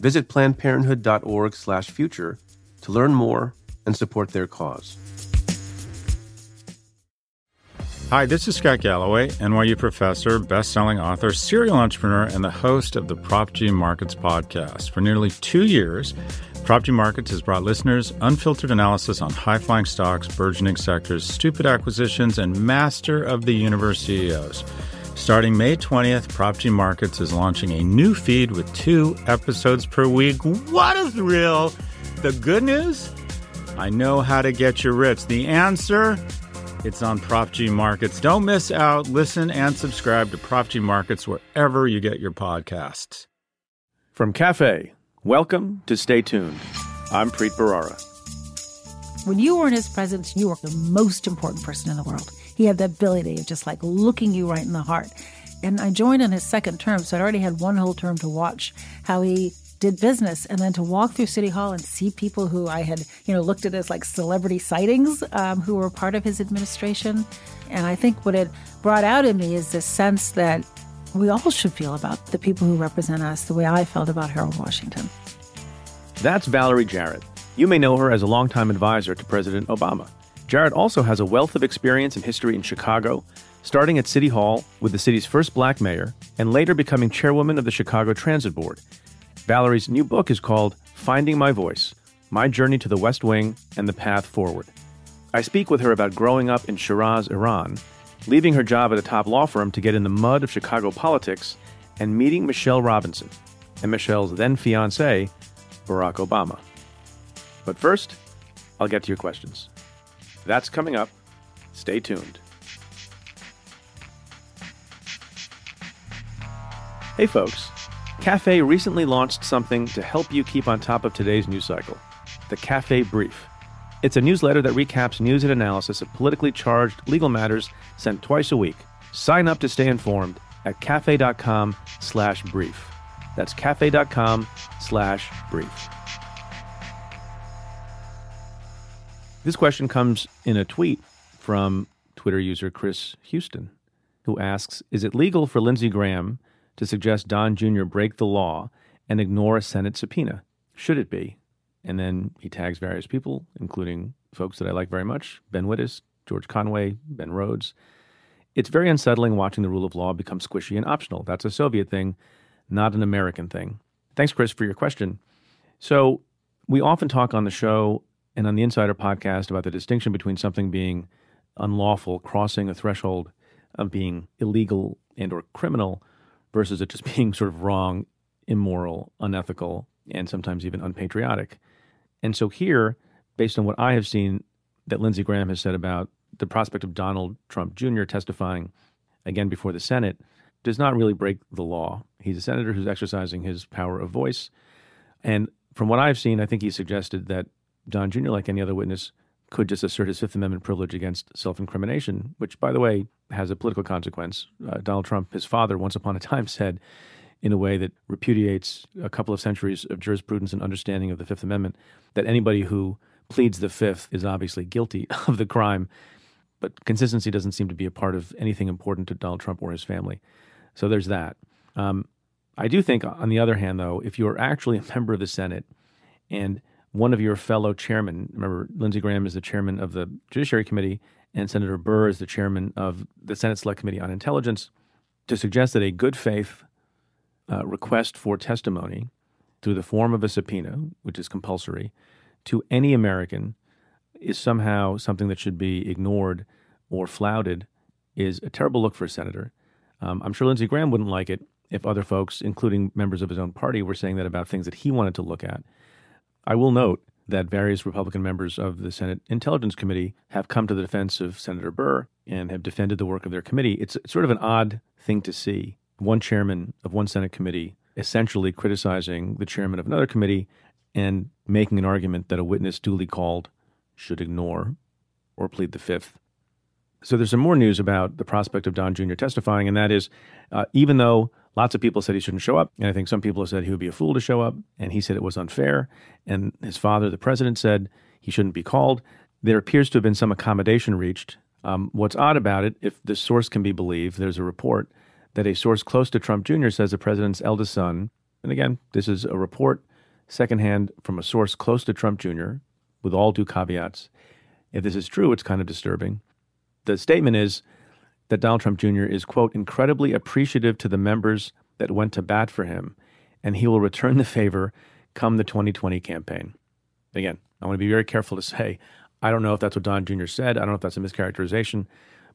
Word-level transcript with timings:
Visit 0.00 0.28
plannedparenthood.org/future 0.28 2.38
to 2.80 2.92
learn 2.92 3.14
more 3.14 3.54
and 3.84 3.96
support 3.96 4.30
their 4.30 4.46
cause. 4.46 4.96
Hi, 8.10 8.24
this 8.24 8.48
is 8.48 8.56
Scott 8.56 8.80
Galloway, 8.80 9.28
NYU 9.28 9.76
professor, 9.76 10.38
best-selling 10.38 10.98
author, 10.98 11.30
serial 11.30 11.76
entrepreneur, 11.76 12.22
and 12.22 12.42
the 12.42 12.50
host 12.50 12.96
of 12.96 13.06
the 13.06 13.14
Prop 13.14 13.52
G 13.52 13.70
Markets 13.70 14.14
podcast. 14.14 14.92
For 14.92 15.02
nearly 15.02 15.28
two 15.28 15.66
years, 15.66 16.14
Prop 16.64 16.84
G 16.84 16.92
Markets 16.92 17.30
has 17.32 17.42
brought 17.42 17.64
listeners 17.64 18.14
unfiltered 18.22 18.70
analysis 18.70 19.20
on 19.20 19.30
high-flying 19.30 19.84
stocks, 19.84 20.26
burgeoning 20.26 20.76
sectors, 20.76 21.22
stupid 21.22 21.66
acquisitions, 21.66 22.38
and 22.38 22.58
master 22.58 23.22
of 23.22 23.44
the 23.44 23.52
universe 23.52 24.00
CEOs. 24.00 24.64
Starting 25.18 25.58
May 25.58 25.76
20th, 25.76 26.28
Prop 26.30 26.56
G 26.56 26.70
Markets 26.70 27.20
is 27.20 27.34
launching 27.34 27.72
a 27.72 27.82
new 27.82 28.14
feed 28.14 28.52
with 28.52 28.72
two 28.72 29.14
episodes 29.26 29.84
per 29.84 30.08
week. 30.08 30.42
What 30.44 30.96
a 30.96 31.10
thrill! 31.10 31.74
The 32.22 32.32
good 32.32 32.62
news? 32.62 33.12
I 33.76 33.90
know 33.90 34.20
how 34.22 34.40
to 34.40 34.52
get 34.52 34.84
you 34.84 34.92
rich. 34.92 35.26
The 35.26 35.46
answer? 35.48 36.16
It's 36.82 37.02
on 37.02 37.18
Prop 37.18 37.50
G 37.50 37.68
Markets. 37.68 38.20
Don't 38.20 38.46
miss 38.46 38.70
out. 38.70 39.08
Listen 39.08 39.50
and 39.50 39.76
subscribe 39.76 40.30
to 40.30 40.38
Prop 40.38 40.68
G 40.68 40.78
Markets 40.78 41.28
wherever 41.28 41.86
you 41.86 42.00
get 42.00 42.20
your 42.20 42.32
podcasts. 42.32 43.26
From 44.12 44.32
Cafe, 44.32 44.94
welcome 45.24 45.82
to 45.86 45.96
Stay 45.96 46.22
Tuned. 46.22 46.58
I'm 47.10 47.30
Preet 47.30 47.50
Bharara. 47.50 48.00
When 49.26 49.38
you 49.38 49.58
were 49.58 49.66
in 49.66 49.74
his 49.74 49.88
presence, 49.88 50.34
you 50.36 50.48
were 50.48 50.56
the 50.62 50.74
most 50.90 51.26
important 51.26 51.64
person 51.64 51.90
in 51.90 51.98
the 51.98 52.04
world. 52.04 52.30
He 52.58 52.64
had 52.64 52.78
the 52.78 52.86
ability 52.86 53.36
of 53.38 53.46
just 53.46 53.68
like 53.68 53.78
looking 53.84 54.34
you 54.34 54.50
right 54.50 54.64
in 54.64 54.72
the 54.72 54.82
heart. 54.82 55.10
And 55.62 55.80
I 55.80 55.90
joined 55.90 56.22
in 56.22 56.32
his 56.32 56.42
second 56.42 56.80
term, 56.80 56.98
so 56.98 57.16
I'd 57.16 57.20
already 57.20 57.38
had 57.38 57.60
one 57.60 57.76
whole 57.76 57.94
term 57.94 58.18
to 58.18 58.28
watch 58.28 58.74
how 59.04 59.22
he 59.22 59.52
did 59.78 60.00
business 60.00 60.44
and 60.46 60.58
then 60.58 60.72
to 60.72 60.82
walk 60.82 61.12
through 61.12 61.26
city 61.26 61.50
hall 61.50 61.70
and 61.70 61.80
see 61.80 62.10
people 62.10 62.48
who 62.48 62.66
i 62.66 62.80
had 62.80 63.00
you 63.26 63.32
know 63.32 63.40
looked 63.40 63.64
at 63.64 63.74
as 63.74 63.88
like 63.88 64.04
celebrity 64.04 64.58
sightings 64.58 65.22
um, 65.30 65.60
who 65.60 65.76
were 65.76 65.88
part 65.88 66.16
of 66.16 66.24
his 66.24 66.40
administration 66.40 67.24
and 67.70 67.86
i 67.86 67.94
think 67.94 68.24
what 68.24 68.34
it 68.34 68.48
brought 68.82 69.04
out 69.04 69.24
in 69.24 69.36
me 69.36 69.54
is 69.54 69.70
this 69.70 69.84
sense 69.84 70.32
that 70.32 70.66
we 71.14 71.28
all 71.28 71.48
should 71.48 71.72
feel 71.72 71.94
about 71.94 72.26
the 72.26 72.38
people 72.40 72.66
who 72.66 72.74
represent 72.74 73.22
us 73.22 73.44
the 73.44 73.54
way 73.54 73.66
i 73.66 73.84
felt 73.84 74.08
about 74.08 74.28
harold 74.30 74.58
washington 74.58 75.08
That's 76.22 76.48
Valerie 76.48 76.84
Jarrett. 76.84 77.22
You 77.56 77.68
may 77.68 77.78
know 77.78 77.96
her 77.96 78.10
as 78.10 78.22
a 78.22 78.26
longtime 78.26 78.70
advisor 78.70 79.14
to 79.14 79.24
President 79.24 79.68
Obama. 79.68 80.08
Jarrett 80.48 80.72
also 80.72 81.02
has 81.02 81.20
a 81.20 81.26
wealth 81.26 81.54
of 81.54 81.62
experience 81.62 82.16
and 82.16 82.24
history 82.24 82.54
in 82.54 82.62
Chicago, 82.62 83.22
starting 83.62 83.98
at 83.98 84.06
City 84.06 84.28
Hall 84.28 84.64
with 84.80 84.92
the 84.92 84.98
city's 84.98 85.26
first 85.26 85.52
black 85.52 85.78
mayor 85.78 86.14
and 86.38 86.54
later 86.54 86.74
becoming 86.74 87.10
chairwoman 87.10 87.58
of 87.58 87.66
the 87.66 87.70
Chicago 87.70 88.14
Transit 88.14 88.54
Board. 88.54 88.80
Valerie's 89.40 89.90
new 89.90 90.04
book 90.04 90.30
is 90.30 90.40
called 90.40 90.74
Finding 90.94 91.36
My 91.36 91.52
Voice 91.52 91.94
My 92.30 92.48
Journey 92.48 92.78
to 92.78 92.88
the 92.88 92.96
West 92.96 93.22
Wing 93.22 93.56
and 93.76 93.86
the 93.86 93.92
Path 93.92 94.24
Forward. 94.24 94.66
I 95.34 95.42
speak 95.42 95.70
with 95.70 95.82
her 95.82 95.92
about 95.92 96.14
growing 96.14 96.48
up 96.48 96.66
in 96.66 96.78
Shiraz, 96.78 97.28
Iran, 97.28 97.76
leaving 98.26 98.54
her 98.54 98.62
job 98.62 98.90
at 98.90 98.98
a 98.98 99.02
top 99.02 99.26
law 99.26 99.44
firm 99.44 99.70
to 99.72 99.82
get 99.82 99.94
in 99.94 100.02
the 100.02 100.08
mud 100.08 100.42
of 100.42 100.50
Chicago 100.50 100.90
politics, 100.90 101.58
and 102.00 102.16
meeting 102.16 102.46
Michelle 102.46 102.80
Robinson 102.80 103.28
and 103.82 103.90
Michelle's 103.90 104.34
then 104.34 104.56
fiance, 104.56 105.28
Barack 105.86 106.14
Obama. 106.14 106.58
But 107.66 107.76
first, 107.76 108.14
I'll 108.80 108.88
get 108.88 109.02
to 109.02 109.08
your 109.08 109.18
questions. 109.18 109.68
That's 110.48 110.70
coming 110.70 110.96
up. 110.96 111.10
Stay 111.74 112.00
tuned. 112.00 112.38
Hey, 117.18 117.26
folks. 117.26 117.68
Cafe 118.22 118.62
recently 118.62 119.04
launched 119.04 119.44
something 119.44 119.86
to 119.88 120.00
help 120.00 120.32
you 120.32 120.42
keep 120.42 120.66
on 120.66 120.80
top 120.80 121.04
of 121.04 121.12
today's 121.12 121.46
news 121.46 121.66
cycle 121.66 121.98
the 122.48 122.56
Cafe 122.56 123.02
Brief. 123.02 123.44
It's 124.02 124.16
a 124.16 124.22
newsletter 124.22 124.62
that 124.62 124.72
recaps 124.72 125.20
news 125.20 125.44
and 125.44 125.52
analysis 125.52 126.00
of 126.00 126.10
politically 126.14 126.50
charged 126.50 127.06
legal 127.06 127.28
matters 127.28 127.68
sent 127.98 128.22
twice 128.22 128.50
a 128.50 128.56
week. 128.56 128.76
Sign 129.12 129.48
up 129.48 129.58
to 129.58 129.68
stay 129.68 129.86
informed 129.86 130.40
at 130.64 130.80
cafe.com 130.80 131.76
slash 132.00 132.42
brief. 132.44 132.90
That's 133.36 133.52
cafe.com 133.52 134.46
slash 134.80 135.30
brief. 135.50 135.97
This 139.48 139.56
question 139.56 139.88
comes 139.88 140.28
in 140.44 140.58
a 140.58 140.64
tweet 140.66 141.02
from 141.38 141.86
Twitter 142.16 142.38
user 142.38 142.70
Chris 142.70 143.16
Houston, 143.22 143.70
who 144.24 144.38
asks 144.38 144.82
Is 144.90 145.04
it 145.04 145.14
legal 145.14 145.46
for 145.46 145.58
Lindsey 145.58 145.88
Graham 145.88 146.38
to 146.76 146.84
suggest 146.84 147.28
Don 147.28 147.56
Jr. 147.56 147.84
break 147.84 148.18
the 148.18 148.26
law 148.26 148.68
and 149.08 149.22
ignore 149.22 149.56
a 149.56 149.62
Senate 149.62 149.96
subpoena? 149.96 150.42
Should 150.74 150.98
it 150.98 151.08
be? 151.08 151.38
And 151.82 151.98
then 151.98 152.32
he 152.38 152.50
tags 152.50 152.76
various 152.76 153.06
people, 153.06 153.46
including 153.58 154.12
folks 154.34 154.58
that 154.58 154.68
I 154.68 154.72
like 154.72 154.90
very 154.90 155.02
much 155.02 155.40
Ben 155.50 155.64
Wittes, 155.64 156.02
George 156.26 156.46
Conway, 156.46 156.98
Ben 157.08 157.32
Rhodes. 157.32 157.72
It's 158.54 158.68
very 158.68 158.90
unsettling 158.90 159.36
watching 159.36 159.62
the 159.62 159.70
rule 159.70 159.86
of 159.86 159.94
law 159.94 160.12
become 160.12 160.40
squishy 160.40 160.76
and 160.76 160.84
optional. 160.84 161.22
That's 161.22 161.46
a 161.46 161.50
Soviet 161.50 161.88
thing, 161.88 162.16
not 162.68 162.94
an 162.94 163.02
American 163.02 163.48
thing. 163.48 163.80
Thanks, 164.14 164.34
Chris, 164.34 164.50
for 164.50 164.66
your 164.66 164.74
question. 164.74 165.20
So, 165.78 166.20
we 166.66 166.82
often 166.82 167.08
talk 167.08 167.32
on 167.32 167.44
the 167.44 167.50
show 167.50 168.02
and 168.36 168.46
on 168.46 168.54
the 168.54 168.62
Insider 168.62 168.94
podcast 168.94 169.50
about 169.50 169.64
the 169.64 169.70
distinction 169.70 170.12
between 170.12 170.36
something 170.36 170.70
being 170.70 171.08
unlawful, 171.56 172.18
crossing 172.20 172.68
a 172.68 172.74
threshold 172.74 173.32
of 173.74 173.90
being 173.90 174.28
illegal 174.38 174.98
and 175.16 175.32
or 175.32 175.42
criminal 175.52 176.02
versus 176.52 176.80
it 176.80 176.88
just 176.88 177.04
being 177.16 177.34
sort 177.34 177.48
of 177.48 177.62
wrong, 177.62 178.06
immoral, 178.46 179.12
unethical, 179.20 179.88
and 180.10 180.28
sometimes 180.28 180.64
even 180.64 180.80
unpatriotic. 180.80 181.58
And 182.22 182.36
so 182.36 182.48
here, 182.48 182.96
based 183.36 183.58
on 183.58 183.64
what 183.64 183.78
I 183.78 183.92
have 183.94 184.06
seen 184.06 184.44
that 184.86 185.00
Lindsey 185.00 185.22
Graham 185.22 185.48
has 185.48 185.60
said 185.60 185.74
about 185.74 186.08
the 186.36 186.46
prospect 186.46 186.84
of 186.84 186.94
Donald 186.94 187.36
Trump 187.48 187.74
Jr. 187.74 188.04
testifying 188.04 188.72
again 189.26 189.48
before 189.48 189.72
the 189.72 189.80
Senate, 189.80 190.18
does 190.62 190.78
not 190.78 190.96
really 190.96 191.12
break 191.12 191.38
the 191.52 191.62
law. 191.62 192.02
He's 192.20 192.36
a 192.36 192.40
senator 192.40 192.72
who's 192.72 192.86
exercising 192.86 193.42
his 193.42 193.64
power 193.64 194.00
of 194.00 194.10
voice. 194.10 194.50
And 195.22 195.48
from 195.74 195.88
what 195.88 195.98
I've 195.98 196.18
seen, 196.18 196.40
I 196.40 196.46
think 196.46 196.62
he 196.62 196.70
suggested 196.70 197.26
that 197.26 197.46
Don 197.88 198.10
Jr., 198.10 198.30
like 198.30 198.48
any 198.48 198.60
other 198.60 198.74
witness, 198.74 199.12
could 199.50 199.68
just 199.68 199.82
assert 199.82 200.08
his 200.08 200.20
Fifth 200.20 200.34
Amendment 200.34 200.62
privilege 200.62 200.94
against 200.94 201.36
self 201.36 201.58
incrimination, 201.58 202.34
which, 202.38 202.60
by 202.60 202.72
the 202.72 202.80
way, 202.80 203.06
has 203.30 203.50
a 203.50 203.56
political 203.56 203.82
consequence. 203.82 204.46
Uh, 204.68 204.78
Donald 204.82 205.04
Trump, 205.04 205.32
his 205.32 205.44
father, 205.44 205.78
once 205.78 205.96
upon 205.96 206.16
a 206.16 206.20
time 206.20 206.46
said, 206.48 206.80
in 207.40 207.52
a 207.52 207.56
way 207.56 207.76
that 207.76 207.92
repudiates 208.08 208.86
a 209.02 209.08
couple 209.08 209.32
of 209.32 209.40
centuries 209.40 209.84
of 209.90 210.00
jurisprudence 210.00 210.52
and 210.52 210.60
understanding 210.60 211.10
of 211.10 211.18
the 211.18 211.24
Fifth 211.24 211.42
Amendment, 211.42 211.76
that 212.14 212.26
anybody 212.26 212.62
who 212.62 212.98
pleads 213.28 213.60
the 213.60 213.68
Fifth 213.68 214.08
is 214.10 214.24
obviously 214.24 214.64
guilty 214.64 215.06
of 215.26 215.38
the 215.38 215.46
crime. 215.46 215.88
But 216.60 216.84
consistency 216.84 217.30
doesn't 217.30 217.52
seem 217.52 217.68
to 217.68 217.74
be 217.74 217.86
a 217.86 217.90
part 217.90 218.16
of 218.16 218.34
anything 218.38 218.68
important 218.68 219.06
to 219.08 219.14
Donald 219.14 219.40
Trump 219.40 219.62
or 219.62 219.70
his 219.70 219.84
family. 219.84 220.20
So 220.74 220.88
there's 220.88 221.06
that. 221.06 221.36
Um, 221.76 222.06
I 222.56 222.66
do 222.66 222.82
think, 222.82 223.04
on 223.04 223.28
the 223.28 223.38
other 223.38 223.54
hand, 223.54 223.78
though, 223.78 224.02
if 224.04 224.18
you 224.18 224.26
are 224.26 224.38
actually 224.38 224.78
a 224.78 224.82
member 224.94 225.12
of 225.12 225.20
the 225.20 225.28
Senate 225.28 225.64
and 226.28 226.60
one 226.92 227.12
of 227.12 227.20
your 227.20 227.36
fellow 227.36 227.72
chairmen, 227.72 228.28
remember, 228.32 228.68
Lindsey 228.76 229.00
Graham 229.00 229.26
is 229.26 229.34
the 229.34 229.40
chairman 229.40 229.78
of 229.78 229.92
the 229.92 230.10
Judiciary 230.30 230.64
Committee, 230.64 231.00
and 231.34 231.50
Senator 231.50 231.76
Burr 231.76 232.08
is 232.08 232.18
the 232.18 232.26
chairman 232.26 232.72
of 232.76 233.06
the 233.22 233.36
Senate 233.36 233.58
Select 233.58 233.80
Committee 233.80 234.00
on 234.00 234.10
Intelligence, 234.10 234.70
to 235.26 235.36
suggest 235.36 235.74
that 235.74 235.82
a 235.82 235.90
good 235.90 236.16
faith 236.16 236.64
uh, 237.50 237.64
request 237.66 238.16
for 238.16 238.36
testimony 238.36 239.10
through 239.60 239.74
the 239.74 239.82
form 239.82 240.14
of 240.14 240.24
a 240.24 240.28
subpoena, 240.28 240.76
which 241.02 241.18
is 241.18 241.28
compulsory, 241.28 241.92
to 242.44 242.62
any 242.70 242.94
American 242.94 243.54
is 244.20 244.38
somehow 244.38 244.96
something 244.96 245.28
that 245.28 245.38
should 245.38 245.58
be 245.58 245.88
ignored 245.90 246.46
or 246.90 247.06
flouted 247.06 247.66
is 248.16 248.40
a 248.42 248.50
terrible 248.50 248.82
look 248.82 248.94
for 248.94 249.04
a 249.04 249.08
senator. 249.08 249.52
Um, 250.00 250.22
I'm 250.24 250.32
sure 250.32 250.46
Lindsey 250.46 250.66
Graham 250.66 250.90
wouldn't 250.90 251.10
like 251.10 251.30
it 251.30 251.44
if 251.70 251.86
other 251.86 252.02
folks, 252.02 252.40
including 252.40 252.90
members 252.94 253.22
of 253.22 253.28
his 253.28 253.38
own 253.38 253.52
party, 253.52 253.82
were 253.82 253.94
saying 253.94 254.16
that 254.16 254.26
about 254.26 254.48
things 254.48 254.64
that 254.64 254.74
he 254.74 254.90
wanted 254.90 255.14
to 255.16 255.22
look 255.22 255.44
at. 255.44 255.62
I 256.46 256.54
will 256.54 256.72
note 256.72 257.02
that 257.28 257.50
various 257.50 257.84
Republican 257.84 258.22
members 258.22 258.58
of 258.58 258.78
the 258.78 258.90
Senate 258.90 259.20
Intelligence 259.28 259.74
Committee 259.74 260.14
have 260.28 260.48
come 260.48 260.66
to 260.66 260.74
the 260.74 260.82
defense 260.82 261.20
of 261.20 261.38
Senator 261.38 261.70
Burr 261.70 262.08
and 262.26 262.50
have 262.50 262.62
defended 262.62 262.98
the 262.98 263.06
work 263.06 263.26
of 263.26 263.32
their 263.32 263.42
committee. 263.42 263.74
It's 263.74 263.98
sort 264.06 264.24
of 264.24 264.30
an 264.30 264.38
odd 264.38 264.80
thing 264.98 265.20
to 265.22 265.32
see 265.32 265.76
one 265.98 266.20
chairman 266.20 266.72
of 266.84 266.92
one 266.92 267.06
Senate 267.06 267.32
committee 267.32 267.76
essentially 267.96 268.52
criticizing 268.52 269.34
the 269.34 269.46
chairman 269.46 269.80
of 269.80 269.86
another 269.86 270.06
committee 270.06 270.46
and 270.94 271.28
making 271.46 271.78
an 271.78 271.84
argument 271.84 272.28
that 272.28 272.38
a 272.38 272.44
witness 272.44 272.78
duly 272.78 273.06
called 273.06 273.50
should 273.94 274.20
ignore 274.20 274.76
or 275.36 275.48
plead 275.48 275.72
the 275.72 275.78
fifth. 275.78 276.14
So 277.02 277.16
there's 277.16 277.30
some 277.30 277.40
more 277.40 277.56
news 277.56 277.78
about 277.78 278.16
the 278.16 278.24
prospect 278.24 278.66
of 278.66 278.74
Don 278.74 278.94
Jr. 278.94 279.14
testifying, 279.14 279.68
and 279.68 279.76
that 279.76 279.90
is 279.90 280.08
uh, 280.50 280.64
even 280.72 280.96
though 280.96 281.30
lots 281.58 281.74
of 281.74 281.80
people 281.80 282.00
said 282.00 282.14
he 282.14 282.20
shouldn't 282.20 282.40
show 282.40 282.56
up, 282.56 282.72
and 282.78 282.86
I 282.86 282.92
think 282.92 283.08
some 283.08 283.20
people 283.20 283.42
have 283.42 283.48
said 283.48 283.64
he 283.64 283.70
would 283.70 283.80
be 283.80 283.88
a 283.88 283.92
fool 283.92 284.14
to 284.14 284.20
show 284.20 284.40
up, 284.40 284.54
and 284.78 284.92
he 284.92 285.00
said 285.00 285.16
it 285.16 285.24
was 285.24 285.36
unfair, 285.36 285.88
and 286.24 286.52
his 286.62 286.76
father, 286.76 287.10
the 287.10 287.18
president, 287.18 287.58
said 287.58 287.88
he 288.20 288.30
shouldn't 288.30 288.54
be 288.54 288.62
called, 288.62 289.02
there 289.42 289.58
appears 289.58 289.90
to 289.90 289.98
have 289.98 290.04
been 290.04 290.14
some 290.14 290.30
accommodation 290.30 290.94
reached. 290.94 291.36
Um, 291.64 291.90
what's 291.92 292.14
odd 292.14 292.36
about 292.36 292.62
it, 292.62 292.76
if 292.80 293.02
the 293.02 293.16
source 293.16 293.48
can 293.48 293.64
be 293.64 293.72
believed, 293.72 294.18
there's 294.18 294.38
a 294.38 294.44
report 294.44 294.88
that 295.34 295.48
a 295.48 295.54
source 295.54 295.82
close 295.82 296.10
to 296.10 296.20
Trump 296.20 296.44
Jr. 296.44 296.70
says 296.70 296.92
the 296.92 296.98
president's 296.98 297.42
eldest 297.42 297.74
son, 297.74 298.10
and 298.44 298.52
again, 298.52 298.78
this 298.92 299.08
is 299.08 299.24
a 299.24 299.36
report 299.36 299.82
secondhand 300.28 300.92
from 301.02 301.18
a 301.18 301.24
source 301.24 301.56
close 301.56 301.82
to 301.82 301.92
Trump 301.92 302.20
Jr., 302.20 302.52
with 303.02 303.12
all 303.12 303.32
due 303.32 303.44
caveats. 303.44 304.10
If 304.72 304.84
this 304.84 304.94
is 304.94 305.08
true, 305.08 305.32
it's 305.32 305.42
kind 305.42 305.60
of 305.60 305.66
disturbing. 305.66 306.20
The 306.84 306.96
statement 306.96 307.34
is 307.34 307.62
that 308.28 308.40
Donald 308.40 308.60
Trump 308.60 308.78
Jr. 308.78 309.04
is, 309.04 309.24
quote, 309.24 309.54
incredibly 309.54 310.12
appreciative 310.12 310.78
to 310.78 310.88
the 310.88 310.98
members 310.98 311.52
that 311.78 311.90
went 311.90 312.12
to 312.14 312.22
bat 312.22 312.50
for 312.50 312.64
him, 312.64 312.96
and 313.42 313.56
he 313.56 313.66
will 313.66 313.80
return 313.80 314.18
the 314.18 314.24
favor 314.24 314.72
come 315.14 315.36
the 315.36 315.44
2020 315.44 316.00
campaign. 316.00 316.54
Again, 317.14 317.38
I 317.60 317.66
want 317.66 317.74
to 317.74 317.78
be 317.78 317.88
very 317.88 318.04
careful 318.04 318.36
to 318.36 318.42
say, 318.42 318.78
I 319.22 319.30
don't 319.30 319.42
know 319.42 319.54
if 319.54 319.60
that's 319.60 319.74
what 319.74 319.82
Don 319.82 320.04
Jr. 320.04 320.26
said. 320.26 320.56
I 320.56 320.60
don't 320.60 320.68
know 320.68 320.74
if 320.74 320.80
that's 320.80 320.96
a 320.96 321.00
mischaracterization, 321.00 321.86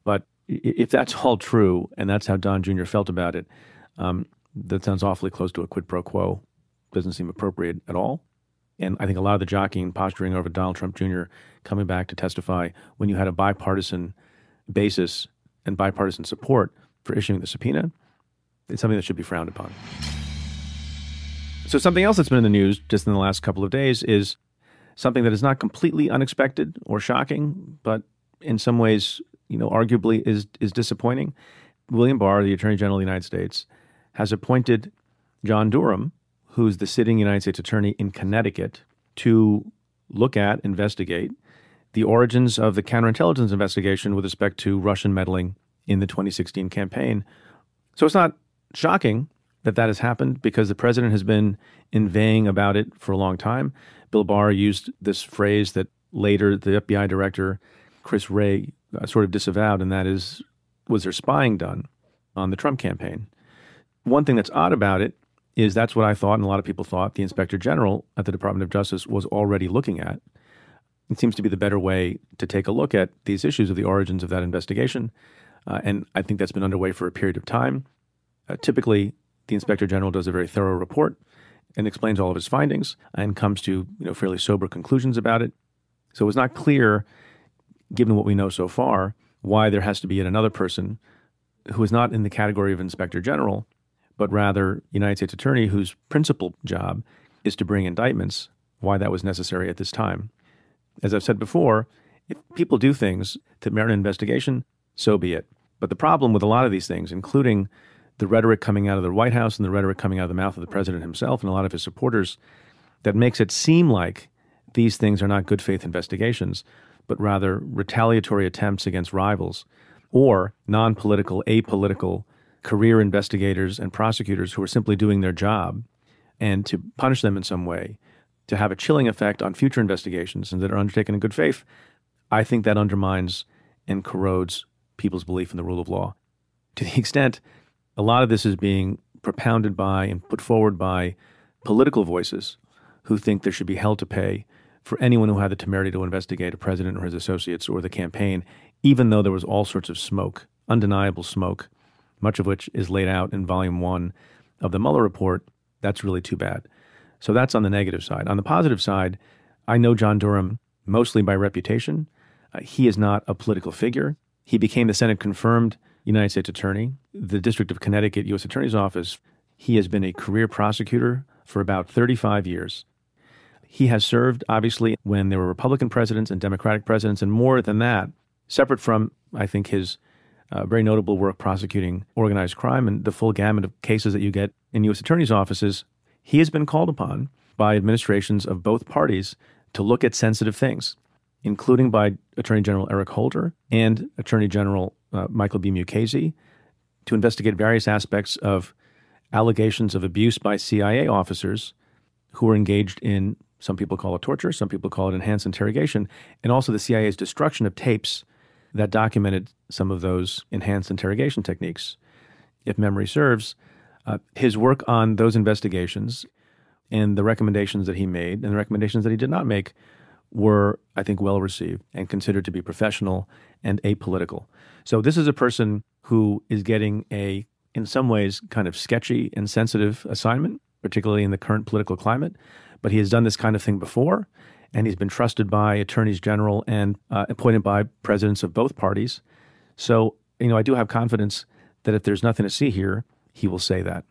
but 0.04 0.26
if 0.48 0.90
that's 0.90 1.14
all 1.14 1.38
true 1.38 1.88
and 1.96 2.10
that's 2.10 2.26
how 2.26 2.36
Don 2.36 2.62
Jr. 2.62 2.84
felt 2.84 3.08
about 3.08 3.34
it, 3.34 3.46
um, 3.96 4.26
that 4.54 4.84
sounds 4.84 5.02
awfully 5.02 5.30
close 5.30 5.50
to 5.52 5.62
a 5.62 5.66
quid 5.66 5.88
pro 5.88 6.02
quo. 6.02 6.42
Doesn't 6.92 7.12
seem 7.12 7.28
appropriate 7.28 7.80
at 7.88 7.96
all. 7.96 8.22
And 8.78 8.96
I 9.00 9.06
think 9.06 9.16
a 9.16 9.20
lot 9.20 9.34
of 9.34 9.40
the 9.40 9.46
jockeying, 9.46 9.92
posturing 9.92 10.34
over 10.34 10.48
Donald 10.48 10.76
Trump 10.76 10.96
Jr. 10.96 11.24
coming 11.62 11.86
back 11.86 12.08
to 12.08 12.16
testify 12.16 12.70
when 12.96 13.08
you 13.08 13.16
had 13.16 13.28
a 13.28 13.32
bipartisan 13.32 14.14
basis 14.70 15.28
and 15.66 15.76
bipartisan 15.76 16.24
support 16.24 16.72
for 17.04 17.14
issuing 17.14 17.40
the 17.40 17.46
subpoena, 17.46 17.90
it's 18.68 18.80
something 18.80 18.96
that 18.96 19.02
should 19.02 19.16
be 19.16 19.22
frowned 19.22 19.48
upon. 19.48 19.72
So, 21.66 21.78
something 21.78 22.04
else 22.04 22.16
that's 22.16 22.28
been 22.28 22.38
in 22.38 22.44
the 22.44 22.50
news 22.50 22.80
just 22.88 23.06
in 23.06 23.12
the 23.12 23.18
last 23.18 23.40
couple 23.40 23.64
of 23.64 23.70
days 23.70 24.02
is 24.02 24.36
something 24.96 25.24
that 25.24 25.32
is 25.32 25.42
not 25.42 25.58
completely 25.58 26.10
unexpected 26.10 26.76
or 26.86 27.00
shocking, 27.00 27.78
but 27.82 28.02
in 28.40 28.58
some 28.58 28.78
ways, 28.78 29.20
you 29.48 29.58
know, 29.58 29.70
arguably 29.70 30.26
is 30.26 30.46
is 30.60 30.72
disappointing. 30.72 31.34
William 31.90 32.18
Barr, 32.18 32.42
the 32.42 32.52
Attorney 32.52 32.76
General 32.76 32.96
of 32.96 33.00
the 33.00 33.06
United 33.06 33.24
States, 33.24 33.66
has 34.12 34.32
appointed 34.32 34.92
John 35.44 35.70
Durham, 35.70 36.12
who's 36.48 36.78
the 36.78 36.86
sitting 36.86 37.18
United 37.18 37.42
States 37.42 37.58
Attorney 37.58 37.90
in 37.98 38.10
Connecticut, 38.10 38.82
to 39.16 39.70
look 40.08 40.36
at, 40.36 40.60
investigate 40.60 41.32
the 41.94 42.04
origins 42.04 42.58
of 42.58 42.74
the 42.74 42.82
counterintelligence 42.82 43.52
investigation 43.52 44.14
with 44.14 44.24
respect 44.24 44.58
to 44.58 44.78
Russian 44.78 45.14
meddling 45.14 45.56
in 45.86 46.00
the 46.00 46.06
2016 46.06 46.68
campaign. 46.68 47.24
So 47.96 48.04
it's 48.06 48.14
not 48.14 48.36
shocking 48.74 49.28
that 49.62 49.76
that 49.76 49.86
has 49.86 50.00
happened 50.00 50.42
because 50.42 50.68
the 50.68 50.74
president 50.74 51.12
has 51.12 51.22
been 51.22 51.56
inveighing 51.92 52.46
about 52.46 52.76
it 52.76 52.92
for 52.98 53.12
a 53.12 53.16
long 53.16 53.36
time. 53.36 53.72
Bill 54.10 54.24
Barr 54.24 54.50
used 54.50 54.90
this 55.00 55.22
phrase 55.22 55.72
that 55.72 55.88
later 56.12 56.56
the 56.56 56.80
FBI 56.80 57.08
director, 57.08 57.60
Chris 58.02 58.30
Wray, 58.30 58.72
uh, 59.00 59.06
sort 59.06 59.24
of 59.24 59.30
disavowed, 59.30 59.80
and 59.80 59.90
that 59.90 60.06
is, 60.06 60.42
was 60.88 61.04
there 61.04 61.12
spying 61.12 61.56
done 61.56 61.86
on 62.36 62.50
the 62.50 62.56
Trump 62.56 62.78
campaign? 62.78 63.26
One 64.04 64.24
thing 64.24 64.36
that's 64.36 64.50
odd 64.50 64.72
about 64.72 65.00
it 65.00 65.14
is 65.56 65.74
that's 65.74 65.96
what 65.96 66.04
I 66.04 66.14
thought, 66.14 66.34
and 66.34 66.44
a 66.44 66.48
lot 66.48 66.58
of 66.58 66.64
people 66.64 66.84
thought 66.84 67.14
the 67.14 67.22
inspector 67.22 67.56
general 67.56 68.04
at 68.16 68.24
the 68.24 68.32
Department 68.32 68.62
of 68.62 68.70
Justice 68.70 69.06
was 69.06 69.24
already 69.26 69.68
looking 69.68 70.00
at. 70.00 70.20
It 71.10 71.18
seems 71.18 71.34
to 71.36 71.42
be 71.42 71.48
the 71.48 71.56
better 71.56 71.78
way 71.78 72.18
to 72.38 72.46
take 72.46 72.66
a 72.66 72.72
look 72.72 72.94
at 72.94 73.10
these 73.24 73.44
issues 73.44 73.70
of 73.70 73.76
the 73.76 73.84
origins 73.84 74.22
of 74.22 74.30
that 74.30 74.42
investigation. 74.42 75.10
Uh, 75.66 75.80
and 75.84 76.06
I 76.14 76.22
think 76.22 76.38
that's 76.38 76.52
been 76.52 76.62
underway 76.62 76.92
for 76.92 77.06
a 77.06 77.12
period 77.12 77.36
of 77.36 77.44
time. 77.44 77.84
Uh, 78.48 78.56
typically, 78.60 79.12
the 79.46 79.54
inspector 79.54 79.86
general 79.86 80.10
does 80.10 80.26
a 80.26 80.32
very 80.32 80.48
thorough 80.48 80.74
report 80.74 81.16
and 81.76 81.86
explains 81.86 82.20
all 82.20 82.30
of 82.30 82.34
his 82.34 82.46
findings 82.46 82.96
and 83.14 83.36
comes 83.36 83.60
to 83.62 83.86
you 83.98 84.06
know 84.06 84.14
fairly 84.14 84.38
sober 84.38 84.68
conclusions 84.68 85.16
about 85.16 85.42
it. 85.42 85.52
So 86.12 86.28
it's 86.28 86.36
not 86.36 86.54
clear, 86.54 87.04
given 87.92 88.14
what 88.14 88.24
we 88.24 88.34
know 88.34 88.48
so 88.48 88.68
far, 88.68 89.14
why 89.42 89.70
there 89.70 89.80
has 89.80 90.00
to 90.00 90.06
be 90.06 90.16
yet 90.16 90.26
another 90.26 90.50
person 90.50 90.98
who 91.72 91.82
is 91.82 91.92
not 91.92 92.12
in 92.12 92.22
the 92.22 92.30
category 92.30 92.72
of 92.72 92.80
inspector 92.80 93.20
general, 93.20 93.66
but 94.16 94.30
rather 94.30 94.82
United 94.92 95.16
States 95.16 95.32
attorney 95.32 95.66
whose 95.66 95.96
principal 96.08 96.54
job 96.64 97.02
is 97.42 97.56
to 97.56 97.64
bring 97.64 97.84
indictments. 97.84 98.48
Why 98.80 98.98
that 98.98 99.10
was 99.10 99.24
necessary 99.24 99.68
at 99.70 99.78
this 99.78 99.90
time. 99.90 100.30
As 101.02 101.12
I've 101.12 101.22
said 101.22 101.38
before, 101.38 101.86
if 102.28 102.38
people 102.54 102.78
do 102.78 102.94
things 102.94 103.36
to 103.60 103.70
merit 103.70 103.90
an 103.90 103.98
investigation, 103.98 104.64
so 104.94 105.18
be 105.18 105.34
it. 105.34 105.46
But 105.80 105.90
the 105.90 105.96
problem 105.96 106.32
with 106.32 106.42
a 106.42 106.46
lot 106.46 106.64
of 106.64 106.70
these 106.70 106.86
things, 106.86 107.12
including 107.12 107.68
the 108.18 108.26
rhetoric 108.26 108.60
coming 108.60 108.88
out 108.88 108.96
of 108.96 109.02
the 109.02 109.12
White 109.12 109.32
House 109.32 109.58
and 109.58 109.66
the 109.66 109.70
rhetoric 109.70 109.98
coming 109.98 110.18
out 110.18 110.24
of 110.24 110.28
the 110.28 110.34
mouth 110.34 110.56
of 110.56 110.60
the 110.60 110.70
president 110.70 111.02
himself 111.02 111.42
and 111.42 111.50
a 111.50 111.52
lot 111.52 111.64
of 111.64 111.72
his 111.72 111.82
supporters, 111.82 112.38
that 113.02 113.16
makes 113.16 113.40
it 113.40 113.50
seem 113.50 113.90
like 113.90 114.28
these 114.74 114.96
things 114.96 115.20
are 115.22 115.28
not 115.28 115.46
good 115.46 115.60
faith 115.60 115.84
investigations, 115.84 116.64
but 117.06 117.20
rather 117.20 117.58
retaliatory 117.58 118.46
attempts 118.46 118.86
against 118.86 119.12
rivals 119.12 119.64
or 120.10 120.54
non 120.66 120.94
political, 120.94 121.42
apolitical 121.46 122.24
career 122.62 123.00
investigators 123.00 123.78
and 123.78 123.92
prosecutors 123.92 124.54
who 124.54 124.62
are 124.62 124.68
simply 124.68 124.96
doing 124.96 125.20
their 125.20 125.32
job 125.32 125.82
and 126.40 126.64
to 126.66 126.82
punish 126.96 127.20
them 127.20 127.36
in 127.36 127.42
some 127.42 127.66
way 127.66 127.98
to 128.46 128.56
have 128.56 128.70
a 128.70 128.76
chilling 128.76 129.08
effect 129.08 129.42
on 129.42 129.54
future 129.54 129.80
investigations 129.80 130.52
and 130.52 130.60
that 130.62 130.70
are 130.70 130.78
undertaken 130.78 131.14
in 131.14 131.20
good 131.20 131.34
faith, 131.34 131.64
I 132.30 132.44
think 132.44 132.64
that 132.64 132.76
undermines 132.76 133.44
and 133.86 134.04
corrodes 134.04 134.66
people's 134.96 135.24
belief 135.24 135.50
in 135.50 135.56
the 135.56 135.64
rule 135.64 135.80
of 135.80 135.88
law. 135.88 136.14
To 136.76 136.84
the 136.84 136.98
extent 136.98 137.40
a 137.96 138.02
lot 138.02 138.22
of 138.22 138.28
this 138.28 138.44
is 138.44 138.56
being 138.56 138.98
propounded 139.22 139.76
by 139.76 140.06
and 140.06 140.28
put 140.28 140.40
forward 140.40 140.76
by 140.76 141.16
political 141.64 142.04
voices 142.04 142.56
who 143.04 143.18
think 143.18 143.42
there 143.42 143.52
should 143.52 143.66
be 143.66 143.76
hell 143.76 143.96
to 143.96 144.06
pay 144.06 144.44
for 144.82 145.00
anyone 145.00 145.28
who 145.28 145.38
had 145.38 145.50
the 145.50 145.56
temerity 145.56 145.90
to 145.90 146.04
investigate 146.04 146.52
a 146.52 146.58
president 146.58 146.98
or 146.98 147.02
his 147.02 147.14
associates 147.14 147.68
or 147.68 147.80
the 147.80 147.88
campaign, 147.88 148.44
even 148.82 149.10
though 149.10 149.22
there 149.22 149.32
was 149.32 149.44
all 149.44 149.64
sorts 149.64 149.88
of 149.88 149.98
smoke, 149.98 150.46
undeniable 150.68 151.22
smoke, 151.22 151.70
much 152.20 152.38
of 152.38 152.46
which 152.46 152.68
is 152.74 152.90
laid 152.90 153.08
out 153.08 153.32
in 153.32 153.46
volume 153.46 153.80
one 153.80 154.12
of 154.60 154.72
the 154.72 154.78
Mueller 154.78 155.02
report. 155.02 155.46
That's 155.80 156.04
really 156.04 156.20
too 156.20 156.36
bad. 156.36 156.66
So 157.24 157.32
that's 157.32 157.54
on 157.54 157.62
the 157.62 157.70
negative 157.70 158.04
side. 158.04 158.28
On 158.28 158.36
the 158.36 158.42
positive 158.42 158.82
side, 158.82 159.18
I 159.66 159.78
know 159.78 159.94
John 159.94 160.18
Durham 160.18 160.58
mostly 160.84 161.22
by 161.22 161.34
reputation. 161.34 162.06
Uh, 162.52 162.60
he 162.60 162.86
is 162.86 162.98
not 162.98 163.24
a 163.26 163.34
political 163.34 163.72
figure. 163.72 164.16
He 164.44 164.58
became 164.58 164.88
the 164.88 164.92
Senate 164.92 165.20
confirmed 165.20 165.78
United 166.04 166.28
States 166.28 166.50
Attorney, 166.50 166.92
the 167.14 167.40
District 167.40 167.70
of 167.70 167.80
Connecticut 167.80 168.26
U.S. 168.26 168.44
Attorney's 168.44 168.74
Office. 168.74 169.16
He 169.56 169.76
has 169.76 169.88
been 169.88 170.04
a 170.04 170.12
career 170.12 170.46
prosecutor 170.46 171.24
for 171.46 171.62
about 171.62 171.88
35 171.88 172.46
years. 172.46 172.84
He 173.66 173.86
has 173.86 174.04
served, 174.04 174.44
obviously, 174.46 174.98
when 175.02 175.30
there 175.30 175.38
were 175.38 175.48
Republican 175.48 175.88
presidents 175.88 176.30
and 176.30 176.42
Democratic 176.42 176.84
presidents, 176.84 177.22
and 177.22 177.32
more 177.32 177.62
than 177.62 177.78
that, 177.78 178.10
separate 178.48 178.80
from, 178.80 179.12
I 179.34 179.46
think, 179.46 179.68
his 179.68 179.96
uh, 180.52 180.66
very 180.66 180.82
notable 180.82 181.16
work 181.16 181.38
prosecuting 181.38 182.04
organized 182.16 182.56
crime 182.56 182.86
and 182.86 183.06
the 183.06 183.12
full 183.12 183.32
gamut 183.32 183.64
of 183.64 183.80
cases 183.80 184.12
that 184.12 184.20
you 184.20 184.30
get 184.30 184.52
in 184.74 184.84
U.S. 184.84 185.00
attorneys' 185.00 185.32
offices 185.32 185.86
he 186.24 186.38
has 186.38 186.50
been 186.50 186.66
called 186.66 186.88
upon 186.88 187.28
by 187.56 187.76
administrations 187.76 188.44
of 188.46 188.62
both 188.62 188.86
parties 188.86 189.36
to 189.74 189.82
look 189.82 190.02
at 190.02 190.14
sensitive 190.14 190.56
things, 190.56 190.96
including 191.44 191.90
by 191.90 192.14
Attorney 192.36 192.62
General 192.62 192.88
Eric 192.90 193.10
Holder 193.10 193.52
and 193.70 194.08
Attorney 194.18 194.48
General 194.48 194.96
uh, 195.12 195.26
Michael 195.28 195.60
B. 195.60 195.70
Mukasey, 195.70 196.32
to 197.04 197.14
investigate 197.14 197.54
various 197.54 197.86
aspects 197.86 198.36
of 198.36 198.74
allegations 199.32 199.94
of 199.94 200.02
abuse 200.02 200.38
by 200.38 200.56
CIA 200.56 201.06
officers 201.06 201.74
who 202.32 202.46
were 202.46 202.56
engaged 202.56 202.98
in 203.00 203.36
some 203.58 203.76
people 203.76 203.96
call 203.96 204.16
it 204.16 204.22
torture, 204.22 204.52
some 204.52 204.68
people 204.68 204.90
call 204.90 205.10
it 205.10 205.14
enhanced 205.14 205.46
interrogation, 205.46 206.08
and 206.42 206.52
also 206.52 206.72
the 206.72 206.78
CIA's 206.78 207.16
destruction 207.16 207.66
of 207.66 207.74
tapes 207.74 208.24
that 208.72 208.90
documented 208.90 209.50
some 209.70 209.90
of 209.90 210.00
those 210.00 210.44
enhanced 210.50 210.90
interrogation 210.90 211.42
techniques. 211.42 211.96
If 212.64 212.78
memory 212.78 213.06
serves, 213.06 213.54
uh, 214.06 214.18
his 214.34 214.56
work 214.56 214.82
on 214.86 215.16
those 215.16 215.36
investigations 215.36 216.26
and 216.90 217.16
the 217.16 217.24
recommendations 217.24 217.86
that 217.86 217.96
he 217.96 218.06
made 218.06 218.42
and 218.42 218.52
the 218.52 218.56
recommendations 218.56 219.04
that 219.04 219.10
he 219.10 219.16
did 219.16 219.30
not 219.30 219.46
make 219.46 219.72
were, 220.30 220.78
I 220.96 221.02
think, 221.02 221.20
well 221.20 221.40
received 221.40 221.82
and 221.94 222.08
considered 222.08 222.44
to 222.44 222.50
be 222.50 222.60
professional 222.60 223.28
and 223.62 223.80
apolitical. 223.82 224.46
So 224.84 225.00
this 225.00 225.16
is 225.16 225.26
a 225.26 225.32
person 225.32 225.84
who 226.02 226.42
is 226.50 226.62
getting 226.62 227.06
a, 227.10 227.46
in 227.74 227.86
some 227.86 228.08
ways, 228.08 228.42
kind 228.50 228.68
of 228.68 228.76
sketchy 228.76 229.30
and 229.34 229.48
sensitive 229.48 230.06
assignment, 230.10 230.60
particularly 230.82 231.22
in 231.22 231.30
the 231.30 231.38
current 231.38 231.66
political 231.66 231.96
climate. 231.96 232.36
But 232.82 232.92
he 232.92 232.98
has 232.98 233.08
done 233.08 233.24
this 233.24 233.36
kind 233.36 233.56
of 233.56 233.62
thing 233.62 233.78
before, 233.78 234.28
and 234.74 234.86
he's 234.86 234.96
been 234.96 235.08
trusted 235.08 235.48
by 235.48 235.76
attorneys 235.76 236.20
general 236.20 236.64
and 236.66 236.96
uh, 237.10 237.24
appointed 237.28 237.62
by 237.62 237.84
presidents 238.02 238.42
of 238.42 238.52
both 238.52 238.76
parties. 238.76 239.22
So, 239.76 240.16
you 240.38 240.48
know, 240.48 240.58
I 240.58 240.62
do 240.62 240.74
have 240.74 240.88
confidence 240.88 241.46
that 241.84 241.94
if 241.94 242.02
there's 242.02 242.22
nothing 242.22 242.44
to 242.44 242.50
see 242.50 242.70
here, 242.70 243.04
he 243.34 243.46
will 243.46 243.58
say 243.58 243.82
that. 243.82 244.04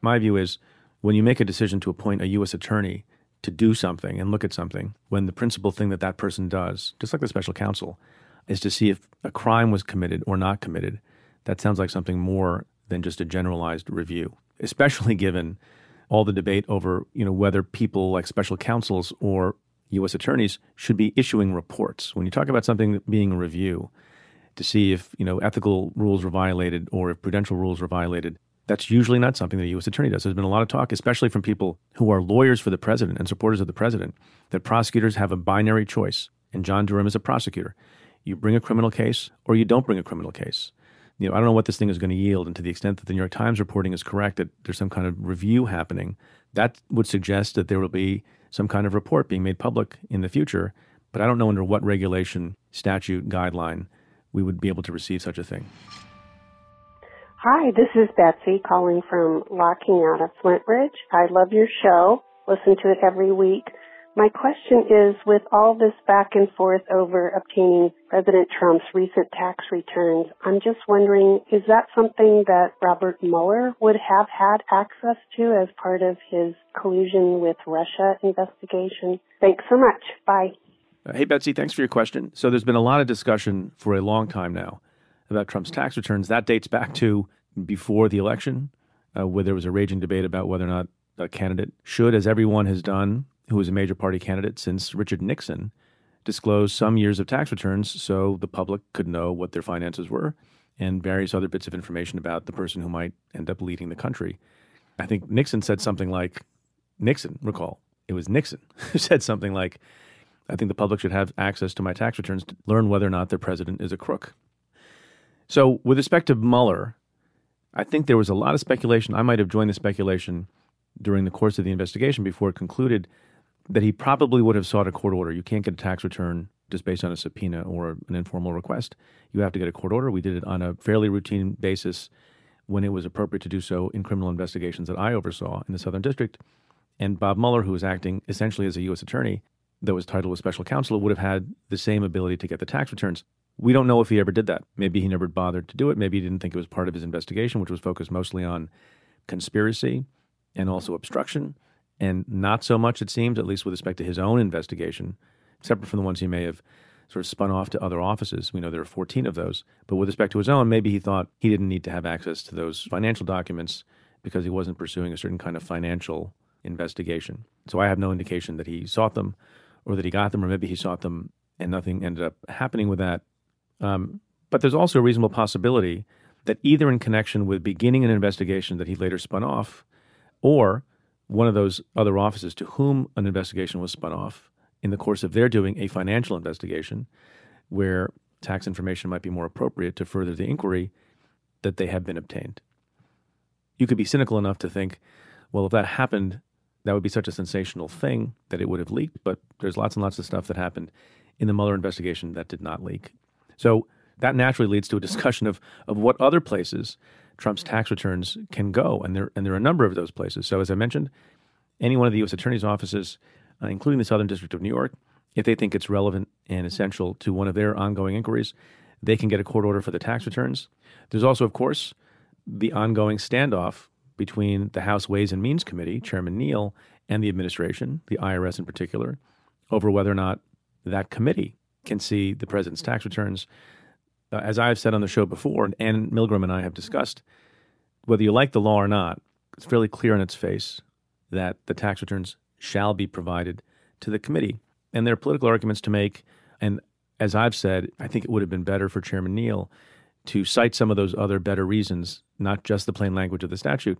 My 0.00 0.18
view 0.18 0.36
is 0.36 0.56
when 1.02 1.14
you 1.14 1.22
make 1.22 1.40
a 1.40 1.44
decision 1.44 1.80
to 1.80 1.90
appoint 1.90 2.22
a 2.22 2.28
U.S. 2.28 2.54
attorney 2.54 3.04
to 3.42 3.50
do 3.50 3.74
something 3.74 4.18
and 4.20 4.30
look 4.30 4.44
at 4.44 4.52
something, 4.52 4.94
when 5.08 5.26
the 5.26 5.32
principal 5.32 5.72
thing 5.72 5.90
that 5.90 6.00
that 6.00 6.16
person 6.16 6.48
does, 6.48 6.94
just 7.00 7.12
like 7.12 7.20
the 7.20 7.28
special 7.28 7.52
counsel, 7.52 7.98
is 8.48 8.60
to 8.60 8.70
see 8.70 8.88
if 8.88 9.08
a 9.24 9.30
crime 9.30 9.70
was 9.70 9.82
committed 9.82 10.22
or 10.26 10.36
not 10.36 10.60
committed, 10.60 11.00
that 11.44 11.60
sounds 11.60 11.78
like 11.78 11.90
something 11.90 12.18
more 12.18 12.66
than 12.88 13.02
just 13.02 13.20
a 13.20 13.24
generalized 13.24 13.90
review, 13.90 14.36
especially 14.60 15.14
given 15.26 15.58
all 16.08 16.24
the 16.24 16.32
debate 16.32 16.64
over 16.68 17.06
you 17.14 17.24
know 17.24 17.32
whether 17.32 17.62
people 17.62 18.10
like 18.10 18.26
special 18.26 18.56
counsels 18.56 19.12
or 19.18 19.56
U.S. 19.90 20.14
attorneys 20.14 20.58
should 20.76 20.96
be 20.96 21.12
issuing 21.16 21.54
reports. 21.54 22.14
When 22.14 22.26
you 22.26 22.30
talk 22.30 22.48
about 22.48 22.64
something 22.64 23.00
being 23.08 23.32
a 23.32 23.36
review 23.36 23.90
to 24.56 24.64
see 24.64 24.92
if 24.92 25.14
you 25.18 25.24
know 25.24 25.38
ethical 25.38 25.92
rules 25.96 26.22
were 26.22 26.30
violated 26.30 26.88
or 26.92 27.10
if 27.10 27.22
prudential 27.22 27.56
rules 27.56 27.80
were 27.80 27.88
violated, 27.88 28.38
that's 28.66 28.90
usually 28.90 29.18
not 29.18 29.36
something 29.36 29.60
a 29.60 29.64
U.S. 29.64 29.86
attorney 29.86 30.08
does. 30.08 30.22
There's 30.22 30.34
been 30.34 30.44
a 30.44 30.48
lot 30.48 30.62
of 30.62 30.68
talk, 30.68 30.92
especially 30.92 31.28
from 31.28 31.42
people 31.42 31.78
who 31.94 32.10
are 32.10 32.22
lawyers 32.22 32.60
for 32.60 32.70
the 32.70 32.78
president 32.78 33.18
and 33.18 33.28
supporters 33.28 33.60
of 33.60 33.66
the 33.66 33.72
president, 33.72 34.14
that 34.50 34.60
prosecutors 34.60 35.16
have 35.16 35.32
a 35.32 35.36
binary 35.36 35.84
choice. 35.84 36.28
And 36.52 36.64
John 36.64 36.86
Durham 36.86 37.06
is 37.06 37.14
a 37.14 37.20
prosecutor. 37.20 37.74
You 38.24 38.36
bring 38.36 38.54
a 38.54 38.60
criminal 38.60 38.90
case 38.90 39.30
or 39.44 39.56
you 39.56 39.64
don't 39.64 39.86
bring 39.86 39.98
a 39.98 40.02
criminal 40.02 40.30
case. 40.30 40.70
You 41.18 41.28
know, 41.28 41.34
I 41.34 41.38
don't 41.38 41.46
know 41.46 41.52
what 41.52 41.66
this 41.66 41.76
thing 41.76 41.88
is 41.88 41.98
going 41.98 42.10
to 42.10 42.16
yield, 42.16 42.46
and 42.46 42.56
to 42.56 42.62
the 42.62 42.70
extent 42.70 42.98
that 42.98 43.06
the 43.06 43.12
New 43.12 43.18
York 43.18 43.30
Times 43.30 43.60
reporting 43.60 43.92
is 43.92 44.02
correct 44.02 44.36
that 44.36 44.48
there's 44.64 44.78
some 44.78 44.90
kind 44.90 45.06
of 45.06 45.14
review 45.24 45.66
happening, 45.66 46.16
that 46.54 46.78
would 46.90 47.06
suggest 47.06 47.54
that 47.54 47.68
there 47.68 47.78
will 47.78 47.88
be 47.88 48.24
some 48.50 48.66
kind 48.66 48.86
of 48.86 48.94
report 48.94 49.28
being 49.28 49.42
made 49.42 49.58
public 49.58 49.98
in 50.10 50.20
the 50.20 50.28
future. 50.28 50.74
But 51.12 51.22
I 51.22 51.26
don't 51.26 51.38
know 51.38 51.48
under 51.48 51.62
what 51.62 51.84
regulation, 51.84 52.56
statute, 52.70 53.28
guideline 53.28 53.86
we 54.32 54.42
would 54.42 54.60
be 54.60 54.68
able 54.68 54.82
to 54.82 54.92
receive 54.92 55.22
such 55.22 55.38
a 55.38 55.44
thing. 55.44 55.66
Hi, 57.44 57.72
this 57.72 57.88
is 57.96 58.08
Betsy 58.16 58.60
calling 58.60 59.00
from 59.10 59.42
La 59.50 59.74
Cañada 59.74 60.30
Flintridge. 60.40 60.94
I 61.10 61.26
love 61.28 61.52
your 61.52 61.66
show. 61.82 62.22
Listen 62.46 62.76
to 62.80 62.92
it 62.92 62.98
every 63.02 63.32
week. 63.32 63.64
My 64.14 64.28
question 64.28 64.84
is 64.88 65.16
with 65.26 65.42
all 65.50 65.74
this 65.74 65.94
back 66.06 66.36
and 66.36 66.46
forth 66.56 66.82
over 66.88 67.30
obtaining 67.30 67.90
President 68.08 68.46
Trump's 68.56 68.84
recent 68.94 69.26
tax 69.32 69.64
returns, 69.72 70.26
I'm 70.44 70.60
just 70.60 70.78
wondering, 70.86 71.40
is 71.50 71.62
that 71.66 71.86
something 71.96 72.44
that 72.46 72.74
Robert 72.80 73.20
Mueller 73.20 73.74
would 73.80 73.96
have 73.96 74.28
had 74.28 74.58
access 74.70 75.20
to 75.36 75.58
as 75.60 75.68
part 75.82 76.00
of 76.02 76.18
his 76.30 76.54
collusion 76.80 77.40
with 77.40 77.56
Russia 77.66 78.14
investigation? 78.22 79.18
Thanks 79.40 79.64
so 79.68 79.76
much. 79.76 80.04
Bye. 80.24 80.52
Uh, 81.04 81.14
hey, 81.14 81.24
Betsy, 81.24 81.52
thanks 81.52 81.72
for 81.72 81.80
your 81.80 81.88
question. 81.88 82.30
So 82.34 82.50
there's 82.50 82.62
been 82.62 82.76
a 82.76 82.80
lot 82.80 83.00
of 83.00 83.08
discussion 83.08 83.72
for 83.78 83.96
a 83.96 84.00
long 84.00 84.28
time 84.28 84.52
now 84.52 84.80
about 85.32 85.48
Trump's 85.48 85.70
tax 85.70 85.96
returns. 85.96 86.28
That 86.28 86.46
dates 86.46 86.66
back 86.68 86.94
to 86.94 87.28
before 87.64 88.08
the 88.08 88.18
election, 88.18 88.70
uh, 89.18 89.26
where 89.26 89.44
there 89.44 89.54
was 89.54 89.64
a 89.64 89.70
raging 89.70 90.00
debate 90.00 90.24
about 90.24 90.48
whether 90.48 90.64
or 90.64 90.68
not 90.68 90.88
a 91.18 91.28
candidate 91.28 91.72
should, 91.82 92.14
as 92.14 92.26
everyone 92.26 92.66
has 92.66 92.82
done, 92.82 93.26
who 93.48 93.56
was 93.56 93.68
a 93.68 93.72
major 93.72 93.94
party 93.94 94.18
candidate 94.18 94.58
since 94.58 94.94
Richard 94.94 95.20
Nixon, 95.20 95.72
disclose 96.24 96.72
some 96.72 96.96
years 96.96 97.18
of 97.18 97.26
tax 97.26 97.50
returns 97.50 98.00
so 98.00 98.38
the 98.40 98.48
public 98.48 98.80
could 98.92 99.08
know 99.08 99.32
what 99.32 99.52
their 99.52 99.62
finances 99.62 100.08
were 100.08 100.34
and 100.78 101.02
various 101.02 101.34
other 101.34 101.48
bits 101.48 101.66
of 101.66 101.74
information 101.74 102.18
about 102.18 102.46
the 102.46 102.52
person 102.52 102.82
who 102.82 102.88
might 102.88 103.12
end 103.34 103.50
up 103.50 103.60
leading 103.60 103.88
the 103.88 103.94
country. 103.94 104.38
I 104.98 105.06
think 105.06 105.30
Nixon 105.30 105.62
said 105.62 105.80
something 105.80 106.10
like, 106.10 106.42
Nixon, 106.98 107.38
recall, 107.42 107.80
it 108.08 108.12
was 108.14 108.28
Nixon 108.28 108.60
who 108.92 108.98
said 108.98 109.22
something 109.22 109.52
like, 109.52 109.78
I 110.48 110.56
think 110.56 110.68
the 110.68 110.74
public 110.74 111.00
should 111.00 111.12
have 111.12 111.32
access 111.38 111.74
to 111.74 111.82
my 111.82 111.92
tax 111.92 112.18
returns 112.18 112.44
to 112.44 112.56
learn 112.66 112.88
whether 112.88 113.06
or 113.06 113.10
not 113.10 113.28
their 113.28 113.38
president 113.38 113.80
is 113.80 113.92
a 113.92 113.96
crook. 113.96 114.34
So, 115.52 115.80
with 115.84 115.98
respect 115.98 116.28
to 116.28 116.34
Mueller, 116.34 116.96
I 117.74 117.84
think 117.84 118.06
there 118.06 118.16
was 118.16 118.30
a 118.30 118.34
lot 118.34 118.54
of 118.54 118.60
speculation. 118.60 119.14
I 119.14 119.20
might 119.20 119.38
have 119.38 119.48
joined 119.48 119.68
the 119.68 119.74
speculation 119.74 120.48
during 121.02 121.26
the 121.26 121.30
course 121.30 121.58
of 121.58 121.66
the 121.66 121.70
investigation 121.70 122.24
before 122.24 122.48
it 122.48 122.54
concluded 122.54 123.06
that 123.68 123.82
he 123.82 123.92
probably 123.92 124.40
would 124.40 124.56
have 124.56 124.66
sought 124.66 124.88
a 124.88 124.92
court 124.92 125.12
order. 125.12 125.30
You 125.30 125.42
can't 125.42 125.62
get 125.62 125.74
a 125.74 125.76
tax 125.76 126.04
return 126.04 126.48
just 126.70 126.86
based 126.86 127.04
on 127.04 127.12
a 127.12 127.18
subpoena 127.18 127.60
or 127.64 127.98
an 128.08 128.14
informal 128.14 128.54
request. 128.54 128.96
You 129.32 129.42
have 129.42 129.52
to 129.52 129.58
get 129.58 129.68
a 129.68 129.72
court 129.72 129.92
order. 129.92 130.10
We 130.10 130.22
did 130.22 130.38
it 130.38 130.44
on 130.44 130.62
a 130.62 130.72
fairly 130.76 131.10
routine 131.10 131.50
basis 131.60 132.08
when 132.64 132.82
it 132.82 132.94
was 132.94 133.04
appropriate 133.04 133.42
to 133.42 133.50
do 133.50 133.60
so 133.60 133.90
in 133.90 134.02
criminal 134.02 134.30
investigations 134.30 134.88
that 134.88 134.98
I 134.98 135.12
oversaw 135.12 135.64
in 135.68 135.74
the 135.74 135.78
Southern 135.78 136.00
District. 136.00 136.38
And 136.98 137.20
Bob 137.20 137.36
Mueller, 137.36 137.64
who 137.64 137.72
was 137.72 137.84
acting 137.84 138.22
essentially 138.26 138.66
as 138.66 138.78
a 138.78 138.82
U.S. 138.84 139.02
attorney, 139.02 139.42
though 139.82 139.96
his 139.96 140.06
title 140.06 140.30
was 140.30 140.38
special 140.38 140.64
counsel, 140.64 140.98
would 141.02 141.10
have 141.10 141.18
had 141.18 141.54
the 141.68 141.76
same 141.76 142.02
ability 142.02 142.38
to 142.38 142.48
get 142.48 142.58
the 142.58 142.64
tax 142.64 142.90
returns. 142.90 143.24
We 143.62 143.72
don't 143.72 143.86
know 143.86 144.00
if 144.00 144.08
he 144.08 144.18
ever 144.18 144.32
did 144.32 144.48
that. 144.48 144.64
Maybe 144.76 145.00
he 145.00 145.06
never 145.06 145.28
bothered 145.28 145.68
to 145.68 145.76
do 145.76 145.90
it. 145.90 145.96
Maybe 145.96 146.18
he 146.18 146.22
didn't 146.22 146.40
think 146.40 146.52
it 146.52 146.58
was 146.58 146.66
part 146.66 146.88
of 146.88 146.94
his 146.94 147.04
investigation, 147.04 147.60
which 147.60 147.70
was 147.70 147.78
focused 147.78 148.10
mostly 148.10 148.42
on 148.42 148.68
conspiracy 149.28 150.04
and 150.56 150.68
also 150.68 150.94
obstruction, 150.94 151.56
and 152.00 152.24
not 152.26 152.64
so 152.64 152.76
much, 152.76 153.00
it 153.00 153.08
seems, 153.08 153.38
at 153.38 153.46
least 153.46 153.64
with 153.64 153.72
respect 153.72 153.98
to 153.98 154.04
his 154.04 154.18
own 154.18 154.40
investigation, 154.40 155.16
separate 155.62 155.86
from 155.86 155.98
the 155.98 156.04
ones 156.04 156.18
he 156.18 156.26
may 156.26 156.42
have 156.42 156.60
sort 157.06 157.24
of 157.24 157.28
spun 157.28 157.52
off 157.52 157.70
to 157.70 157.80
other 157.80 158.00
offices. 158.00 158.52
We 158.52 158.58
know 158.58 158.68
there 158.68 158.80
are 158.80 158.84
14 158.84 159.26
of 159.26 159.36
those. 159.36 159.62
But 159.86 159.94
with 159.94 160.08
respect 160.08 160.32
to 160.32 160.38
his 160.38 160.48
own, 160.48 160.68
maybe 160.68 160.90
he 160.90 160.98
thought 160.98 161.28
he 161.38 161.48
didn't 161.48 161.68
need 161.68 161.84
to 161.84 161.92
have 161.92 162.04
access 162.04 162.42
to 162.44 162.56
those 162.56 162.82
financial 162.90 163.24
documents 163.24 163.84
because 164.24 164.42
he 164.42 164.50
wasn't 164.50 164.76
pursuing 164.76 165.12
a 165.12 165.16
certain 165.16 165.38
kind 165.38 165.56
of 165.56 165.62
financial 165.62 166.34
investigation. 166.64 167.44
So 167.68 167.78
I 167.78 167.86
have 167.86 167.98
no 167.98 168.10
indication 168.10 168.56
that 168.56 168.66
he 168.66 168.86
sought 168.86 169.14
them 169.14 169.36
or 169.84 169.94
that 169.94 170.04
he 170.04 170.10
got 170.10 170.32
them, 170.32 170.44
or 170.44 170.48
maybe 170.48 170.66
he 170.66 170.74
sought 170.74 171.02
them 171.02 171.30
and 171.60 171.70
nothing 171.70 172.04
ended 172.04 172.24
up 172.24 172.34
happening 172.48 172.88
with 172.88 172.98
that. 172.98 173.20
Um, 173.82 174.20
but 174.50 174.60
there's 174.60 174.74
also 174.74 174.98
a 174.98 175.02
reasonable 175.02 175.28
possibility 175.28 176.06
that 176.44 176.58
either 176.62 176.88
in 176.88 176.98
connection 176.98 177.46
with 177.46 177.62
beginning 177.62 178.04
an 178.04 178.10
investigation 178.10 178.78
that 178.78 178.88
he 178.88 178.94
later 178.94 179.18
spun 179.18 179.44
off, 179.44 179.84
or 180.40 180.84
one 181.26 181.46
of 181.46 181.54
those 181.54 181.80
other 181.94 182.18
offices 182.18 182.54
to 182.54 182.64
whom 182.64 183.08
an 183.16 183.26
investigation 183.26 183.80
was 183.80 183.92
spun 183.92 184.12
off 184.12 184.50
in 184.82 184.90
the 184.90 184.96
course 184.96 185.22
of 185.22 185.32
their 185.32 185.48
doing 185.48 185.78
a 185.78 185.86
financial 185.86 186.36
investigation 186.36 187.06
where 187.68 188.10
tax 188.40 188.66
information 188.66 189.08
might 189.08 189.22
be 189.22 189.30
more 189.30 189.46
appropriate 189.46 189.96
to 189.96 190.04
further 190.04 190.34
the 190.34 190.48
inquiry 190.48 190.90
that 191.62 191.76
they 191.76 191.86
have 191.86 192.04
been 192.04 192.16
obtained. 192.16 192.60
You 193.78 193.86
could 193.86 193.96
be 193.96 194.04
cynical 194.04 194.36
enough 194.36 194.58
to 194.58 194.68
think, 194.70 194.98
well, 195.52 195.64
if 195.64 195.72
that 195.72 195.86
happened, 195.86 196.40
that 196.84 196.92
would 196.92 197.02
be 197.02 197.08
such 197.08 197.28
a 197.28 197.32
sensational 197.32 197.88
thing 197.88 198.34
that 198.48 198.60
it 198.60 198.68
would 198.68 198.80
have 198.80 198.90
leaked, 198.90 199.18
but 199.22 199.38
there's 199.60 199.76
lots 199.76 199.94
and 199.94 200.02
lots 200.02 200.18
of 200.18 200.26
stuff 200.26 200.48
that 200.48 200.56
happened 200.56 200.90
in 201.38 201.46
the 201.46 201.54
Mueller 201.54 201.74
investigation 201.74 202.32
that 202.34 202.48
did 202.48 202.60
not 202.60 202.82
leak. 202.82 203.12
So 203.62 203.86
that 204.18 204.34
naturally 204.34 204.68
leads 204.68 204.88
to 204.88 204.96
a 204.96 205.00
discussion 205.00 205.46
of, 205.46 205.60
of 205.86 205.96
what 205.96 206.20
other 206.20 206.40
places 206.40 206.96
Trump's 207.38 207.62
tax 207.62 207.90
returns 207.90 208.36
can 208.50 208.72
go. 208.72 209.00
And 209.04 209.14
there, 209.14 209.30
and 209.36 209.46
there 209.46 209.52
are 209.52 209.56
a 209.56 209.60
number 209.60 209.84
of 209.84 209.94
those 209.94 210.10
places. 210.10 210.46
So, 210.48 210.60
as 210.60 210.70
I 210.70 210.74
mentioned, 210.74 211.10
any 211.80 211.96
one 211.96 212.08
of 212.08 212.12
the 212.12 212.18
U.S. 212.18 212.32
Attorney's 212.32 212.64
offices, 212.64 213.18
uh, 213.62 213.68
including 213.68 213.98
the 213.98 214.04
Southern 214.04 214.26
District 214.26 214.52
of 214.52 214.60
New 214.60 214.68
York, 214.68 214.92
if 215.36 215.46
they 215.46 215.54
think 215.54 215.74
it's 215.74 215.88
relevant 215.88 216.28
and 216.48 216.66
essential 216.66 217.14
to 217.14 217.32
one 217.32 217.48
of 217.48 217.54
their 217.54 217.76
ongoing 217.76 218.16
inquiries, 218.16 218.52
they 219.00 219.16
can 219.16 219.28
get 219.28 219.40
a 219.40 219.44
court 219.44 219.64
order 219.64 219.80
for 219.80 219.92
the 219.92 219.98
tax 219.98 220.26
returns. 220.26 220.68
There's 221.10 221.24
also, 221.24 221.44
of 221.44 221.52
course, 221.52 221.94
the 222.46 222.72
ongoing 222.72 223.18
standoff 223.18 223.86
between 224.16 224.70
the 224.72 224.82
House 224.82 225.08
Ways 225.08 225.32
and 225.32 225.40
Means 225.40 225.64
Committee, 225.64 226.00
Chairman 226.00 226.36
Neal, 226.36 226.74
and 227.08 227.22
the 227.22 227.28
administration, 227.28 228.02
the 228.08 228.18
IRS 228.18 228.58
in 228.58 228.64
particular, 228.64 229.18
over 229.70 229.90
whether 229.90 230.10
or 230.10 230.16
not 230.16 230.40
that 230.84 231.10
committee 231.10 231.56
can 231.84 231.98
see 231.98 232.32
the 232.32 232.46
president's 232.46 232.82
tax 232.82 233.04
returns. 233.04 233.46
Uh, 234.30 234.36
as 234.36 234.58
I've 234.58 234.78
said 234.78 234.94
on 234.94 235.00
the 235.00 235.08
show 235.08 235.26
before, 235.26 235.70
Anne 235.78 236.10
Milgram 236.10 236.42
and 236.42 236.52
I 236.52 236.62
have 236.62 236.74
discussed, 236.74 237.22
whether 238.04 238.22
you 238.22 238.32
like 238.32 238.52
the 238.52 238.60
law 238.60 238.76
or 238.76 238.88
not, 238.88 239.20
it's 239.56 239.66
fairly 239.66 239.88
clear 239.88 240.14
on 240.14 240.20
its 240.20 240.34
face 240.34 240.80
that 241.30 241.56
the 241.66 241.74
tax 241.74 242.00
returns 242.00 242.36
shall 242.58 242.94
be 242.94 243.06
provided 243.06 243.62
to 244.00 244.10
the 244.10 244.18
committee. 244.18 244.58
And 244.92 245.06
there 245.06 245.14
are 245.14 245.16
political 245.16 245.48
arguments 245.48 245.80
to 245.82 245.90
make. 245.90 246.22
And 246.60 246.80
as 247.20 247.34
I've 247.34 247.54
said, 247.54 247.90
I 247.98 248.08
think 248.08 248.24
it 248.24 248.30
would 248.30 248.42
have 248.42 248.50
been 248.50 248.64
better 248.64 248.88
for 248.88 249.00
Chairman 249.00 249.34
Neal 249.34 249.70
to 250.26 250.44
cite 250.44 250.74
some 250.74 250.90
of 250.90 250.96
those 250.96 251.14
other 251.14 251.38
better 251.38 251.66
reasons, 251.66 252.22
not 252.38 252.64
just 252.64 252.86
the 252.86 252.92
plain 252.92 253.14
language 253.14 253.42
of 253.42 253.50
the 253.50 253.56
statute, 253.56 253.98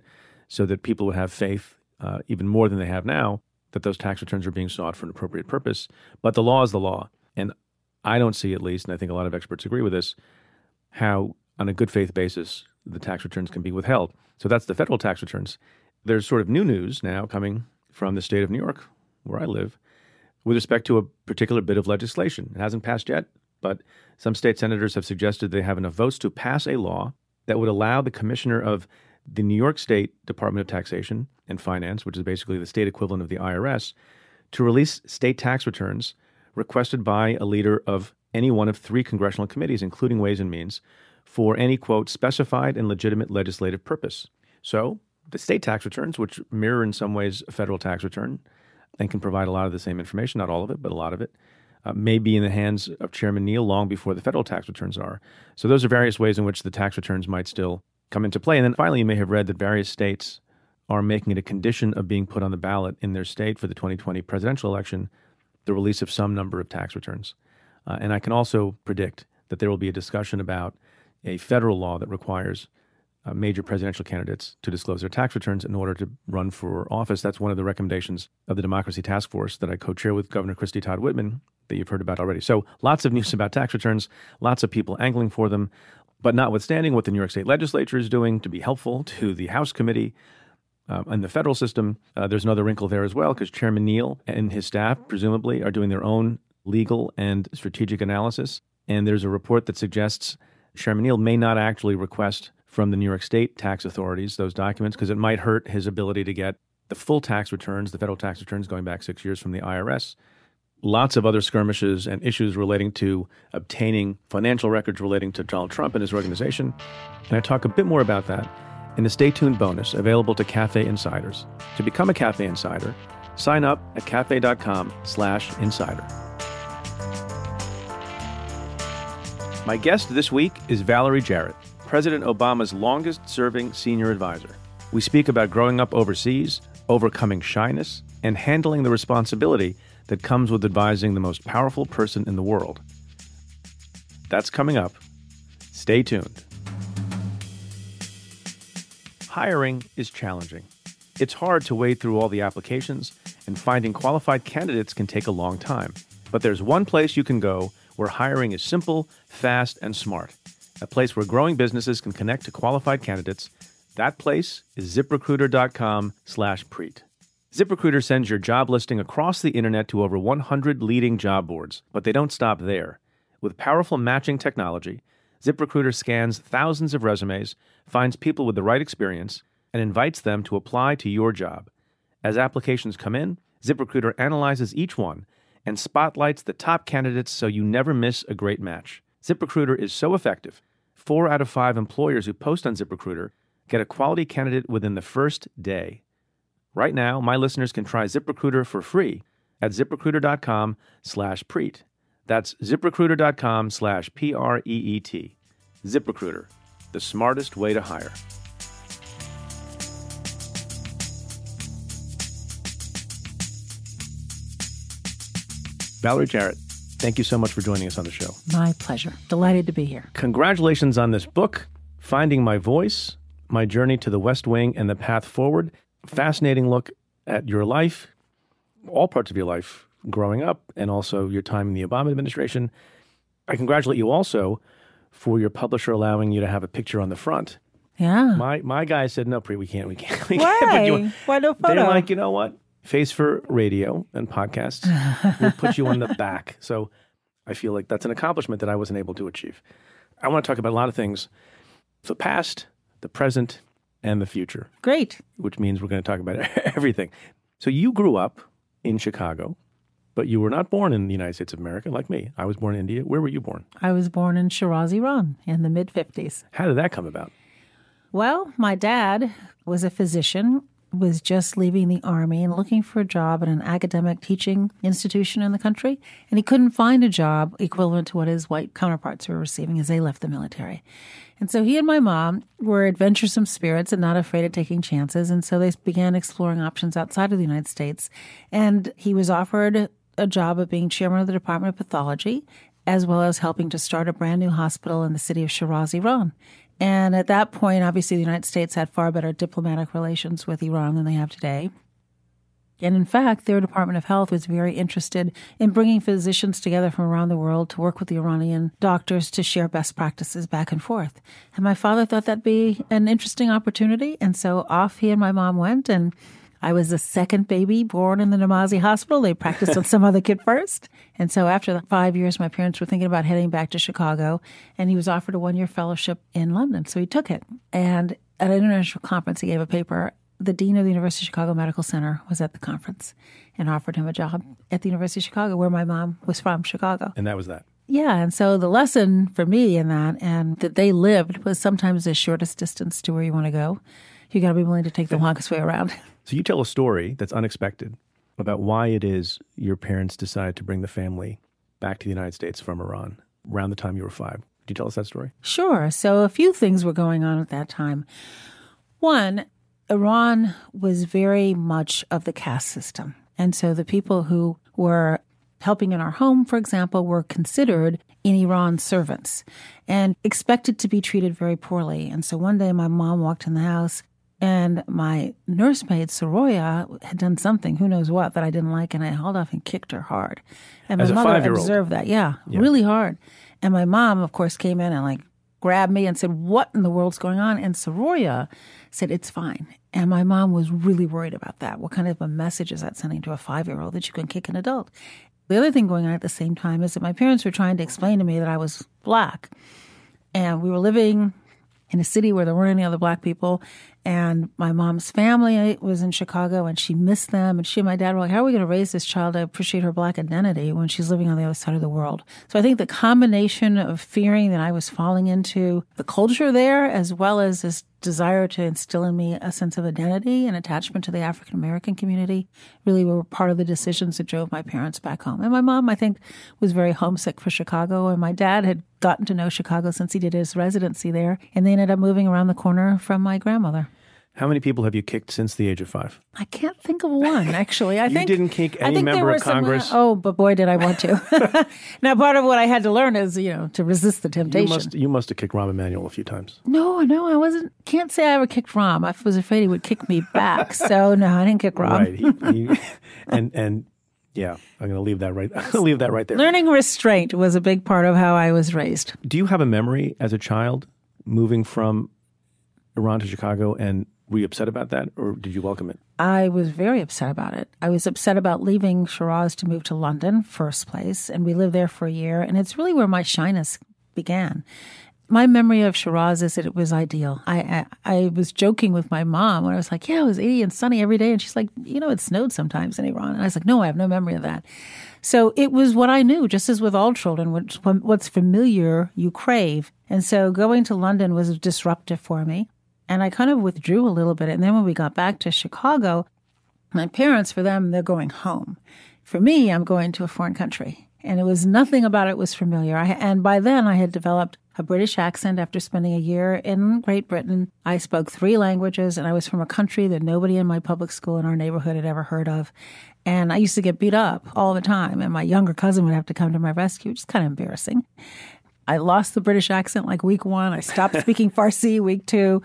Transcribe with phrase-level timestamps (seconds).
[0.48, 3.40] so that people would have faith, uh, even more than they have now,
[3.72, 5.88] that those tax returns are being sought for an appropriate purpose.
[6.20, 7.08] But the law is the law.
[7.34, 7.52] And
[8.04, 10.14] I don't see, at least, and I think a lot of experts agree with this,
[10.90, 14.12] how on a good faith basis the tax returns can be withheld.
[14.38, 15.58] So that's the federal tax returns.
[16.04, 18.88] There's sort of new news now coming from the state of New York,
[19.22, 19.78] where I live,
[20.44, 22.52] with respect to a particular bit of legislation.
[22.54, 23.26] It hasn't passed yet,
[23.60, 23.82] but
[24.18, 27.12] some state senators have suggested they have enough votes to pass a law
[27.46, 28.88] that would allow the commissioner of
[29.32, 33.22] the New York State Department of Taxation and Finance, which is basically the state equivalent
[33.22, 33.94] of the IRS,
[34.50, 36.14] to release state tax returns
[36.54, 40.80] requested by a leader of any one of three congressional committees, including Ways and Means,
[41.24, 44.28] for any, quote, specified and legitimate legislative purpose.
[44.62, 48.40] So, the state tax returns, which mirror in some ways a federal tax return
[48.98, 50.96] and can provide a lot of the same information, not all of it, but a
[50.96, 51.34] lot of it,
[51.84, 54.98] uh, may be in the hands of Chairman Neal long before the federal tax returns
[54.98, 55.20] are.
[55.56, 58.58] So those are various ways in which the tax returns might still come into play.
[58.58, 60.40] And then finally, you may have read that various states
[60.88, 63.66] are making it a condition of being put on the ballot in their state for
[63.66, 65.08] the 2020 presidential election
[65.64, 67.34] the release of some number of tax returns.
[67.86, 70.74] Uh, and I can also predict that there will be a discussion about
[71.24, 72.68] a federal law that requires
[73.24, 77.22] uh, major presidential candidates to disclose their tax returns in order to run for office.
[77.22, 80.30] That's one of the recommendations of the Democracy Task Force that I co chair with
[80.30, 82.40] Governor Christie Todd Whitman that you've heard about already.
[82.40, 84.08] So lots of news about tax returns,
[84.40, 85.70] lots of people angling for them.
[86.20, 89.48] But notwithstanding what the New York State legislature is doing to be helpful to the
[89.48, 90.14] House committee
[90.88, 94.18] um, and the federal system, uh, there's another wrinkle there as well because Chairman Neal
[94.26, 98.60] and his staff, presumably, are doing their own legal and strategic analysis.
[98.88, 100.36] And there's a report that suggests
[100.76, 104.96] Chairman Neal may not actually request from the New York State tax authorities those documents
[104.96, 106.56] because it might hurt his ability to get
[106.88, 110.16] the full tax returns, the federal tax returns going back six years from the IRS.
[110.82, 115.94] Lots of other skirmishes and issues relating to obtaining financial records relating to Donald Trump
[115.94, 116.74] and his organization.
[117.28, 118.48] And I talk a bit more about that
[118.96, 121.46] in the Stay Tuned bonus available to Cafe Insiders.
[121.76, 122.94] To become a Cafe Insider,
[123.36, 126.06] sign up at cafe.com slash insider.
[129.66, 131.54] My guest this week is Valerie Jarrett,
[131.86, 134.56] President Obama's longest serving senior advisor.
[134.92, 139.76] We speak about growing up overseas, overcoming shyness, and handling the responsibility
[140.08, 142.80] that comes with advising the most powerful person in the world.
[144.28, 144.92] That's coming up.
[145.70, 146.44] Stay tuned.
[149.32, 150.64] Hiring is challenging.
[151.18, 153.14] It's hard to wade through all the applications,
[153.46, 155.94] and finding qualified candidates can take a long time.
[156.30, 160.34] But there's one place you can go where hiring is simple, fast, and smart.
[160.82, 163.48] A place where growing businesses can connect to qualified candidates.
[163.96, 166.98] That place is ziprecruiter.com slash preet.
[167.54, 172.04] ZipRecruiter sends your job listing across the internet to over 100 leading job boards, but
[172.04, 173.00] they don't stop there.
[173.40, 175.00] With powerful matching technology,
[175.42, 180.56] ZipRecruiter scans thousands of resumes, finds people with the right experience, and invites them to
[180.56, 181.68] apply to your job.
[182.22, 185.26] As applications come in, ZipRecruiter analyzes each one
[185.66, 189.02] and spotlights the top candidates so you never miss a great match.
[189.22, 190.62] ZipRecruiter is so effective.
[190.94, 193.30] Four out of five employers who post on ZipRecruiter
[193.68, 196.02] get a quality candidate within the first day.
[196.74, 199.22] Right now, my listeners can try ZipRecruiter for free
[199.60, 201.82] at ziprecruiter.com slash preet.
[202.32, 205.36] That's ziprecruiter.com slash P R E E T.
[205.84, 206.46] ZipRecruiter,
[206.92, 208.10] the smartest way to hire.
[216.00, 216.56] Valerie Jarrett,
[217.00, 218.30] thank you so much for joining us on the show.
[218.50, 219.12] My pleasure.
[219.28, 220.08] Delighted to be here.
[220.14, 221.68] Congratulations on this book,
[221.98, 223.18] Finding My Voice
[223.50, 225.70] My Journey to the West Wing and the Path Forward.
[226.06, 226.88] Fascinating look
[227.26, 228.06] at your life,
[228.88, 232.70] all parts of your life growing up, and also your time in the Obama administration.
[233.48, 234.60] I congratulate you also
[235.10, 237.58] for your publisher allowing you to have a picture on the front.
[237.98, 238.34] Yeah.
[238.36, 240.58] My my guy said, no, Preet, we can't, we can't, we Why?
[240.60, 241.12] can't you.
[241.26, 241.74] Why no photo?
[241.74, 242.56] They're like, you know what?
[242.82, 244.86] Face for radio and podcasts.
[245.40, 246.56] we'll put you on the back.
[246.60, 246.90] So
[247.46, 249.62] I feel like that's an accomplishment that I wasn't able to achieve.
[250.22, 251.28] I want to talk about a lot of things
[252.04, 252.66] the past,
[253.00, 253.60] the present,
[254.02, 255.20] and the future, Great.
[255.36, 256.36] which means we're going to talk about
[256.76, 257.10] everything.
[257.58, 258.40] So you grew up
[258.84, 259.56] in Chicago,
[260.14, 262.30] but you were not born in the United States of America like me.
[262.36, 263.02] I was born in India.
[263.02, 263.64] Where were you born?
[263.80, 266.44] I was born in Shiraz, Iran in the mid 50s.
[266.52, 267.32] How did that come about?
[268.12, 269.32] Well, my dad
[269.64, 273.62] was a physician, was just leaving the army and looking for a job at an
[273.62, 275.98] academic teaching institution in the country.
[276.30, 279.88] And he couldn't find a job equivalent to what his white counterparts were receiving as
[279.88, 280.82] they left the military.
[281.40, 285.30] And so he and my mom were adventuresome spirits and not afraid of taking chances.
[285.30, 288.10] And so they began exploring options outside of the United States.
[288.52, 292.44] And he was offered a job of being chairman of the Department of Pathology,
[292.86, 295.94] as well as helping to start a brand new hospital in the city of Shiraz,
[295.94, 296.32] Iran.
[296.80, 300.96] And at that point, obviously, the United States had far better diplomatic relations with Iran
[300.96, 301.70] than they have today.
[302.80, 307.04] And in fact, their Department of Health was very interested in bringing physicians together from
[307.04, 310.82] around the world to work with the Iranian doctors to share best practices back and
[310.82, 311.20] forth.
[311.54, 314.16] And my father thought that'd be an interesting opportunity.
[314.20, 315.88] And so off he and my mom went.
[315.88, 316.12] And
[316.62, 319.20] I was the second baby born in the Namazi hospital.
[319.20, 320.88] They practiced on some other kid first.
[321.16, 324.40] And so after five years, my parents were thinking about heading back to Chicago.
[324.78, 326.86] And he was offered a one year fellowship in London.
[326.86, 327.42] So he took it.
[327.72, 331.26] And at an international conference, he gave a paper the dean of the University of
[331.26, 333.14] Chicago Medical Center was at the conference
[333.56, 336.64] and offered him a job at the University of Chicago, where my mom was from,
[336.64, 337.12] Chicago.
[337.16, 337.64] And that was that.
[337.86, 342.04] Yeah, and so the lesson for me in that and that they lived was sometimes
[342.04, 343.80] the shortest distance to where you want to go.
[344.30, 345.92] you got to be willing to take the longest way around.
[346.24, 347.96] So you tell a story that's unexpected
[348.38, 351.38] about why it is your parents decided to bring the family
[351.80, 354.42] back to the United States from Iran around the time you were five.
[354.66, 355.32] Could you tell us that story?
[355.40, 355.90] Sure.
[355.90, 358.04] So a few things were going on at that time.
[359.00, 359.46] One,
[359.90, 363.16] Iran was very much of the caste system.
[363.36, 365.20] And so the people who were
[365.60, 369.44] helping in our home, for example, were considered in Iran servants
[369.88, 372.08] and expected to be treated very poorly.
[372.08, 374.02] And so one day my mom walked in the house
[374.42, 379.04] and my nursemaid, Soroya, had done something, who knows what, that I didn't like, and
[379.04, 380.42] I hauled off and kicked her hard.
[380.88, 383.18] And my As a mother observed that, yeah, really hard.
[383.62, 385.20] And my mom, of course, came in and like
[385.60, 387.56] grabbed me and said, What in the world's going on?
[387.56, 388.48] And Soroya
[388.90, 389.68] said, It's fine.
[389.92, 391.78] And my mom was really worried about that.
[391.78, 394.12] What kind of a message is that sending to a five year old that you
[394.12, 394.90] can kick an adult?
[395.46, 397.76] The other thing going on at the same time is that my parents were trying
[397.76, 399.50] to explain to me that I was black.
[400.34, 401.32] And we were living
[401.92, 403.62] in a city where there weren't any other black people.
[404.04, 407.58] And my mom's family was in Chicago and she missed them.
[407.58, 409.34] And she and my dad were like, How are we going to raise this child
[409.34, 412.24] to appreciate her black identity when she's living on the other side of the world?
[412.48, 416.86] So I think the combination of fearing that I was falling into the culture there,
[416.86, 421.04] as well as this desire to instill in me a sense of identity and attachment
[421.04, 422.46] to the African American community,
[422.84, 425.40] really were part of the decisions that drove my parents back home.
[425.40, 426.18] And my mom, I think,
[426.60, 428.08] was very homesick for Chicago.
[428.08, 431.38] And my dad had gotten to know Chicago since he did his residency there.
[431.54, 433.88] And they ended up moving around the corner from my grandmother.
[434.34, 436.18] How many people have you kicked since the age of five?
[436.34, 438.00] I can't think of one actually.
[438.00, 439.90] I You think didn't kick I any think there member of some, uh, Congress?
[439.92, 441.66] oh, but boy, did I want to!
[442.02, 444.32] now, part of what I had to learn is, you know, to resist the You
[444.32, 444.68] temptation.
[444.70, 446.60] must you must have kicked Rahm Emanuel a few times.
[446.64, 447.72] No, no, I wasn't.
[447.84, 449.04] Can't say I ever kicked Rahm.
[449.06, 450.72] I was afraid he would kick me back.
[450.72, 451.90] so no, I didn't kick Rahm.
[451.90, 452.14] Right.
[452.14, 452.80] He, he,
[453.28, 453.84] and and
[454.34, 455.50] yeah, I'm going to leave that right.
[455.54, 456.38] I'm going to leave that right there.
[456.38, 459.12] Learning restraint was a big part of how I was raised.
[459.28, 460.86] Do you have a memory as a child
[461.26, 462.08] moving from
[462.96, 465.98] Iran to Chicago and were you upset about that or did you welcome it?
[466.18, 467.68] I was very upset about it.
[467.80, 471.74] I was upset about leaving Shiraz to move to London, first place, and we lived
[471.74, 472.40] there for a year.
[472.40, 473.78] And it's really where my shyness
[474.14, 474.64] began.
[475.28, 477.40] My memory of Shiraz is that it was ideal.
[477.46, 480.38] I, I I was joking with my mom when I was like, "Yeah, it was
[480.38, 483.30] 80 and sunny every day," and she's like, "You know, it snowed sometimes in Iran."
[483.30, 484.64] And I was like, "No, I have no memory of that."
[485.22, 487.52] So it was what I knew, just as with all children.
[487.52, 489.92] What's, what's familiar, you crave.
[490.10, 492.68] And so going to London was disruptive for me.
[493.08, 494.48] And I kind of withdrew a little bit.
[494.48, 496.26] And then when we got back to Chicago,
[496.92, 498.76] my parents, for them, they're going home.
[499.22, 501.08] For me, I'm going to a foreign country.
[501.24, 502.96] And it was nothing about it was familiar.
[502.96, 507.00] I, and by then, I had developed a British accent after spending a year in
[507.00, 507.70] Great Britain.
[507.84, 511.12] I spoke three languages, and I was from a country that nobody in my public
[511.12, 512.72] school in our neighborhood had ever heard of.
[513.24, 516.14] And I used to get beat up all the time, and my younger cousin would
[516.14, 518.04] have to come to my rescue, which is kind of embarrassing.
[518.88, 520.72] I lost the British accent like week one.
[520.72, 522.62] I stopped speaking Farsi week two.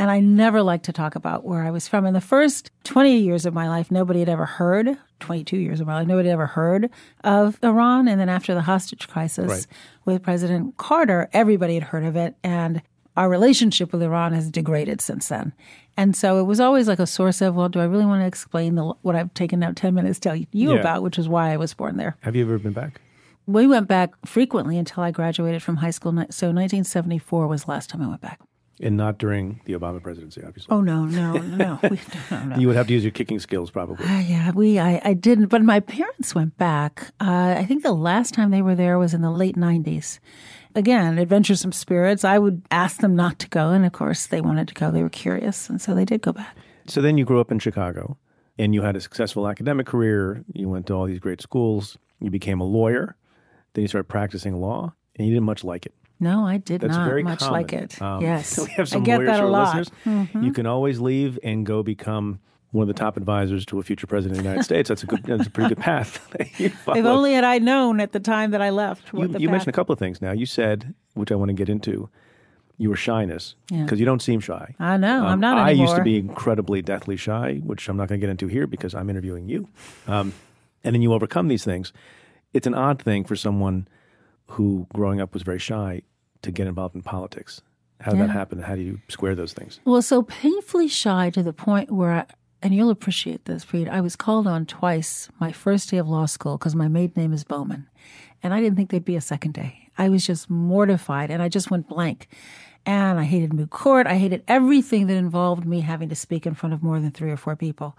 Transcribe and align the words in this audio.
And 0.00 0.12
I 0.12 0.20
never 0.20 0.62
liked 0.62 0.84
to 0.84 0.92
talk 0.92 1.16
about 1.16 1.44
where 1.44 1.64
I 1.64 1.72
was 1.72 1.88
from. 1.88 2.06
In 2.06 2.14
the 2.14 2.20
first 2.20 2.70
20 2.84 3.16
years 3.16 3.44
of 3.44 3.52
my 3.52 3.68
life, 3.68 3.90
nobody 3.90 4.20
had 4.20 4.28
ever 4.28 4.46
heard, 4.46 4.96
22 5.18 5.56
years 5.56 5.80
of 5.80 5.88
my 5.88 5.94
life, 5.94 6.06
nobody 6.06 6.28
had 6.28 6.34
ever 6.34 6.46
heard 6.46 6.88
of 7.24 7.58
Iran. 7.64 8.06
And 8.06 8.20
then 8.20 8.28
after 8.28 8.54
the 8.54 8.62
hostage 8.62 9.08
crisis 9.08 9.48
Right. 9.50 9.66
with 10.04 10.22
President 10.22 10.76
Carter, 10.76 11.28
everybody 11.32 11.74
had 11.74 11.82
heard 11.82 12.04
of 12.04 12.14
it. 12.14 12.36
And 12.44 12.80
our 13.16 13.28
relationship 13.28 13.92
with 13.92 14.00
Iran 14.00 14.32
has 14.34 14.48
degraded 14.52 15.00
since 15.00 15.26
then. 15.26 15.52
And 15.96 16.14
so 16.14 16.38
it 16.38 16.44
was 16.44 16.60
always 16.60 16.86
like 16.86 17.00
a 17.00 17.06
source 17.06 17.40
of, 17.40 17.56
well, 17.56 17.68
do 17.68 17.80
I 17.80 17.84
really 17.84 18.06
want 18.06 18.22
to 18.22 18.26
explain 18.26 18.76
the, 18.76 18.84
what 19.02 19.16
I've 19.16 19.34
taken 19.34 19.58
now 19.58 19.72
10 19.72 19.92
minutes 19.94 20.20
to 20.20 20.28
tell 20.28 20.36
you 20.36 20.46
Yeah. 20.74 20.74
about, 20.78 21.02
which 21.02 21.18
is 21.18 21.28
why 21.28 21.50
I 21.52 21.56
was 21.56 21.74
born 21.74 21.96
there 21.96 22.16
Have 22.20 22.36
you 22.36 22.44
ever 22.44 22.58
been 22.60 22.72
back? 22.72 23.00
We 23.48 23.66
went 23.66 23.88
back 23.88 24.14
frequently 24.26 24.76
until 24.76 25.02
I 25.02 25.10
graduated 25.10 25.62
from 25.62 25.76
high 25.76 25.90
school. 25.90 26.12
So 26.12 26.48
1974 26.48 27.46
was 27.48 27.64
the 27.64 27.70
last 27.70 27.88
time 27.88 28.02
I 28.02 28.08
went 28.08 28.20
back. 28.20 28.40
And 28.80 28.96
not 28.96 29.18
during 29.18 29.60
the 29.64 29.72
Obama 29.72 30.00
presidency, 30.00 30.40
obviously. 30.46 30.72
Oh 30.72 30.80
no, 30.80 31.04
no, 31.04 31.32
no, 31.38 31.80
we, 31.82 31.98
no, 32.30 32.44
no. 32.44 32.56
You 32.56 32.68
would 32.68 32.76
have 32.76 32.86
to 32.86 32.92
use 32.92 33.02
your 33.02 33.10
kicking 33.10 33.40
skills 33.40 33.70
probably. 33.70 34.06
Uh, 34.06 34.20
yeah, 34.20 34.52
we 34.52 34.78
I, 34.78 35.00
I 35.02 35.14
didn't, 35.14 35.46
but 35.46 35.62
my 35.62 35.80
parents 35.80 36.34
went 36.34 36.56
back. 36.58 37.08
Uh, 37.20 37.56
I 37.58 37.64
think 37.64 37.82
the 37.82 37.92
last 37.92 38.34
time 38.34 38.52
they 38.52 38.62
were 38.62 38.76
there 38.76 38.98
was 38.98 39.14
in 39.14 39.22
the 39.22 39.32
late 39.32 39.56
90s. 39.56 40.20
Again, 40.76 41.18
adventuresome 41.18 41.72
spirits. 41.72 42.22
I 42.22 42.38
would 42.38 42.62
ask 42.70 43.00
them 43.00 43.16
not 43.16 43.40
to 43.40 43.48
go, 43.48 43.70
and 43.70 43.84
of 43.84 43.92
course 43.92 44.26
they 44.26 44.40
wanted 44.40 44.68
to 44.68 44.74
go. 44.74 44.92
They 44.92 45.02
were 45.02 45.08
curious, 45.08 45.68
and 45.68 45.80
so 45.80 45.94
they 45.94 46.04
did 46.04 46.20
go 46.22 46.32
back. 46.32 46.54
So 46.86 47.00
then 47.00 47.18
you 47.18 47.24
grew 47.24 47.40
up 47.40 47.50
in 47.50 47.58
Chicago 47.58 48.16
and 48.58 48.74
you 48.74 48.82
had 48.82 48.94
a 48.96 49.00
successful 49.00 49.48
academic 49.48 49.86
career. 49.86 50.44
You 50.52 50.68
went 50.68 50.86
to 50.86 50.94
all 50.94 51.06
these 51.06 51.18
great 51.18 51.40
schools. 51.40 51.98
You 52.20 52.30
became 52.30 52.60
a 52.60 52.64
lawyer. 52.64 53.16
Then 53.78 53.82
you 53.82 53.88
started 53.88 54.08
practicing 54.08 54.60
law 54.60 54.92
and 55.14 55.28
you 55.28 55.32
didn't 55.32 55.46
much 55.46 55.62
like 55.62 55.86
it. 55.86 55.94
No, 56.18 56.44
I 56.44 56.56
did 56.56 56.80
That's 56.80 56.96
not 56.96 57.06
very 57.08 57.22
much 57.22 57.38
common. 57.38 57.52
like 57.52 57.72
it. 57.72 58.02
Um, 58.02 58.20
yes, 58.20 58.58
we 58.66 58.66
have 58.72 58.88
some 58.88 59.02
I 59.02 59.04
get 59.04 59.18
lawyers 59.18 59.28
that 59.28 59.44
a 59.44 59.46
lot. 59.46 59.76
Mm-hmm. 60.04 60.42
You 60.42 60.52
can 60.52 60.66
always 60.66 60.98
leave 60.98 61.38
and 61.44 61.64
go 61.64 61.84
become 61.84 62.40
one 62.72 62.82
of 62.82 62.88
the 62.88 63.00
top 63.00 63.16
advisors 63.16 63.64
to 63.66 63.78
a 63.78 63.84
future 63.84 64.08
president 64.08 64.36
of 64.36 64.42
the 64.42 64.48
United 64.48 64.64
States. 64.64 64.88
That's 64.88 65.04
a 65.04 65.06
good. 65.06 65.22
That's 65.22 65.46
a 65.46 65.50
pretty 65.50 65.68
good 65.76 65.78
path. 65.78 66.18
If 66.58 66.88
only 66.88 67.34
had 67.34 67.44
I 67.44 67.58
known 67.58 68.00
at 68.00 68.10
the 68.10 68.18
time 68.18 68.50
that 68.50 68.60
I 68.60 68.70
left. 68.70 69.12
What 69.12 69.30
you, 69.30 69.38
you 69.38 69.48
mentioned 69.48 69.68
a 69.68 69.72
couple 69.72 69.92
of 69.92 70.00
things. 70.00 70.20
Now 70.20 70.32
you 70.32 70.44
said, 70.44 70.92
which 71.14 71.30
I 71.30 71.36
want 71.36 71.50
to 71.50 71.54
get 71.54 71.68
into, 71.68 72.08
your 72.78 72.90
were 72.90 72.96
shyness 72.96 73.54
Yeah. 73.70 73.84
because 73.84 74.00
you 74.00 74.06
don't 74.06 74.20
seem 74.20 74.40
shy. 74.40 74.74
I 74.80 74.96
know. 74.96 75.24
I'm 75.24 75.34
Um, 75.34 75.40
not 75.40 75.56
I 75.58 75.70
used 75.70 75.94
to 75.94 76.02
be 76.02 76.16
incredibly 76.18 76.82
deathly 76.82 77.16
shy, 77.16 77.60
which 77.62 77.88
I'm 77.88 77.96
not 77.96 78.08
going 78.08 78.20
to 78.20 78.26
get 78.26 78.30
into 78.30 78.48
here 78.48 78.66
because 78.66 78.92
I'm 78.92 79.08
interviewing 79.08 79.48
you. 79.48 79.68
Um, 80.08 80.32
and 80.82 80.94
then 80.94 81.02
you 81.02 81.12
overcome 81.12 81.46
these 81.48 81.64
things. 81.64 81.92
It's 82.52 82.66
an 82.66 82.74
odd 82.74 83.00
thing 83.02 83.24
for 83.24 83.36
someone 83.36 83.88
who, 84.48 84.86
growing 84.94 85.20
up, 85.20 85.34
was 85.34 85.42
very 85.42 85.58
shy 85.58 86.02
to 86.42 86.50
get 86.50 86.66
involved 86.66 86.94
in 86.94 87.02
politics. 87.02 87.60
How 88.00 88.12
did 88.12 88.20
that 88.20 88.28
Yeah. 88.28 88.32
happen? 88.32 88.62
How 88.62 88.74
do 88.76 88.80
you 88.82 89.00
square 89.08 89.34
those 89.34 89.52
things? 89.52 89.80
Well, 89.84 90.02
so 90.02 90.22
painfully 90.22 90.88
shy 90.88 91.30
to 91.30 91.42
the 91.42 91.52
point 91.52 91.90
where, 91.90 92.12
I, 92.12 92.26
and 92.62 92.74
you'll 92.74 92.90
appreciate 92.90 93.44
this, 93.44 93.64
Preet, 93.64 93.88
I 93.88 94.00
was 94.00 94.16
called 94.16 94.46
on 94.46 94.66
twice 94.66 95.28
my 95.40 95.52
first 95.52 95.90
day 95.90 95.98
of 95.98 96.08
law 96.08 96.26
school 96.26 96.56
because 96.56 96.74
my 96.74 96.88
maiden 96.88 97.14
name 97.22 97.32
is 97.32 97.44
Bowman. 97.44 97.88
And 98.42 98.54
I 98.54 98.60
didn't 98.60 98.76
think 98.76 98.90
there'd 98.90 99.04
be 99.04 99.16
a 99.16 99.20
second 99.20 99.52
day. 99.54 99.90
I 99.98 100.08
was 100.08 100.24
just 100.24 100.48
mortified 100.48 101.30
and 101.30 101.42
I 101.42 101.48
just 101.48 101.70
went 101.72 101.88
blank. 101.88 102.28
And 102.86 103.18
I 103.18 103.24
hated 103.24 103.52
moot 103.52 103.70
court. 103.70 104.06
I 104.06 104.16
hated 104.16 104.44
everything 104.48 105.08
that 105.08 105.16
involved 105.16 105.66
me 105.66 105.80
having 105.80 106.08
to 106.08 106.14
speak 106.14 106.46
in 106.46 106.54
front 106.54 106.72
of 106.72 106.82
more 106.82 107.00
than 107.00 107.10
three 107.10 107.30
or 107.32 107.36
four 107.36 107.56
people. 107.56 107.96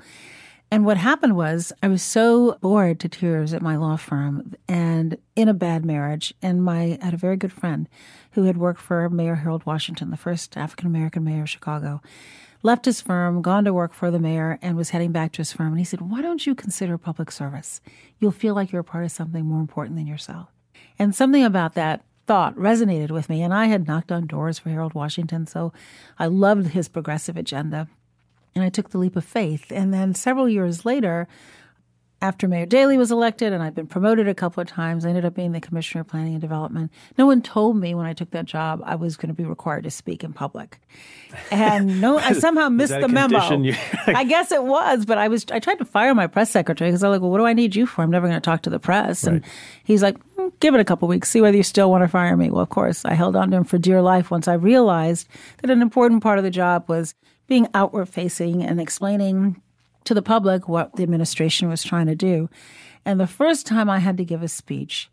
And 0.71 0.85
what 0.85 0.97
happened 0.97 1.35
was 1.35 1.73
I 1.81 1.87
was 1.87 2.03
so 2.03 2.57
bored 2.61 2.99
to 2.99 3.09
tears 3.09 3.53
at 3.53 3.61
my 3.61 3.75
law 3.75 3.95
firm 3.95 4.53
and 4.67 5.17
in 5.35 5.49
a 5.49 5.53
bad 5.53 5.83
marriage. 5.83 6.33
And 6.41 6.63
my 6.63 6.97
I 7.01 7.05
had 7.05 7.13
a 7.15 7.17
very 7.17 7.37
good 7.37 7.51
friend 7.51 7.89
who 8.31 8.43
had 8.43 8.57
worked 8.57 8.79
for 8.79 9.09
Mayor 9.09 9.35
Harold 9.35 9.65
Washington, 9.65 10.11
the 10.11 10.17
first 10.17 10.55
African 10.55 10.85
American 10.85 11.23
mayor 11.23 11.43
of 11.43 11.49
Chicago, 11.49 12.01
left 12.61 12.85
his 12.85 13.01
firm, 13.01 13.41
gone 13.41 13.65
to 13.65 13.73
work 13.73 13.93
for 13.93 14.11
the 14.11 14.19
mayor, 14.19 14.59
and 14.61 14.77
was 14.77 14.91
heading 14.91 15.11
back 15.11 15.31
to 15.31 15.37
his 15.39 15.51
firm. 15.51 15.69
And 15.69 15.79
he 15.79 15.85
said, 15.85 16.01
Why 16.01 16.21
don't 16.21 16.45
you 16.45 16.53
consider 16.53 16.97
public 16.99 17.31
service? 17.31 17.81
You'll 18.19 18.31
feel 18.31 18.53
like 18.53 18.71
you're 18.71 18.81
a 18.81 18.83
part 18.83 19.05
of 19.05 19.11
something 19.11 19.45
more 19.45 19.61
important 19.61 19.95
than 19.95 20.07
yourself. 20.07 20.49
And 20.99 21.15
something 21.15 21.43
about 21.43 21.73
that 21.75 22.03
thought 22.27 22.55
resonated 22.55 23.09
with 23.09 23.27
me. 23.27 23.41
And 23.41 23.53
I 23.53 23.65
had 23.65 23.87
knocked 23.87 24.11
on 24.11 24.27
doors 24.27 24.59
for 24.59 24.69
Harold 24.69 24.93
Washington, 24.93 25.47
so 25.47 25.73
I 26.19 26.27
loved 26.27 26.67
his 26.67 26.87
progressive 26.87 27.37
agenda. 27.37 27.87
And 28.55 28.63
I 28.63 28.69
took 28.69 28.89
the 28.89 28.97
leap 28.97 29.15
of 29.15 29.25
faith. 29.25 29.71
And 29.71 29.93
then 29.93 30.13
several 30.15 30.49
years 30.49 30.85
later, 30.85 31.27
after 32.21 32.47
Mayor 32.47 32.65
Daley 32.65 32.97
was 32.97 33.11
elected 33.11 33.53
and 33.53 33.63
I'd 33.63 33.75
been 33.75 33.87
promoted 33.87 34.27
a 34.27 34.35
couple 34.35 34.61
of 34.61 34.67
times, 34.67 35.05
I 35.05 35.09
ended 35.09 35.23
up 35.23 35.33
being 35.33 35.53
the 35.53 35.61
Commissioner 35.61 36.01
of 36.01 36.07
Planning 36.07 36.33
and 36.33 36.41
Development. 36.41 36.91
No 37.17 37.25
one 37.25 37.41
told 37.41 37.77
me 37.77 37.95
when 37.95 38.05
I 38.05 38.13
took 38.13 38.31
that 38.31 38.45
job 38.45 38.81
I 38.85 38.95
was 38.95 39.15
going 39.15 39.29
to 39.29 39.33
be 39.33 39.45
required 39.45 39.85
to 39.85 39.91
speak 39.91 40.23
in 40.23 40.33
public. 40.33 40.81
And 41.49 42.01
no, 42.01 42.17
I 42.17 42.33
somehow 42.39 42.67
missed 42.69 42.99
the 42.99 43.07
memo. 43.07 43.39
I 44.07 44.25
guess 44.25 44.51
it 44.51 44.63
was, 44.63 45.05
but 45.05 45.17
I 45.17 45.29
was, 45.29 45.45
I 45.51 45.59
tried 45.59 45.77
to 45.77 45.85
fire 45.85 46.13
my 46.13 46.27
press 46.27 46.49
secretary 46.51 46.89
because 46.89 47.03
I 47.03 47.09
was 47.09 47.15
like, 47.15 47.21
well, 47.21 47.31
what 47.31 47.37
do 47.37 47.45
I 47.45 47.53
need 47.53 47.75
you 47.75 47.85
for? 47.85 48.01
I'm 48.01 48.11
never 48.11 48.27
going 48.27 48.39
to 48.39 48.45
talk 48.45 48.63
to 48.63 48.69
the 48.69 48.79
press. 48.79 49.23
Right. 49.23 49.35
And 49.35 49.45
he's 49.85 50.03
like, 50.03 50.17
mm, 50.35 50.51
give 50.59 50.73
it 50.75 50.81
a 50.81 50.85
couple 50.85 51.07
weeks, 51.07 51.29
see 51.29 51.41
whether 51.41 51.55
you 51.55 51.63
still 51.63 51.89
want 51.89 52.03
to 52.03 52.09
fire 52.09 52.35
me. 52.35 52.49
Well, 52.49 52.61
of 52.61 52.69
course, 52.69 53.05
I 53.05 53.13
held 53.13 53.37
on 53.37 53.51
to 53.51 53.57
him 53.57 53.63
for 53.63 53.77
dear 53.77 54.01
life 54.01 54.29
once 54.29 54.47
I 54.47 54.53
realized 54.55 55.27
that 55.61 55.71
an 55.71 55.81
important 55.81 56.21
part 56.21 56.37
of 56.37 56.43
the 56.43 56.51
job 56.51 56.83
was 56.89 57.15
being 57.49 57.67
outward 57.73 58.07
facing 58.07 58.63
and 58.63 58.79
explaining 58.79 59.61
to 60.05 60.13
the 60.13 60.21
public 60.21 60.69
what 60.69 60.95
the 60.95 61.03
administration 61.03 61.67
was 61.67 61.83
trying 61.83 62.07
to 62.07 62.15
do. 62.15 62.49
And 63.05 63.19
the 63.19 63.27
first 63.27 63.65
time 63.65 63.89
I 63.89 63.99
had 63.99 64.17
to 64.17 64.25
give 64.25 64.41
a 64.41 64.47
speech, 64.47 65.09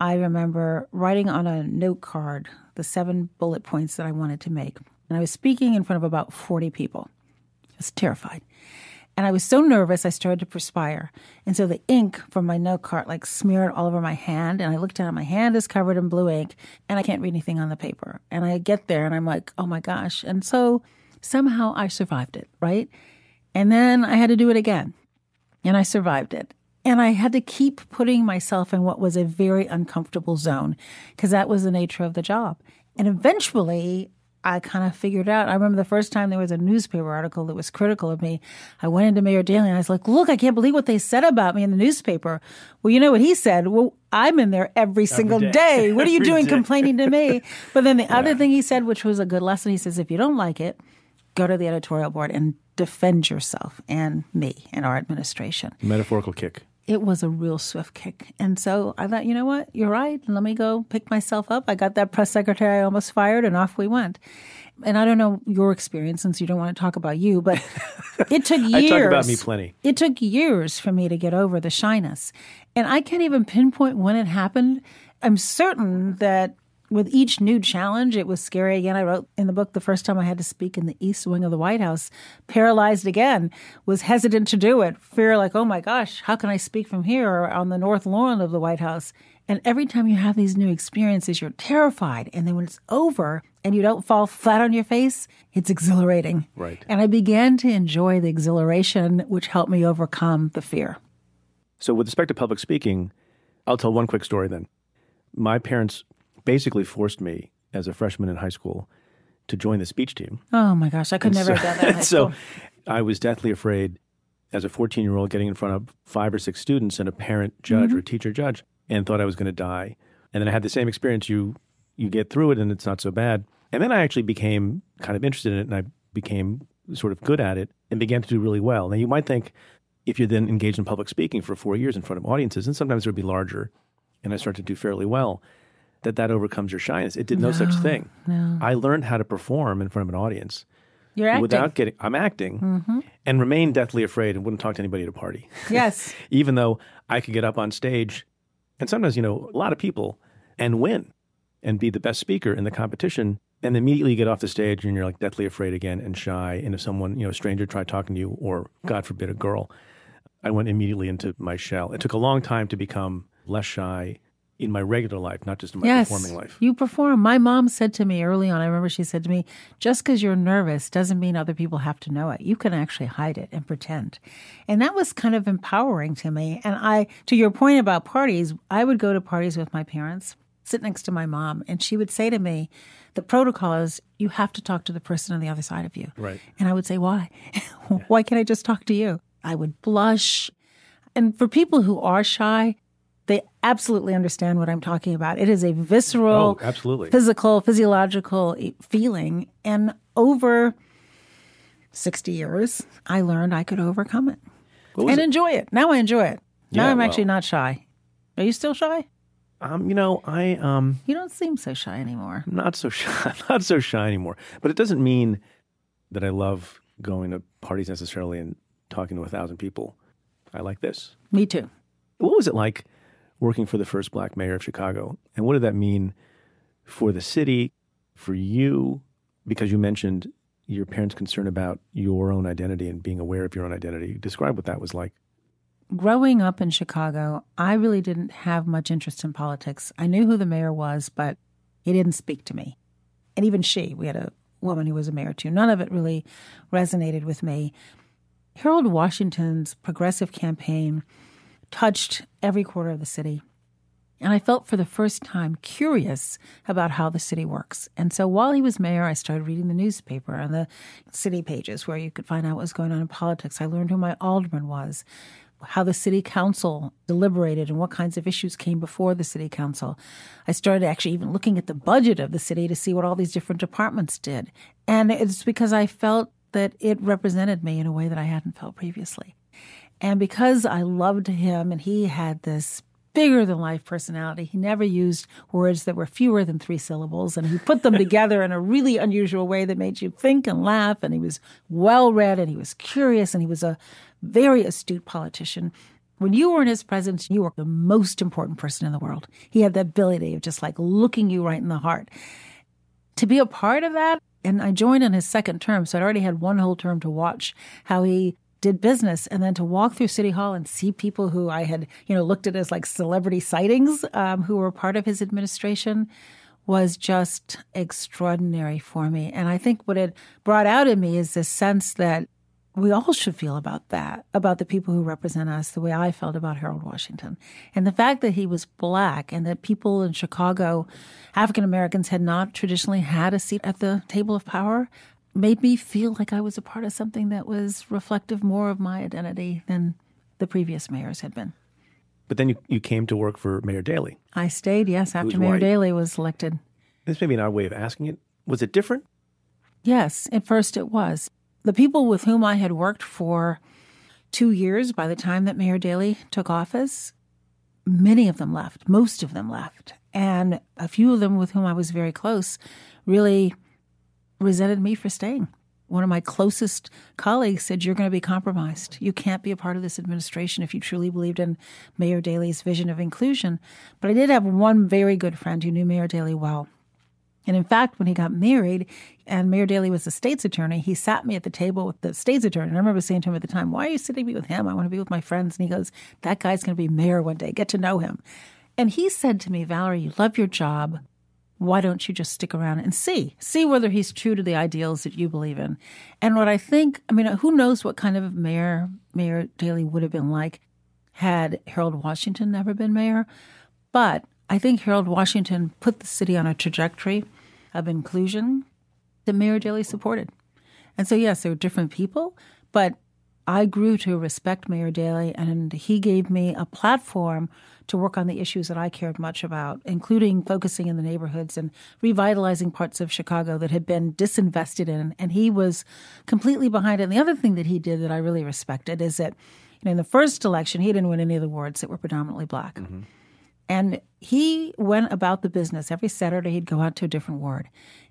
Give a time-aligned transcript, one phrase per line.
[0.00, 4.52] I remember writing on a note card the seven bullet points that I wanted to
[4.52, 4.76] make.
[5.08, 7.08] And I was speaking in front of about 40 people.
[7.70, 8.42] I was terrified.
[9.16, 11.12] And I was so nervous, I started to perspire.
[11.46, 14.60] And so the ink from my note card like smeared all over my hand.
[14.60, 16.56] And I looked down, my hand is covered in blue ink,
[16.88, 18.20] and I can't read anything on the paper.
[18.30, 20.24] And I get there and I'm like, oh my gosh.
[20.24, 20.82] And so
[21.24, 22.88] somehow I survived it, right?
[23.54, 24.94] And then I had to do it again.
[25.64, 26.52] And I survived it.
[26.84, 30.76] And I had to keep putting myself in what was a very uncomfortable zone
[31.10, 32.58] because that was the nature of the job.
[32.96, 34.10] And eventually,
[34.44, 35.48] I kind of figured out.
[35.48, 38.40] I remember the first time there was a newspaper article that was critical of me.
[38.82, 40.98] I went into Mayor Daley and I was like, look, I can't believe what they
[40.98, 42.42] said about me in the newspaper.
[42.82, 43.68] Well, you know what he said?
[43.68, 45.50] Well, I'm in there every single day.
[45.50, 45.92] day.
[45.94, 46.50] What are you doing day.
[46.50, 47.40] complaining to me?
[47.72, 48.18] But then the yeah.
[48.18, 50.60] other thing he said, which was a good lesson, he says, if you don't like
[50.60, 50.78] it,
[51.34, 55.72] go to the editorial board and defend yourself and me and our administration.
[55.82, 56.62] Metaphorical kick.
[56.86, 58.34] It was a real swift kick.
[58.38, 59.70] And so I thought, you know what?
[59.74, 60.20] You're right.
[60.28, 61.64] Let me go pick myself up.
[61.66, 64.18] I got that press secretary I almost fired, and off we went.
[64.82, 67.62] And I don't know your experience since you don't want to talk about you, but
[68.30, 68.74] it took years.
[68.74, 69.74] I talk about me plenty.
[69.82, 72.32] It took years for me to get over the shyness.
[72.76, 74.82] And I can't even pinpoint when it happened.
[75.22, 76.54] I'm certain that
[76.90, 78.96] with each new challenge, it was scary again.
[78.96, 81.26] I wrote in the book the first time I had to speak in the East
[81.26, 82.10] Wing of the White House,
[82.46, 83.50] paralyzed again,
[83.86, 85.00] was hesitant to do it.
[85.00, 88.06] Fear, like, oh my gosh, how can I speak from here or on the North
[88.06, 89.12] Lawn of the White House?
[89.48, 92.30] And every time you have these new experiences, you're terrified.
[92.32, 96.46] And then when it's over and you don't fall flat on your face, it's exhilarating.
[96.56, 96.84] Right.
[96.88, 100.98] And I began to enjoy the exhilaration, which helped me overcome the fear.
[101.78, 103.12] So, with respect to public speaking,
[103.66, 104.68] I'll tell one quick story then.
[105.34, 106.04] My parents
[106.44, 108.88] basically forced me as a freshman in high school
[109.48, 110.40] to join the speech team.
[110.52, 112.04] Oh my gosh, I could and never so, have done that.
[112.04, 112.32] so
[112.86, 113.98] I was deathly afraid
[114.52, 117.12] as a 14 year old getting in front of five or six students and a
[117.12, 117.98] parent judge mm-hmm.
[117.98, 119.96] or teacher judge and thought I was going to die.
[120.32, 121.28] And then I had the same experience.
[121.28, 121.56] You
[121.96, 123.44] you get through it and it's not so bad.
[123.72, 127.20] And then I actually became kind of interested in it and I became sort of
[127.22, 128.88] good at it and began to do really well.
[128.88, 129.52] Now you might think
[130.06, 132.76] if you're then engaged in public speaking for four years in front of audiences, and
[132.76, 133.70] sometimes it would be larger,
[134.22, 135.42] and I started to do fairly well
[136.04, 137.16] that that overcomes your shyness.
[137.16, 138.08] It did no, no such thing.
[138.26, 138.58] No.
[138.62, 140.64] I learned how to perform in front of an audience.
[141.14, 141.42] You're acting.
[141.42, 143.00] Without getting, I'm acting mm-hmm.
[143.24, 145.48] and remain deathly afraid and wouldn't talk to anybody at a party.
[145.70, 146.14] Yes.
[146.30, 148.26] Even though I could get up on stage
[148.80, 150.18] and sometimes, you know, a lot of people
[150.58, 151.12] and win
[151.62, 154.84] and be the best speaker in the competition and immediately you get off the stage
[154.84, 156.60] and you're like deathly afraid again and shy.
[156.64, 159.34] And if someone, you know, a stranger tried talking to you or God forbid a
[159.34, 159.70] girl,
[160.42, 161.92] I went immediately into my shell.
[161.92, 164.18] It took a long time to become less shy
[164.64, 166.56] in my regular life, not just in my yes, performing life.
[166.60, 167.20] You perform.
[167.20, 169.44] My mom said to me early on, I remember she said to me,
[169.78, 172.40] just because you're nervous doesn't mean other people have to know it.
[172.40, 174.18] You can actually hide it and pretend.
[174.66, 176.60] And that was kind of empowering to me.
[176.64, 180.36] And I, to your point about parties, I would go to parties with my parents,
[180.64, 182.70] sit next to my mom, and she would say to me,
[183.14, 185.96] the protocol is you have to talk to the person on the other side of
[185.96, 186.10] you.
[186.16, 186.40] Right.
[186.58, 187.30] And I would say, why?
[188.08, 189.20] why can't I just talk to you?
[189.42, 190.50] I would blush.
[191.14, 192.76] And for people who are shy,
[193.26, 195.38] they absolutely understand what I'm talking about.
[195.38, 197.10] It is a visceral, oh, absolutely.
[197.10, 199.48] physical, physiological feeling.
[199.64, 200.74] And over
[201.92, 204.38] 60 years, I learned I could overcome it
[204.96, 205.18] and it?
[205.18, 205.68] enjoy it.
[205.72, 206.40] Now I enjoy it.
[206.70, 207.86] Now yeah, I'm well, actually not shy.
[208.36, 209.06] Are you still shy?
[209.60, 212.44] Um, you know, I um You don't seem so shy anymore.
[212.46, 213.32] Not so shy.
[213.48, 214.36] Not so shy anymore.
[214.60, 215.40] But it doesn't mean
[216.10, 218.56] that I love going to parties necessarily and
[218.90, 219.96] talking to a thousand people.
[220.52, 221.16] I like this.
[221.32, 221.70] Me too.
[222.18, 222.84] What was it like
[223.40, 225.18] working for the first black mayor of Chicago.
[225.36, 226.14] And what did that mean
[226.84, 227.72] for the city,
[228.14, 229.02] for you?
[229.46, 230.32] Because you mentioned
[230.66, 234.16] your parents' concern about your own identity and being aware of your own identity.
[234.18, 235.12] Describe what that was like.
[235.94, 239.92] Growing up in Chicago, I really didn't have much interest in politics.
[239.98, 241.36] I knew who the mayor was, but
[241.82, 242.78] he didn't speak to me.
[243.36, 245.50] And even she, we had a woman who was a mayor too.
[245.50, 246.24] None of it really
[246.72, 247.72] resonated with me.
[248.56, 251.02] Harold Washington's progressive campaign
[251.74, 253.42] touched every quarter of the city.
[254.20, 257.88] And I felt for the first time curious about how the city works.
[257.96, 260.68] And so while he was mayor, I started reading the newspaper and the
[261.10, 263.60] city pages where you could find out what was going on in politics.
[263.60, 265.04] I learned who my alderman was,
[265.62, 269.98] how the city council deliberated and what kinds of issues came before the city council.
[270.46, 273.16] I started actually even looking at the budget of the city to see what all
[273.16, 274.52] these different departments did.
[274.86, 278.56] And it's because I felt that it represented me in a way that I hadn't
[278.56, 279.34] felt previously.
[280.00, 282.82] And because I loved him and he had this
[283.14, 284.44] bigger than life personality.
[284.44, 288.42] He never used words that were fewer than three syllables, and he put them together
[288.42, 290.98] in a really unusual way that made you think and laugh.
[291.02, 293.78] And he was well read, and he was curious, and he was a
[294.22, 295.72] very astute politician.
[296.18, 299.26] When you were in his presence, you were the most important person in the world.
[299.50, 302.10] He had the ability of just like looking you right in the heart.
[303.16, 306.02] To be a part of that, and I joined in his second term, so I'd
[306.02, 307.54] already had one whole term to watch
[307.84, 311.50] how he did business and then to walk through city hall and see people who
[311.50, 315.04] i had you know looked at as like celebrity sightings um, who were part of
[315.04, 316.08] his administration
[316.66, 321.34] was just extraordinary for me and i think what it brought out in me is
[321.34, 322.26] this sense that
[322.76, 326.10] we all should feel about that, about the people who represent us, the way I
[326.10, 327.38] felt about Harold Washington.
[327.72, 330.88] And the fact that he was black and that people in Chicago,
[331.36, 334.88] African Americans, had not traditionally had a seat at the table of power,
[335.34, 338.78] made me feel like I was a part of something that was reflective more of
[338.78, 339.94] my identity than
[340.38, 341.52] the previous mayors had been.
[342.28, 344.18] But then you, you came to work for Mayor Daley.
[344.32, 345.60] I stayed, yes, after Mayor white.
[345.60, 346.58] Daley was elected.
[347.04, 348.18] This may be an odd way of asking it.
[348.46, 349.04] Was it different?
[349.82, 351.30] Yes, at first it was.
[351.64, 353.60] The people with whom I had worked for
[354.32, 357.12] two years by the time that Mayor Daley took office,
[357.86, 359.94] many of them left, most of them left.
[360.12, 362.58] And a few of them with whom I was very close
[363.06, 363.54] really
[364.44, 365.48] resented me for staying.
[365.88, 368.96] One of my closest colleagues said, You're going to be compromised.
[369.00, 371.58] You can't be a part of this administration if you truly believed in
[371.98, 373.60] Mayor Daley's vision of inclusion.
[374.00, 376.68] But I did have one very good friend who knew Mayor Daley well.
[377.46, 378.86] And in fact, when he got married
[379.26, 382.14] and Mayor Daley was the state's attorney, he sat me at the table with the
[382.14, 382.68] state's attorney.
[382.68, 384.46] And I remember saying to him at the time, Why are you sitting me with
[384.46, 384.66] him?
[384.66, 385.58] I want to be with my friends.
[385.58, 387.52] And he goes, That guy's going to be mayor one day.
[387.52, 388.22] Get to know him.
[388.78, 391.00] And he said to me, Valerie, you love your job
[391.66, 393.36] why don't you just stick around and see?
[393.38, 395.76] See whether he's true to the ideals that you believe in.
[396.20, 400.02] And what i think i mean who knows what kind of mayor mayor daley would
[400.02, 400.60] have been like
[401.12, 403.26] had harold washington never been mayor.
[403.92, 407.24] But i think harold washington put the city on a trajectory
[407.72, 408.64] of inclusion
[409.24, 410.30] that mayor daley supported.
[410.96, 412.36] And so yes there were different people
[412.72, 412.94] but
[413.46, 417.48] i grew to respect mayor daley and he gave me a platform
[417.86, 421.56] to work on the issues that I cared much about, including focusing in the neighborhoods
[421.56, 421.70] and
[422.00, 425.14] revitalizing parts of Chicago that had been disinvested in.
[425.18, 425.84] And he was
[426.26, 427.04] completely behind it.
[427.04, 429.34] And the other thing that he did that I really respected is that
[429.80, 431.98] you know, in the first election, he didn't win any of the wards that were
[431.98, 432.76] predominantly black.
[432.76, 433.02] Mm-hmm.
[433.68, 435.90] And he went about the business.
[435.90, 437.68] Every Saturday, he'd go out to a different ward.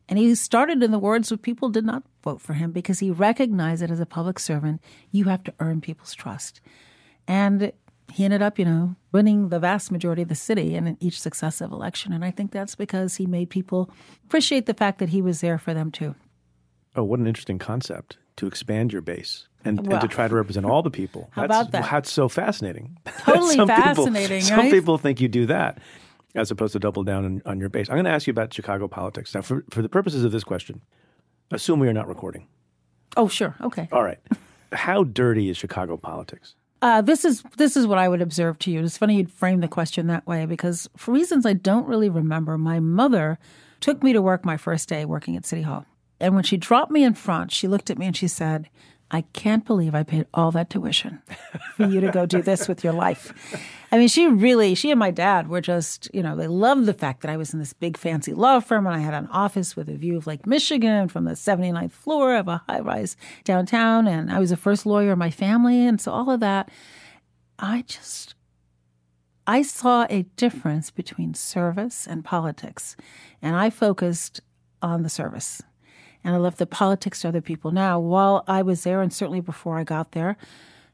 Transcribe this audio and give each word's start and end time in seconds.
And 0.10 0.20
he 0.20 0.34
started 0.36 0.84
in 0.84 0.92
the 0.92 1.00
wards 1.00 1.32
where 1.32 1.38
people 1.38 1.70
did 1.70 1.86
not 1.86 2.04
vote 2.24 2.42
for 2.42 2.54
him 2.54 2.72
because 2.72 3.00
he 3.00 3.12
recognized 3.12 3.82
that 3.82 3.92
as 3.92 4.00
a 4.00 4.06
public 4.06 4.40
servant, 4.40 4.82
you 5.12 5.26
have 5.26 5.44
to 5.44 5.54
earn 5.60 5.82
people's 5.82 6.14
trust. 6.14 6.60
And 7.28 7.72
he 8.14 8.26
ended 8.26 8.44
up, 8.44 8.60
you 8.60 8.66
know, 8.66 8.96
winning 9.12 9.50
the 9.50 9.60
vast 9.60 9.92
majority 9.92 10.22
of 10.22 10.28
the 10.28 10.36
city 10.36 10.76
in 10.76 10.98
each 11.00 11.20
successive 11.20 11.72
election. 11.72 12.14
And 12.14 12.24
I 12.24 12.30
think 12.30 12.52
that's 12.52 12.76
because 12.76 13.16
he 13.16 13.26
made 13.26 13.50
people 13.50 13.90
appreciate 14.26 14.68
the 14.68 14.76
fact 14.76 15.00
that 15.00 15.10
he 15.10 15.20
was 15.20 15.42
there 15.42 15.58
for 15.58 15.74
them 15.74 15.90
too. 15.92 16.14
Oh, 16.96 17.04
what 17.04 17.20
an 17.20 17.26
interesting 17.26 17.58
concept 17.58 18.18
to 18.36 18.46
expand 18.46 18.94
your 18.94 19.02
base 19.02 19.48
and, 19.66 19.88
well, 19.88 19.94
and 19.94 20.02
to 20.02 20.08
try 20.08 20.28
to 20.28 20.36
represent 20.36 20.64
all 20.64 20.84
the 20.84 20.92
people. 20.92 21.32
How 21.32 21.48
that's, 21.48 21.62
about 21.62 21.72
that? 21.72 21.90
That's 21.90 22.12
so 22.12 22.30
fascinating. 22.30 23.00
Totally 23.20 23.56
some 23.56 23.68
fascinating. 23.68 24.42
People, 24.42 24.58
some 24.58 24.70
people 24.70 24.98
think 25.00 25.20
you 25.20 25.28
do 25.28 25.48
that 25.48 25.80
as 26.36 26.52
opposed 26.52 26.74
to 26.74 26.80
double 26.80 27.04
down 27.04 27.26
on, 27.26 27.42
on 27.48 27.60
your 27.60 27.70
base. 27.70 27.90
I'm 27.90 27.96
going 27.96 28.06
to 28.06 28.12
ask 28.12 28.28
you 28.28 28.32
about 28.32 28.54
Chicago 28.54 28.88
politics. 28.88 29.34
Now, 29.34 29.42
for, 29.42 29.66
for 29.72 29.82
the 29.82 29.90
purposes 29.90 30.24
of 30.24 30.32
this 30.32 30.44
question, 30.44 30.82
assume 31.50 31.80
we 31.80 31.88
are 31.88 31.94
not 31.94 32.08
recording. 32.08 32.48
Oh, 33.18 33.28
sure. 33.28 33.56
Okay. 33.60 33.88
All 33.92 34.04
right. 34.04 34.20
How 34.72 35.04
dirty 35.04 35.50
is 35.50 35.58
Chicago 35.58 35.98
politics? 35.98 36.54
Uh, 36.84 37.02
this 37.02 37.24
is 37.24 37.44
this 37.56 37.78
is 37.78 37.88
what 37.88 37.98
I 37.98 38.10
would 38.10 38.22
observe 38.22 38.60
to 38.60 38.70
you. 38.70 38.84
It's 38.84 38.98
funny 38.98 39.16
you'd 39.16 39.32
frame 39.32 39.62
the 39.62 39.70
question 39.70 40.08
that 40.08 40.28
way 40.28 40.46
because 40.46 40.90
for 40.98 41.14
reasons 41.14 41.46
I 41.46 41.54
don't 41.54 41.88
really 41.88 42.10
remember, 42.10 42.58
my 42.58 42.82
mother 42.82 43.40
took 43.80 44.04
me 44.04 44.12
to 44.12 44.22
work 44.22 44.44
my 44.44 44.58
first 44.58 44.90
day 44.90 45.06
working 45.06 45.38
at 45.38 45.46
City 45.46 45.62
Hall. 45.62 45.86
And 46.20 46.36
when 46.36 46.44
she 46.44 46.58
dropped 46.58 46.92
me 46.92 47.06
in 47.06 47.14
front, 47.14 47.54
she 47.54 47.70
looked 47.70 47.90
at 47.90 47.98
me 47.98 48.06
and 48.06 48.18
she 48.18 48.28
said, 48.28 48.70
I 49.14 49.22
can't 49.34 49.64
believe 49.64 49.94
I 49.94 50.02
paid 50.02 50.26
all 50.34 50.50
that 50.52 50.72
tuition 50.72 51.22
for 51.76 51.86
you 51.86 52.02
to 52.02 52.12
go 52.12 52.26
do 52.26 52.42
this 52.42 52.68
with 52.68 52.84
your 52.84 52.94
life. 52.94 53.32
I 53.92 54.00
mean, 54.00 54.08
she 54.08 54.26
really, 54.26 54.74
she 54.74 54.90
and 54.90 55.00
my 55.00 55.12
dad 55.12 55.50
were 55.50 55.62
just, 55.62 56.10
you 56.16 56.24
know, 56.24 56.36
they 56.36 56.48
loved 56.48 56.88
the 56.88 56.96
fact 56.96 57.22
that 57.22 57.30
I 57.30 57.38
was 57.38 57.54
in 57.54 57.60
this 57.60 57.74
big 57.74 57.96
fancy 57.96 58.34
law 58.34 58.60
firm 58.60 58.88
and 58.88 58.96
I 58.96 59.00
had 59.02 59.14
an 59.14 59.28
office 59.28 59.76
with 59.76 59.88
a 59.88 59.94
view 59.94 60.18
of 60.18 60.26
Lake 60.26 60.48
Michigan 60.48 61.10
from 61.10 61.26
the 61.26 61.34
79th 61.34 61.92
floor 61.92 62.36
of 62.36 62.48
a 62.48 62.64
high 62.68 62.80
rise 62.80 63.16
downtown. 63.44 64.08
And 64.08 64.32
I 64.32 64.40
was 64.40 64.50
the 64.50 64.58
first 64.58 64.84
lawyer 64.84 65.12
in 65.12 65.20
my 65.20 65.30
family. 65.30 65.86
And 65.86 66.02
so 66.02 66.12
all 66.12 66.32
of 66.32 66.40
that, 66.40 66.72
I 67.60 67.84
just, 67.84 68.34
I 69.46 69.62
saw 69.62 70.08
a 70.10 70.24
difference 70.38 70.90
between 70.90 71.36
service 71.36 72.08
and 72.08 72.26
politics. 72.26 72.96
And 73.44 73.56
I 73.56 73.70
focused 73.70 74.42
on 74.82 75.04
the 75.04 75.10
service 75.10 75.62
and 76.24 76.36
I 76.36 76.38
left 76.38 76.58
the 76.58 76.66
politics 76.66 77.22
to 77.22 77.28
other 77.28 77.42
people. 77.42 77.72
Now, 77.72 78.00
while 78.00 78.44
I 78.48 78.62
was 78.62 78.84
there, 78.84 79.02
and 79.02 79.14
certainly 79.14 79.42
before 79.42 79.78
I 79.78 79.84
got 79.84 80.12
there, 80.12 80.38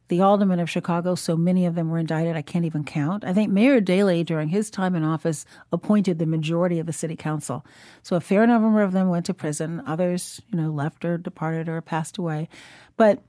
the 0.09 0.21
aldermen 0.21 0.59
of 0.59 0.69
Chicago, 0.69 1.13
so 1.13 1.37
many 1.37 1.67
of 1.67 1.75
them 1.75 1.89
were 1.89 1.99
indicted, 1.99 2.35
I 2.35 2.41
can't 2.41 2.65
even 2.65 2.83
count. 2.83 3.23
I 3.23 3.31
think 3.31 3.51
Mayor 3.51 3.79
Daley, 3.79 4.23
during 4.23 4.49
his 4.49 4.71
time 4.71 4.95
in 4.95 5.03
office, 5.03 5.45
appointed 5.71 6.17
the 6.17 6.25
majority 6.25 6.79
of 6.79 6.87
the 6.87 6.93
city 6.93 7.15
council. 7.15 7.63
So 8.01 8.15
a 8.15 8.21
fair 8.21 8.47
number 8.47 8.81
of 8.81 8.91
them 8.91 9.09
went 9.09 9.27
to 9.27 9.35
prison. 9.35 9.83
Others, 9.85 10.41
you 10.49 10.59
know, 10.59 10.71
left 10.71 11.05
or 11.05 11.19
departed 11.19 11.69
or 11.69 11.79
passed 11.81 12.17
away. 12.17 12.49
But 12.97 13.21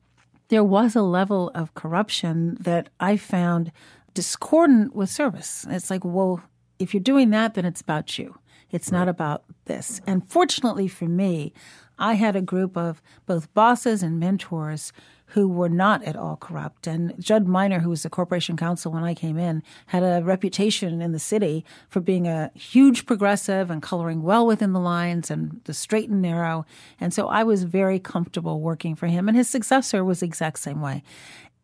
there 0.48 0.64
was 0.64 0.96
a 0.96 1.02
level 1.02 1.50
of 1.54 1.74
corruption 1.74 2.56
that 2.60 2.88
I 2.98 3.18
found 3.18 3.72
discordant 4.14 4.94
with 4.94 5.10
service. 5.10 5.66
It's 5.68 5.90
like, 5.90 6.04
well, 6.04 6.42
if 6.78 6.94
you're 6.94 7.02
doing 7.02 7.28
that, 7.30 7.54
then 7.54 7.66
it's 7.66 7.82
about 7.82 8.18
you. 8.18 8.38
It's 8.70 8.90
not 8.90 9.08
about 9.08 9.44
this. 9.66 10.00
And 10.06 10.26
fortunately 10.28 10.88
for 10.88 11.06
me, 11.06 11.52
I 12.00 12.14
had 12.14 12.34
a 12.34 12.40
group 12.40 12.76
of 12.76 13.02
both 13.26 13.52
bosses 13.54 14.02
and 14.02 14.18
mentors 14.18 14.92
who 15.26 15.48
were 15.48 15.68
not 15.68 16.02
at 16.04 16.16
all 16.16 16.36
corrupt. 16.36 16.86
And 16.86 17.14
Jud 17.22 17.46
Miner, 17.46 17.80
who 17.80 17.90
was 17.90 18.02
the 18.02 18.10
corporation 18.10 18.56
counsel 18.56 18.90
when 18.90 19.04
I 19.04 19.14
came 19.14 19.38
in, 19.38 19.62
had 19.86 20.02
a 20.02 20.24
reputation 20.24 21.00
in 21.00 21.12
the 21.12 21.18
city 21.20 21.64
for 21.88 22.00
being 22.00 22.26
a 22.26 22.50
huge 22.54 23.06
progressive 23.06 23.70
and 23.70 23.80
coloring 23.80 24.22
well 24.22 24.44
within 24.46 24.72
the 24.72 24.80
lines 24.80 25.30
and 25.30 25.60
the 25.64 25.74
straight 25.74 26.08
and 26.08 26.20
narrow. 26.20 26.66
And 26.98 27.14
so 27.14 27.28
I 27.28 27.44
was 27.44 27.62
very 27.62 28.00
comfortable 28.00 28.60
working 28.60 28.96
for 28.96 29.06
him. 29.06 29.28
And 29.28 29.36
his 29.36 29.48
successor 29.48 30.04
was 30.04 30.20
the 30.20 30.26
exact 30.26 30.58
same 30.58 30.80
way. 30.80 31.04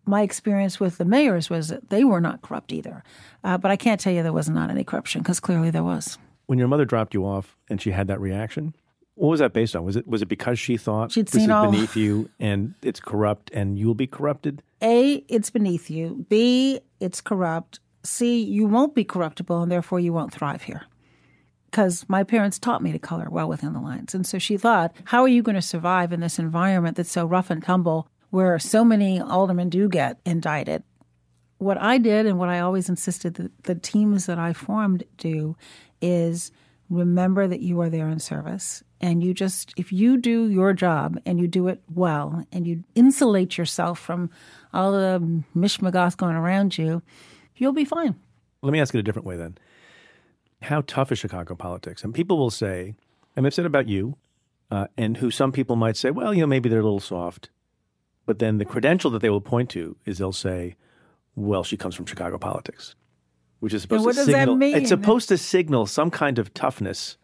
My 0.05 0.23
experience 0.23 0.79
with 0.79 0.99
the 0.99 1.05
mayors 1.05 1.51
was 1.51 1.69
that 1.69 1.91
they 1.91 2.05
were 2.05 2.21
not 2.21 2.43
corrupt 2.43 2.73
either. 2.73 3.03
Uh, 3.43 3.59
but 3.59 3.73
I 3.73 3.77
can't 3.77 4.01
tell 4.01 4.13
you 4.13 4.23
there 4.23 4.33
was 4.33 4.49
not 4.49 4.71
any 4.71 4.85
corruption 4.85 5.23
because 5.23 5.41
clearly 5.41 5.71
there 5.71 5.83
was. 5.83 6.19
When 6.47 6.61
your 6.61 6.69
mother 6.69 6.85
dropped 6.85 7.15
you 7.15 7.27
off 7.27 7.57
and 7.69 7.83
she 7.83 7.91
had 7.91 8.07
that 8.07 8.21
reaction, 8.21 8.75
what 9.17 9.31
was 9.31 9.41
that 9.41 9.53
based 9.53 9.75
on? 9.75 9.85
Was 9.85 9.97
it 9.97 10.07
was 10.07 10.23
it 10.23 10.27
because 10.27 10.59
she 10.59 10.77
thought 10.77 11.11
She'd 11.13 11.27
this 11.27 11.33
seen 11.33 11.45
is 11.45 11.51
all- 11.51 11.71
beneath 11.71 11.97
you 11.97 12.31
and 12.39 12.75
it's 12.83 13.01
corrupt 13.01 13.51
and 13.53 13.79
you'll 13.79 13.95
be 13.95 14.07
corrupted? 14.07 14.63
A, 14.83 15.25
it's 15.29 15.51
beneath 15.51 15.91
you. 15.91 16.25
B, 16.29 16.81
it's 17.01 17.21
corrupt. 17.21 17.81
C, 18.05 18.41
you 18.43 18.67
won't 18.67 18.95
be 18.95 19.05
corruptible 19.05 19.63
and 19.63 19.73
therefore 19.73 19.99
you 20.01 20.13
won't 20.13 20.33
thrive 20.33 20.63
here. 20.63 20.83
Because 21.71 22.05
my 22.09 22.23
parents 22.23 22.59
taught 22.59 22.83
me 22.83 22.93
to 22.93 22.99
color 22.99 23.29
well 23.29 23.49
within 23.49 23.73
the 23.73 23.81
lines. 23.81 24.15
And 24.15 24.27
so 24.27 24.39
she 24.39 24.57
thought, 24.57 24.95
how 25.05 25.23
are 25.23 25.29
you 25.29 25.43
going 25.43 25.57
to 25.57 25.63
survive 25.63 26.13
in 26.13 26.21
this 26.21 26.39
environment 26.39 26.97
that's 26.97 27.11
so 27.11 27.27
rough 27.27 27.51
and 27.51 27.63
tumble 27.63 28.09
where 28.31 28.59
so 28.59 28.85
many 28.85 29.21
aldermen 29.21 29.69
do 29.69 29.89
get 29.89 30.19
indicted? 30.25 30.83
What 31.59 31.79
I 31.81 31.99
did 31.99 32.27
and 32.27 32.39
what 32.39 32.49
I 32.51 32.61
always 32.61 32.89
insisted 32.89 33.35
that 33.35 33.65
the 33.65 33.75
teams 33.75 34.27
that 34.27 34.39
I 34.39 34.53
formed 34.53 35.05
do 35.17 35.57
is 36.01 36.53
remember 36.91 37.47
that 37.49 37.61
you 37.61 37.81
are 37.81 37.91
there 37.91 38.09
in 38.09 38.19
service 38.19 38.83
and 39.01 39.23
you 39.23 39.35
just 39.35 39.73
if 39.77 39.93
you 39.93 40.17
do 40.17 40.49
your 40.49 40.73
job 40.73 41.19
and 41.27 41.41
you 41.41 41.49
do 41.49 41.69
it 41.69 41.83
well 41.95 42.45
and 42.53 42.67
you 42.67 42.85
insulate 42.95 43.59
yourself 43.59 43.99
from 43.99 44.31
all 44.73 44.93
the 44.93 45.43
mishegoss 45.57 46.17
going 46.17 46.37
around 46.37 46.79
you 46.79 47.03
you'll 47.57 47.73
be 47.73 47.85
fine 47.85 48.15
Let 48.63 48.73
me 48.73 48.81
ask 48.81 48.95
it 48.95 48.99
a 48.99 49.03
different 49.03 49.27
way 49.27 49.37
then. 49.37 49.59
How 50.63 50.83
tough 50.87 51.13
is 51.13 51.19
Chicago 51.19 51.55
politics? 51.55 52.03
And 52.03 52.15
people 52.15 52.39
will 52.39 52.51
say, 52.51 52.95
and 53.37 53.45
they've 53.45 53.55
said 53.55 53.67
about 53.67 53.87
you, 53.87 54.17
uh, 54.71 54.87
and 54.97 55.19
who 55.19 55.31
some 55.31 55.53
people 55.53 55.77
might 55.77 55.97
say, 55.97 56.11
well, 56.11 56.35
you 56.35 56.41
know, 56.41 56.47
maybe 56.47 56.69
they're 56.69 56.81
a 56.81 56.83
little 56.83 56.99
soft. 56.99 57.51
But 58.25 58.39
then 58.39 58.59
the 58.59 58.65
credential 58.65 59.11
that 59.13 59.21
they 59.21 59.31
will 59.31 59.43
point 59.43 59.71
to 59.71 59.97
is 60.05 60.19
they'll 60.19 60.33
say, 60.33 60.75
well, 61.37 61.63
she 61.63 61.77
comes 61.77 61.95
from 61.95 62.07
Chicago 62.07 62.39
politics, 62.39 62.97
which 63.61 63.73
is 63.75 63.83
supposed 63.83 64.05
what 64.05 64.13
to 64.13 64.19
does 64.19 64.27
that 64.27 64.33
signal. 64.33 64.57
mean? 64.57 64.77
It's 64.77 64.89
supposed 64.91 65.29
to 65.31 65.39
signal 65.39 65.87
some 65.87 66.11
kind 66.11 66.39
of 66.39 66.53
toughness. 66.55 67.17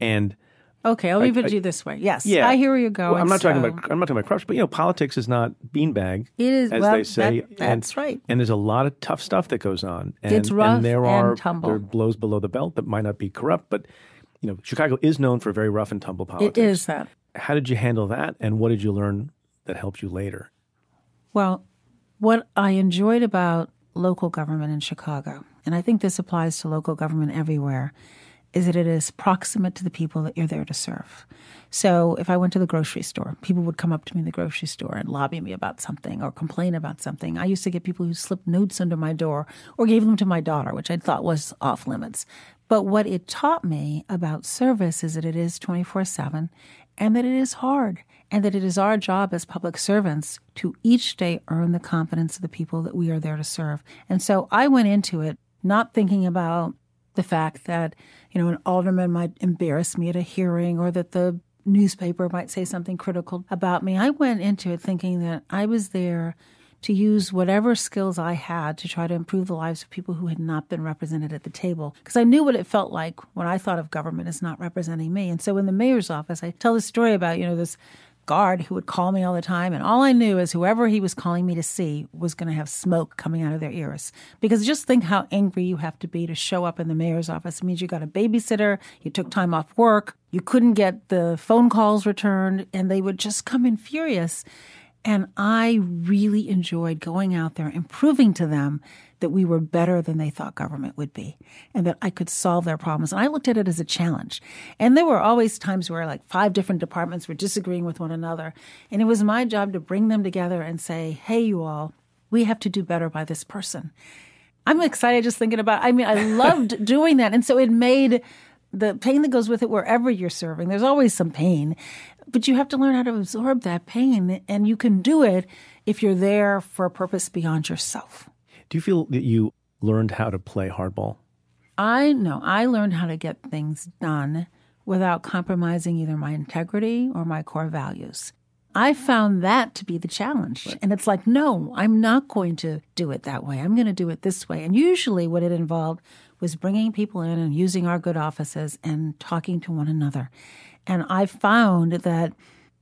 And 0.00 0.36
okay 0.84 1.12
i'll 1.12 1.20
leave 1.20 1.36
it 1.36 1.46
to 1.46 1.54
you 1.54 1.60
this 1.60 1.86
way 1.86 1.96
yes 1.96 2.26
yeah, 2.26 2.48
i 2.48 2.56
hear 2.56 2.70
where 2.70 2.78
you're 2.78 2.90
going 2.90 3.12
Well, 3.12 3.22
I'm 3.22 3.28
not 3.28 3.40
talking 3.40 3.64
about 3.64 3.88
I'm 3.88 4.00
not 4.00 4.06
talking 4.08 4.18
about 4.18 4.26
corruption, 4.28 4.48
but 4.48 4.56
you 4.56 4.62
know, 4.62 4.66
politics 4.66 5.16
is 5.16 5.28
not 5.28 5.52
beanbag. 5.72 6.26
It 6.38 6.52
is- 6.52 6.72
as 6.72 6.80
well, 6.80 6.92
they 6.96 7.04
say. 7.04 7.40
that- 7.40 7.56
that's 7.56 7.90
and, 7.90 7.96
right. 7.96 8.20
And 8.28 8.40
there's 8.40 8.50
a 8.50 8.56
lot 8.56 8.86
of 8.86 8.98
tough 8.98 9.22
stuff 9.22 9.46
that 9.48 9.58
goes 9.58 9.84
on. 9.84 10.14
And, 10.24 10.32
It's 10.34 10.50
rough 10.50 10.76
and 10.76 10.84
there 10.84 11.04
and 11.04 11.26
are 11.28 11.36
tumble. 11.36 11.68
there 11.68 11.76
are 11.76 11.78
blows 11.78 12.16
below 12.16 12.40
the 12.40 12.48
belt 12.48 12.74
that 12.74 12.84
might 12.86 13.02
not 13.04 13.16
be 13.16 13.30
corrupt, 13.30 13.66
but 13.70 13.86
you 14.40 14.48
know, 14.50 14.58
Chicago 14.64 14.98
is 15.02 15.20
known 15.20 15.38
for 15.38 15.52
very 15.52 15.70
rough 15.70 15.92
and 15.92 16.02
tumble 16.02 16.26
politics. 16.26 16.58
it 16.58 16.64
is 16.64 16.86
that 16.86 17.06
How 17.36 17.54
did 17.54 17.68
you 17.68 17.76
handle 17.76 18.08
that, 18.08 18.34
and 18.40 18.58
what 18.58 18.70
did 18.70 18.82
you 18.82 18.90
learn 18.90 19.30
that 19.66 19.76
helped 19.76 20.02
you 20.02 20.08
later? 20.08 20.50
Well, 21.32 21.64
what 22.18 22.48
I 22.56 22.70
enjoyed 22.72 23.22
about 23.22 23.70
local 23.94 24.30
government 24.30 24.72
in 24.72 24.80
Chicago, 24.80 25.44
and 25.64 25.74
I 25.74 25.82
think 25.82 26.00
this 26.00 26.18
applies 26.18 26.58
to 26.58 26.68
local 26.68 26.94
government 26.94 27.32
everywhere, 27.36 27.92
is 28.52 28.66
that 28.66 28.76
it 28.76 28.86
is 28.86 29.10
proximate 29.10 29.74
to 29.76 29.84
the 29.84 29.90
people 29.90 30.22
that 30.22 30.36
you're 30.36 30.46
there 30.46 30.64
to 30.64 30.74
serve. 30.74 31.26
So 31.70 32.16
if 32.16 32.28
I 32.28 32.36
went 32.36 32.52
to 32.52 32.58
the 32.58 32.66
grocery 32.66 33.02
store, 33.02 33.36
people 33.40 33.62
would 33.62 33.78
come 33.78 33.92
up 33.92 34.04
to 34.06 34.14
me 34.14 34.20
in 34.20 34.24
the 34.26 34.30
grocery 34.30 34.68
store 34.68 34.94
and 34.94 35.08
lobby 35.08 35.40
me 35.40 35.52
about 35.52 35.80
something 35.80 36.22
or 36.22 36.30
complain 36.30 36.74
about 36.74 37.00
something. 37.00 37.38
I 37.38 37.46
used 37.46 37.64
to 37.64 37.70
get 37.70 37.82
people 37.82 38.04
who 38.04 38.12
slipped 38.12 38.46
notes 38.46 38.80
under 38.80 38.96
my 38.96 39.14
door 39.14 39.46
or 39.78 39.86
gave 39.86 40.04
them 40.04 40.16
to 40.16 40.26
my 40.26 40.40
daughter, 40.40 40.74
which 40.74 40.90
I 40.90 40.98
thought 40.98 41.24
was 41.24 41.54
off 41.62 41.86
limits. 41.86 42.26
But 42.68 42.82
what 42.82 43.06
it 43.06 43.26
taught 43.26 43.64
me 43.64 44.04
about 44.08 44.44
service 44.44 45.02
is 45.02 45.14
that 45.14 45.24
it 45.24 45.36
is 45.36 45.58
24 45.58 46.04
7 46.04 46.50
and 46.98 47.16
that 47.16 47.24
it 47.24 47.34
is 47.34 47.54
hard 47.54 48.00
and 48.30 48.44
that 48.44 48.54
it 48.54 48.64
is 48.64 48.78
our 48.78 48.96
job 48.96 49.34
as 49.34 49.44
public 49.44 49.76
servants 49.76 50.40
to 50.56 50.74
each 50.82 51.16
day 51.16 51.40
earn 51.48 51.72
the 51.72 51.78
confidence 51.78 52.36
of 52.36 52.42
the 52.42 52.48
people 52.48 52.82
that 52.82 52.94
we 52.94 53.10
are 53.10 53.20
there 53.20 53.36
to 53.36 53.44
serve. 53.44 53.82
And 54.08 54.22
so 54.22 54.48
I 54.50 54.68
went 54.68 54.88
into 54.88 55.20
it 55.20 55.38
not 55.62 55.94
thinking 55.94 56.26
about 56.26 56.74
the 57.14 57.22
fact 57.22 57.64
that, 57.64 57.94
you 58.30 58.40
know, 58.40 58.48
an 58.48 58.58
alderman 58.64 59.12
might 59.12 59.32
embarrass 59.40 59.98
me 59.98 60.08
at 60.08 60.16
a 60.16 60.22
hearing 60.22 60.78
or 60.78 60.90
that 60.90 61.12
the 61.12 61.38
newspaper 61.64 62.28
might 62.28 62.50
say 62.50 62.64
something 62.64 62.96
critical 62.96 63.44
about 63.50 63.82
me. 63.82 63.96
I 63.96 64.10
went 64.10 64.40
into 64.40 64.70
it 64.70 64.80
thinking 64.80 65.20
that 65.20 65.44
I 65.50 65.66
was 65.66 65.90
there 65.90 66.36
to 66.82 66.92
use 66.92 67.32
whatever 67.32 67.76
skills 67.76 68.18
I 68.18 68.32
had 68.32 68.76
to 68.78 68.88
try 68.88 69.06
to 69.06 69.14
improve 69.14 69.46
the 69.46 69.54
lives 69.54 69.82
of 69.82 69.90
people 69.90 70.14
who 70.14 70.26
had 70.26 70.40
not 70.40 70.68
been 70.68 70.82
represented 70.82 71.32
at 71.32 71.44
the 71.44 71.50
table. 71.50 71.94
Because 71.98 72.16
I 72.16 72.24
knew 72.24 72.42
what 72.42 72.56
it 72.56 72.66
felt 72.66 72.92
like 72.92 73.20
when 73.36 73.46
I 73.46 73.56
thought 73.56 73.78
of 73.78 73.90
government 73.90 74.28
as 74.28 74.42
not 74.42 74.58
representing 74.58 75.12
me. 75.12 75.30
And 75.30 75.40
so 75.40 75.58
in 75.58 75.66
the 75.66 75.72
mayor's 75.72 76.10
office, 76.10 76.42
I 76.42 76.50
tell 76.50 76.74
this 76.74 76.84
story 76.84 77.14
about, 77.14 77.38
you 77.38 77.46
know, 77.46 77.54
this 77.54 77.76
guard 78.26 78.62
who 78.62 78.74
would 78.74 78.86
call 78.86 79.12
me 79.12 79.24
all 79.24 79.34
the 79.34 79.42
time. 79.42 79.72
And 79.72 79.82
all 79.82 80.02
I 80.02 80.12
knew 80.12 80.38
is 80.38 80.52
whoever 80.52 80.88
he 80.88 81.00
was 81.00 81.14
calling 81.14 81.46
me 81.46 81.54
to 81.54 81.62
see 81.62 82.06
was 82.12 82.34
going 82.34 82.48
to 82.48 82.54
have 82.54 82.68
smoke 82.68 83.16
coming 83.16 83.42
out 83.42 83.52
of 83.52 83.60
their 83.60 83.70
ears. 83.70 84.12
Because 84.40 84.66
just 84.66 84.84
think 84.84 85.04
how 85.04 85.26
angry 85.30 85.64
you 85.64 85.76
have 85.76 85.98
to 86.00 86.08
be 86.08 86.26
to 86.26 86.34
show 86.34 86.64
up 86.64 86.78
in 86.78 86.88
the 86.88 86.94
mayor's 86.94 87.28
office. 87.28 87.58
It 87.58 87.64
means 87.64 87.80
you 87.80 87.88
got 87.88 88.02
a 88.02 88.06
babysitter, 88.06 88.78
you 89.02 89.10
took 89.10 89.30
time 89.30 89.54
off 89.54 89.76
work, 89.76 90.16
you 90.30 90.40
couldn't 90.40 90.74
get 90.74 91.08
the 91.08 91.36
phone 91.36 91.68
calls 91.68 92.06
returned, 92.06 92.66
and 92.72 92.90
they 92.90 93.00
would 93.00 93.18
just 93.18 93.44
come 93.44 93.66
in 93.66 93.76
furious. 93.76 94.44
And 95.04 95.26
I 95.36 95.80
really 95.82 96.48
enjoyed 96.48 97.00
going 97.00 97.34
out 97.34 97.56
there 97.56 97.66
and 97.66 97.88
proving 97.88 98.32
to 98.34 98.46
them 98.46 98.80
that 99.22 99.30
we 99.30 99.44
were 99.44 99.58
better 99.58 100.02
than 100.02 100.18
they 100.18 100.28
thought 100.28 100.54
government 100.54 100.98
would 100.98 101.14
be 101.14 101.38
and 101.72 101.86
that 101.86 101.96
I 102.02 102.10
could 102.10 102.28
solve 102.28 102.66
their 102.66 102.76
problems. 102.76 103.12
And 103.12 103.20
I 103.20 103.28
looked 103.28 103.48
at 103.48 103.56
it 103.56 103.66
as 103.66 103.80
a 103.80 103.84
challenge. 103.84 104.42
And 104.78 104.96
there 104.96 105.06
were 105.06 105.20
always 105.20 105.58
times 105.58 105.90
where 105.90 106.04
like 106.04 106.26
five 106.28 106.52
different 106.52 106.80
departments 106.80 107.26
were 107.26 107.34
disagreeing 107.34 107.86
with 107.86 107.98
one 107.98 108.12
another. 108.12 108.52
And 108.90 109.00
it 109.00 109.06
was 109.06 109.24
my 109.24 109.46
job 109.46 109.72
to 109.72 109.80
bring 109.80 110.08
them 110.08 110.22
together 110.22 110.60
and 110.60 110.80
say, 110.80 111.12
hey, 111.24 111.40
you 111.40 111.62
all, 111.62 111.94
we 112.30 112.44
have 112.44 112.60
to 112.60 112.68
do 112.68 112.82
better 112.82 113.08
by 113.08 113.24
this 113.24 113.42
person. 113.42 113.92
I'm 114.66 114.82
excited 114.82 115.24
just 115.24 115.38
thinking 115.38 115.58
about 115.58 115.82
I 115.82 115.92
mean, 115.92 116.06
I 116.06 116.14
loved 116.36 116.84
doing 116.84 117.16
that. 117.16 117.32
And 117.32 117.44
so 117.44 117.58
it 117.58 117.70
made 117.70 118.22
the 118.72 118.94
pain 118.94 119.22
that 119.22 119.30
goes 119.30 119.48
with 119.48 119.62
it 119.62 119.70
wherever 119.70 120.10
you're 120.10 120.30
serving. 120.30 120.68
There's 120.68 120.82
always 120.82 121.12
some 121.12 121.30
pain, 121.30 121.76
but 122.26 122.48
you 122.48 122.56
have 122.56 122.68
to 122.68 122.76
learn 122.76 122.94
how 122.94 123.02
to 123.02 123.14
absorb 123.14 123.62
that 123.62 123.86
pain. 123.86 124.42
And 124.48 124.66
you 124.66 124.76
can 124.76 125.02
do 125.02 125.22
it 125.22 125.46
if 125.84 126.02
you're 126.02 126.14
there 126.14 126.60
for 126.60 126.86
a 126.86 126.90
purpose 126.90 127.28
beyond 127.28 127.68
yourself. 127.68 128.30
Do 128.72 128.78
you 128.78 128.82
feel 128.82 129.04
that 129.10 129.22
you 129.22 129.52
learned 129.82 130.12
how 130.12 130.30
to 130.30 130.38
play 130.38 130.70
hardball? 130.70 131.16
I 131.76 132.14
know 132.14 132.40
I 132.42 132.64
learned 132.64 132.94
how 132.94 133.06
to 133.06 133.18
get 133.18 133.36
things 133.50 133.90
done 134.00 134.46
without 134.86 135.22
compromising 135.22 135.98
either 135.98 136.16
my 136.16 136.30
integrity 136.30 137.10
or 137.14 137.26
my 137.26 137.42
core 137.42 137.68
values. 137.68 138.32
I 138.74 138.94
found 138.94 139.44
that 139.44 139.74
to 139.74 139.84
be 139.84 139.98
the 139.98 140.08
challenge. 140.08 140.74
And 140.80 140.90
it's 140.90 141.06
like, 141.06 141.26
no, 141.26 141.74
I'm 141.76 142.00
not 142.00 142.28
going 142.28 142.56
to 142.56 142.80
do 142.94 143.10
it 143.10 143.24
that 143.24 143.44
way. 143.44 143.58
I'm 143.58 143.74
going 143.74 143.88
to 143.88 143.92
do 143.92 144.08
it 144.08 144.22
this 144.22 144.48
way. 144.48 144.64
And 144.64 144.74
usually, 144.74 145.26
what 145.26 145.42
it 145.42 145.52
involved 145.52 146.00
was 146.40 146.56
bringing 146.56 146.92
people 146.92 147.20
in 147.20 147.38
and 147.38 147.54
using 147.54 147.86
our 147.86 147.98
good 147.98 148.16
offices 148.16 148.78
and 148.82 149.20
talking 149.20 149.60
to 149.60 149.72
one 149.72 149.88
another. 149.88 150.30
And 150.86 151.04
I 151.10 151.26
found 151.26 151.92
that 151.92 152.32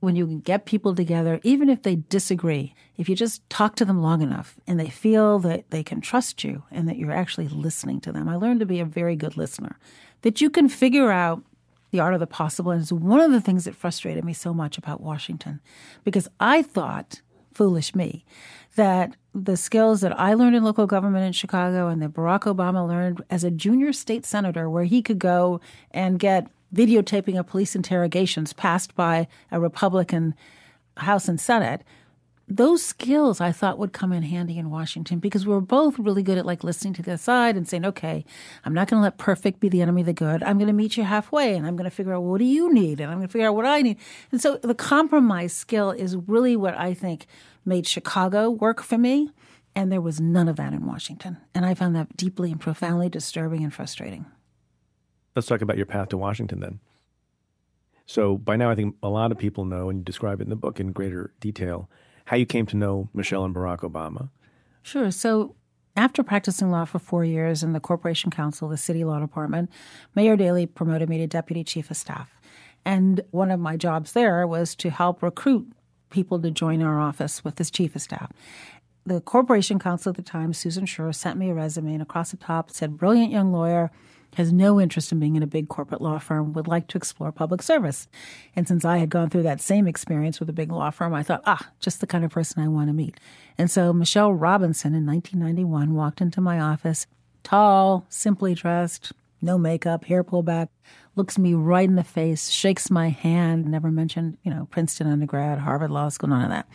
when 0.01 0.15
you 0.15 0.25
can 0.25 0.39
get 0.39 0.65
people 0.65 0.95
together, 0.95 1.39
even 1.43 1.69
if 1.69 1.83
they 1.83 1.95
disagree, 1.95 2.73
if 2.97 3.07
you 3.07 3.15
just 3.15 3.47
talk 3.49 3.75
to 3.75 3.85
them 3.85 4.01
long 4.01 4.21
enough 4.21 4.59
and 4.67 4.79
they 4.79 4.89
feel 4.89 5.37
that 5.39 5.69
they 5.69 5.83
can 5.83 6.01
trust 6.01 6.43
you 6.43 6.63
and 6.71 6.89
that 6.89 6.97
you're 6.97 7.11
actually 7.11 7.47
listening 7.47 8.01
to 8.01 8.11
them, 8.11 8.27
I 8.27 8.35
learned 8.35 8.59
to 8.61 8.65
be 8.65 8.79
a 8.79 8.85
very 8.85 9.15
good 9.15 9.37
listener, 9.37 9.77
that 10.23 10.41
you 10.41 10.49
can 10.49 10.67
figure 10.67 11.11
out 11.11 11.43
the 11.91 11.99
art 11.99 12.15
of 12.15 12.19
the 12.19 12.27
possible. 12.27 12.71
And 12.71 12.81
it's 12.81 12.91
one 12.91 13.19
of 13.19 13.31
the 13.31 13.41
things 13.41 13.65
that 13.65 13.75
frustrated 13.75 14.25
me 14.25 14.33
so 14.33 14.53
much 14.55 14.77
about 14.77 15.01
Washington 15.01 15.61
because 16.03 16.27
I 16.39 16.63
thought, 16.63 17.21
foolish 17.53 17.93
me, 17.93 18.25
that 18.75 19.15
the 19.35 19.55
skills 19.55 20.01
that 20.01 20.19
I 20.19 20.33
learned 20.33 20.55
in 20.55 20.63
local 20.63 20.87
government 20.87 21.25
in 21.25 21.33
Chicago 21.33 21.89
and 21.89 22.01
that 22.01 22.13
Barack 22.13 22.41
Obama 22.41 22.87
learned 22.87 23.23
as 23.29 23.43
a 23.43 23.51
junior 23.51 23.93
state 23.93 24.25
senator, 24.25 24.67
where 24.67 24.85
he 24.85 25.03
could 25.03 25.19
go 25.19 25.61
and 25.91 26.17
get 26.17 26.47
videotaping 26.73 27.39
of 27.39 27.47
police 27.47 27.75
interrogations 27.75 28.53
passed 28.53 28.95
by 28.95 29.27
a 29.51 29.59
Republican 29.59 30.35
House 30.97 31.27
and 31.27 31.39
Senate. 31.39 31.83
Those 32.47 32.83
skills 32.83 33.39
I 33.39 33.53
thought 33.53 33.77
would 33.77 33.93
come 33.93 34.11
in 34.11 34.23
handy 34.23 34.57
in 34.57 34.69
Washington 34.69 35.19
because 35.19 35.45
we 35.45 35.53
were 35.53 35.61
both 35.61 35.97
really 35.97 36.21
good 36.21 36.37
at 36.37 36.45
like 36.45 36.65
listening 36.65 36.93
to 36.95 37.01
the 37.01 37.17
side 37.17 37.55
and 37.55 37.65
saying, 37.65 37.85
okay, 37.85 38.25
I'm 38.65 38.73
not 38.73 38.89
going 38.89 38.99
to 38.99 39.03
let 39.03 39.17
perfect 39.17 39.61
be 39.61 39.69
the 39.69 39.81
enemy 39.81 40.01
of 40.01 40.07
the 40.07 40.13
good. 40.13 40.43
I'm 40.43 40.57
going 40.57 40.67
to 40.67 40.73
meet 40.73 40.97
you 40.97 41.03
halfway 41.03 41.55
and 41.55 41.65
I'm 41.65 41.77
going 41.77 41.89
to 41.89 41.95
figure 41.95 42.13
out 42.13 42.23
what 42.23 42.39
do 42.39 42.45
you 42.45 42.73
need 42.73 42.99
and 42.99 43.09
I'm 43.09 43.19
going 43.19 43.27
to 43.27 43.31
figure 43.31 43.47
out 43.47 43.55
what 43.55 43.65
I 43.65 43.81
need. 43.81 43.97
And 44.33 44.41
so 44.41 44.57
the 44.57 44.75
compromise 44.75 45.53
skill 45.53 45.91
is 45.91 46.17
really 46.17 46.57
what 46.57 46.77
I 46.77 46.93
think 46.93 47.25
made 47.63 47.87
Chicago 47.87 48.49
work 48.49 48.81
for 48.81 48.97
me. 48.97 49.31
And 49.73 49.89
there 49.89 50.01
was 50.01 50.19
none 50.19 50.49
of 50.49 50.57
that 50.57 50.73
in 50.73 50.85
Washington. 50.85 51.37
And 51.55 51.65
I 51.65 51.73
found 51.73 51.95
that 51.95 52.17
deeply 52.17 52.51
and 52.51 52.59
profoundly 52.59 53.07
disturbing 53.07 53.63
and 53.63 53.73
frustrating. 53.73 54.25
Let's 55.35 55.47
talk 55.47 55.61
about 55.61 55.77
your 55.77 55.85
path 55.85 56.09
to 56.09 56.17
Washington 56.17 56.59
then. 56.59 56.79
So 58.05 58.37
by 58.37 58.57
now, 58.57 58.69
I 58.69 58.75
think 58.75 58.95
a 59.01 59.09
lot 59.09 59.31
of 59.31 59.37
people 59.37 59.63
know, 59.63 59.89
and 59.89 59.99
you 59.99 60.03
describe 60.03 60.41
it 60.41 60.43
in 60.43 60.49
the 60.49 60.55
book 60.55 60.79
in 60.79 60.91
greater 60.91 61.33
detail, 61.39 61.89
how 62.25 62.35
you 62.35 62.45
came 62.45 62.65
to 62.67 62.77
know 62.77 63.09
Michelle 63.13 63.45
and 63.45 63.55
Barack 63.55 63.79
Obama. 63.79 64.29
Sure. 64.83 65.11
So 65.11 65.55
after 65.95 66.23
practicing 66.23 66.71
law 66.71 66.85
for 66.85 66.99
four 66.99 67.23
years 67.23 67.63
in 67.63 67.73
the 67.73 67.79
Corporation 67.79 68.31
Counsel, 68.31 68.69
the 68.69 68.77
city 68.77 69.03
law 69.03 69.19
department, 69.19 69.69
Mayor 70.15 70.35
Daley 70.35 70.65
promoted 70.65 71.09
me 71.09 71.17
to 71.19 71.27
deputy 71.27 71.63
chief 71.63 71.91
of 71.91 71.97
staff. 71.97 72.39
And 72.85 73.21
one 73.31 73.51
of 73.51 73.59
my 73.59 73.77
jobs 73.77 74.13
there 74.13 74.47
was 74.47 74.75
to 74.75 74.89
help 74.89 75.21
recruit 75.21 75.71
people 76.09 76.39
to 76.41 76.51
join 76.51 76.81
our 76.81 76.99
office 76.99 77.43
with 77.43 77.55
this 77.55 77.69
chief 77.69 77.95
of 77.95 78.01
staff. 78.01 78.31
The 79.05 79.21
Corporation 79.21 79.79
Counsel 79.79 80.11
at 80.11 80.15
the 80.15 80.21
time, 80.21 80.53
Susan 80.53 80.85
Sher, 80.85 81.11
sent 81.11 81.37
me 81.37 81.49
a 81.49 81.53
resume, 81.53 81.93
and 81.93 82.01
across 82.01 82.31
the 82.31 82.37
top 82.37 82.69
said, 82.69 82.97
Brilliant 82.97 83.31
young 83.31 83.51
lawyer, 83.51 83.91
has 84.35 84.53
no 84.53 84.79
interest 84.79 85.11
in 85.11 85.19
being 85.19 85.35
in 85.35 85.43
a 85.43 85.47
big 85.47 85.67
corporate 85.67 86.01
law 86.01 86.17
firm, 86.19 86.53
would 86.53 86.67
like 86.67 86.87
to 86.87 86.97
explore 86.97 87.31
public 87.31 87.61
service. 87.61 88.07
And 88.55 88.67
since 88.67 88.85
I 88.85 88.97
had 88.97 89.09
gone 89.09 89.29
through 89.29 89.43
that 89.43 89.61
same 89.61 89.87
experience 89.87 90.39
with 90.39 90.49
a 90.49 90.53
big 90.53 90.71
law 90.71 90.89
firm, 90.89 91.13
I 91.13 91.23
thought, 91.23 91.43
ah, 91.45 91.69
just 91.79 91.99
the 91.99 92.07
kind 92.07 92.23
of 92.23 92.31
person 92.31 92.63
I 92.63 92.67
want 92.67 92.87
to 92.87 92.93
meet. 92.93 93.19
And 93.57 93.69
so 93.69 93.91
Michelle 93.91 94.33
Robinson 94.33 94.95
in 94.95 95.05
1991 95.05 95.93
walked 95.93 96.21
into 96.21 96.41
my 96.41 96.59
office, 96.59 97.07
tall, 97.43 98.05
simply 98.09 98.53
dressed, 98.53 99.11
no 99.41 99.57
makeup, 99.57 100.05
hair 100.05 100.23
pulled 100.23 100.45
back, 100.45 100.69
looks 101.15 101.37
me 101.37 101.53
right 101.53 101.87
in 101.87 101.95
the 101.95 102.03
face, 102.03 102.49
shakes 102.49 102.89
my 102.89 103.09
hand, 103.09 103.65
never 103.65 103.91
mentioned, 103.91 104.37
you 104.43 104.53
know, 104.53 104.67
Princeton 104.71 105.07
undergrad, 105.07 105.59
Harvard 105.59 105.91
Law 105.91 106.09
School, 106.09 106.29
none 106.29 106.43
of 106.43 106.49
that. 106.49 106.67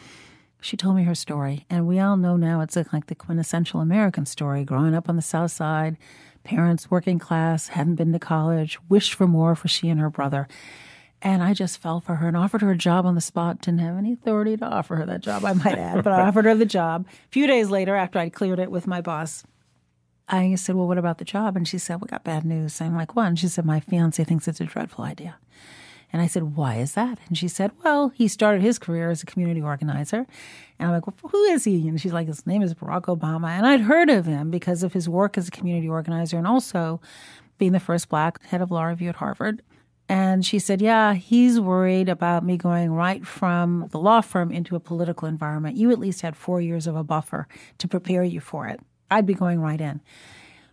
She 0.60 0.76
told 0.76 0.96
me 0.96 1.04
her 1.04 1.14
story, 1.14 1.64
and 1.70 1.86
we 1.86 2.00
all 2.00 2.16
know 2.16 2.36
now 2.36 2.60
it's 2.60 2.76
like 2.92 3.06
the 3.06 3.14
quintessential 3.14 3.80
American 3.80 4.26
story 4.26 4.64
growing 4.64 4.94
up 4.94 5.08
on 5.08 5.16
the 5.16 5.22
South 5.22 5.52
Side, 5.52 5.96
parents 6.46 6.90
working 6.90 7.18
class, 7.18 7.68
hadn't 7.68 7.96
been 7.96 8.12
to 8.12 8.18
college, 8.20 8.78
wished 8.88 9.14
for 9.14 9.26
more 9.26 9.56
for 9.56 9.66
she 9.66 9.88
and 9.88 10.00
her 10.00 10.08
brother. 10.08 10.46
And 11.20 11.42
I 11.42 11.54
just 11.54 11.78
fell 11.78 12.00
for 12.00 12.16
her 12.16 12.28
and 12.28 12.36
offered 12.36 12.60
her 12.60 12.70
a 12.70 12.76
job 12.76 13.04
on 13.04 13.16
the 13.16 13.20
spot. 13.20 13.60
Didn't 13.60 13.80
have 13.80 13.96
any 13.96 14.12
authority 14.12 14.56
to 14.56 14.64
offer 14.64 14.96
her 14.96 15.06
that 15.06 15.22
job, 15.22 15.44
I 15.44 15.54
might 15.54 15.76
add, 15.76 16.04
but 16.04 16.12
I 16.12 16.22
offered 16.28 16.44
her 16.44 16.54
the 16.54 16.64
job. 16.64 17.06
A 17.08 17.28
few 17.30 17.46
days 17.48 17.68
later, 17.68 17.96
after 17.96 18.18
I'd 18.20 18.32
cleared 18.32 18.60
it 18.60 18.70
with 18.70 18.86
my 18.86 19.00
boss, 19.00 19.42
I 20.28 20.54
said, 20.54 20.76
Well, 20.76 20.86
what 20.86 20.98
about 20.98 21.18
the 21.18 21.24
job? 21.24 21.56
And 21.56 21.66
she 21.66 21.78
said, 21.78 22.00
We 22.00 22.06
got 22.06 22.22
bad 22.22 22.44
news. 22.44 22.80
I'm 22.80 22.94
like, 22.94 23.16
What? 23.16 23.26
And 23.26 23.38
she 23.38 23.48
said, 23.48 23.64
My 23.64 23.80
fiance 23.80 24.22
thinks 24.22 24.46
it's 24.46 24.60
a 24.60 24.64
dreadful 24.64 25.04
idea. 25.04 25.36
And 26.16 26.22
I 26.22 26.28
said, 26.28 26.56
Why 26.56 26.76
is 26.76 26.94
that? 26.94 27.18
And 27.28 27.36
she 27.36 27.46
said, 27.46 27.72
Well, 27.84 28.08
he 28.08 28.26
started 28.26 28.62
his 28.62 28.78
career 28.78 29.10
as 29.10 29.22
a 29.22 29.26
community 29.26 29.60
organizer. 29.60 30.26
And 30.78 30.88
I'm 30.88 30.90
like, 30.90 31.06
well, 31.06 31.30
Who 31.30 31.42
is 31.42 31.64
he? 31.64 31.86
And 31.86 32.00
she's 32.00 32.14
like, 32.14 32.26
His 32.26 32.46
name 32.46 32.62
is 32.62 32.72
Barack 32.72 33.02
Obama. 33.02 33.48
And 33.48 33.66
I'd 33.66 33.82
heard 33.82 34.08
of 34.08 34.24
him 34.24 34.50
because 34.50 34.82
of 34.82 34.94
his 34.94 35.10
work 35.10 35.36
as 35.36 35.48
a 35.48 35.50
community 35.50 35.90
organizer 35.90 36.38
and 36.38 36.46
also 36.46 37.02
being 37.58 37.72
the 37.72 37.80
first 37.80 38.08
black 38.08 38.42
head 38.46 38.62
of 38.62 38.70
law 38.70 38.84
review 38.84 39.10
at 39.10 39.16
Harvard. 39.16 39.60
And 40.08 40.42
she 40.42 40.58
said, 40.58 40.80
Yeah, 40.80 41.12
he's 41.12 41.60
worried 41.60 42.08
about 42.08 42.42
me 42.42 42.56
going 42.56 42.92
right 42.92 43.26
from 43.26 43.88
the 43.90 43.98
law 43.98 44.22
firm 44.22 44.50
into 44.50 44.74
a 44.74 44.80
political 44.80 45.28
environment. 45.28 45.76
You 45.76 45.90
at 45.90 45.98
least 45.98 46.22
had 46.22 46.34
four 46.34 46.62
years 46.62 46.86
of 46.86 46.96
a 46.96 47.04
buffer 47.04 47.46
to 47.76 47.86
prepare 47.86 48.24
you 48.24 48.40
for 48.40 48.66
it. 48.66 48.80
I'd 49.10 49.26
be 49.26 49.34
going 49.34 49.60
right 49.60 49.82
in. 49.82 50.00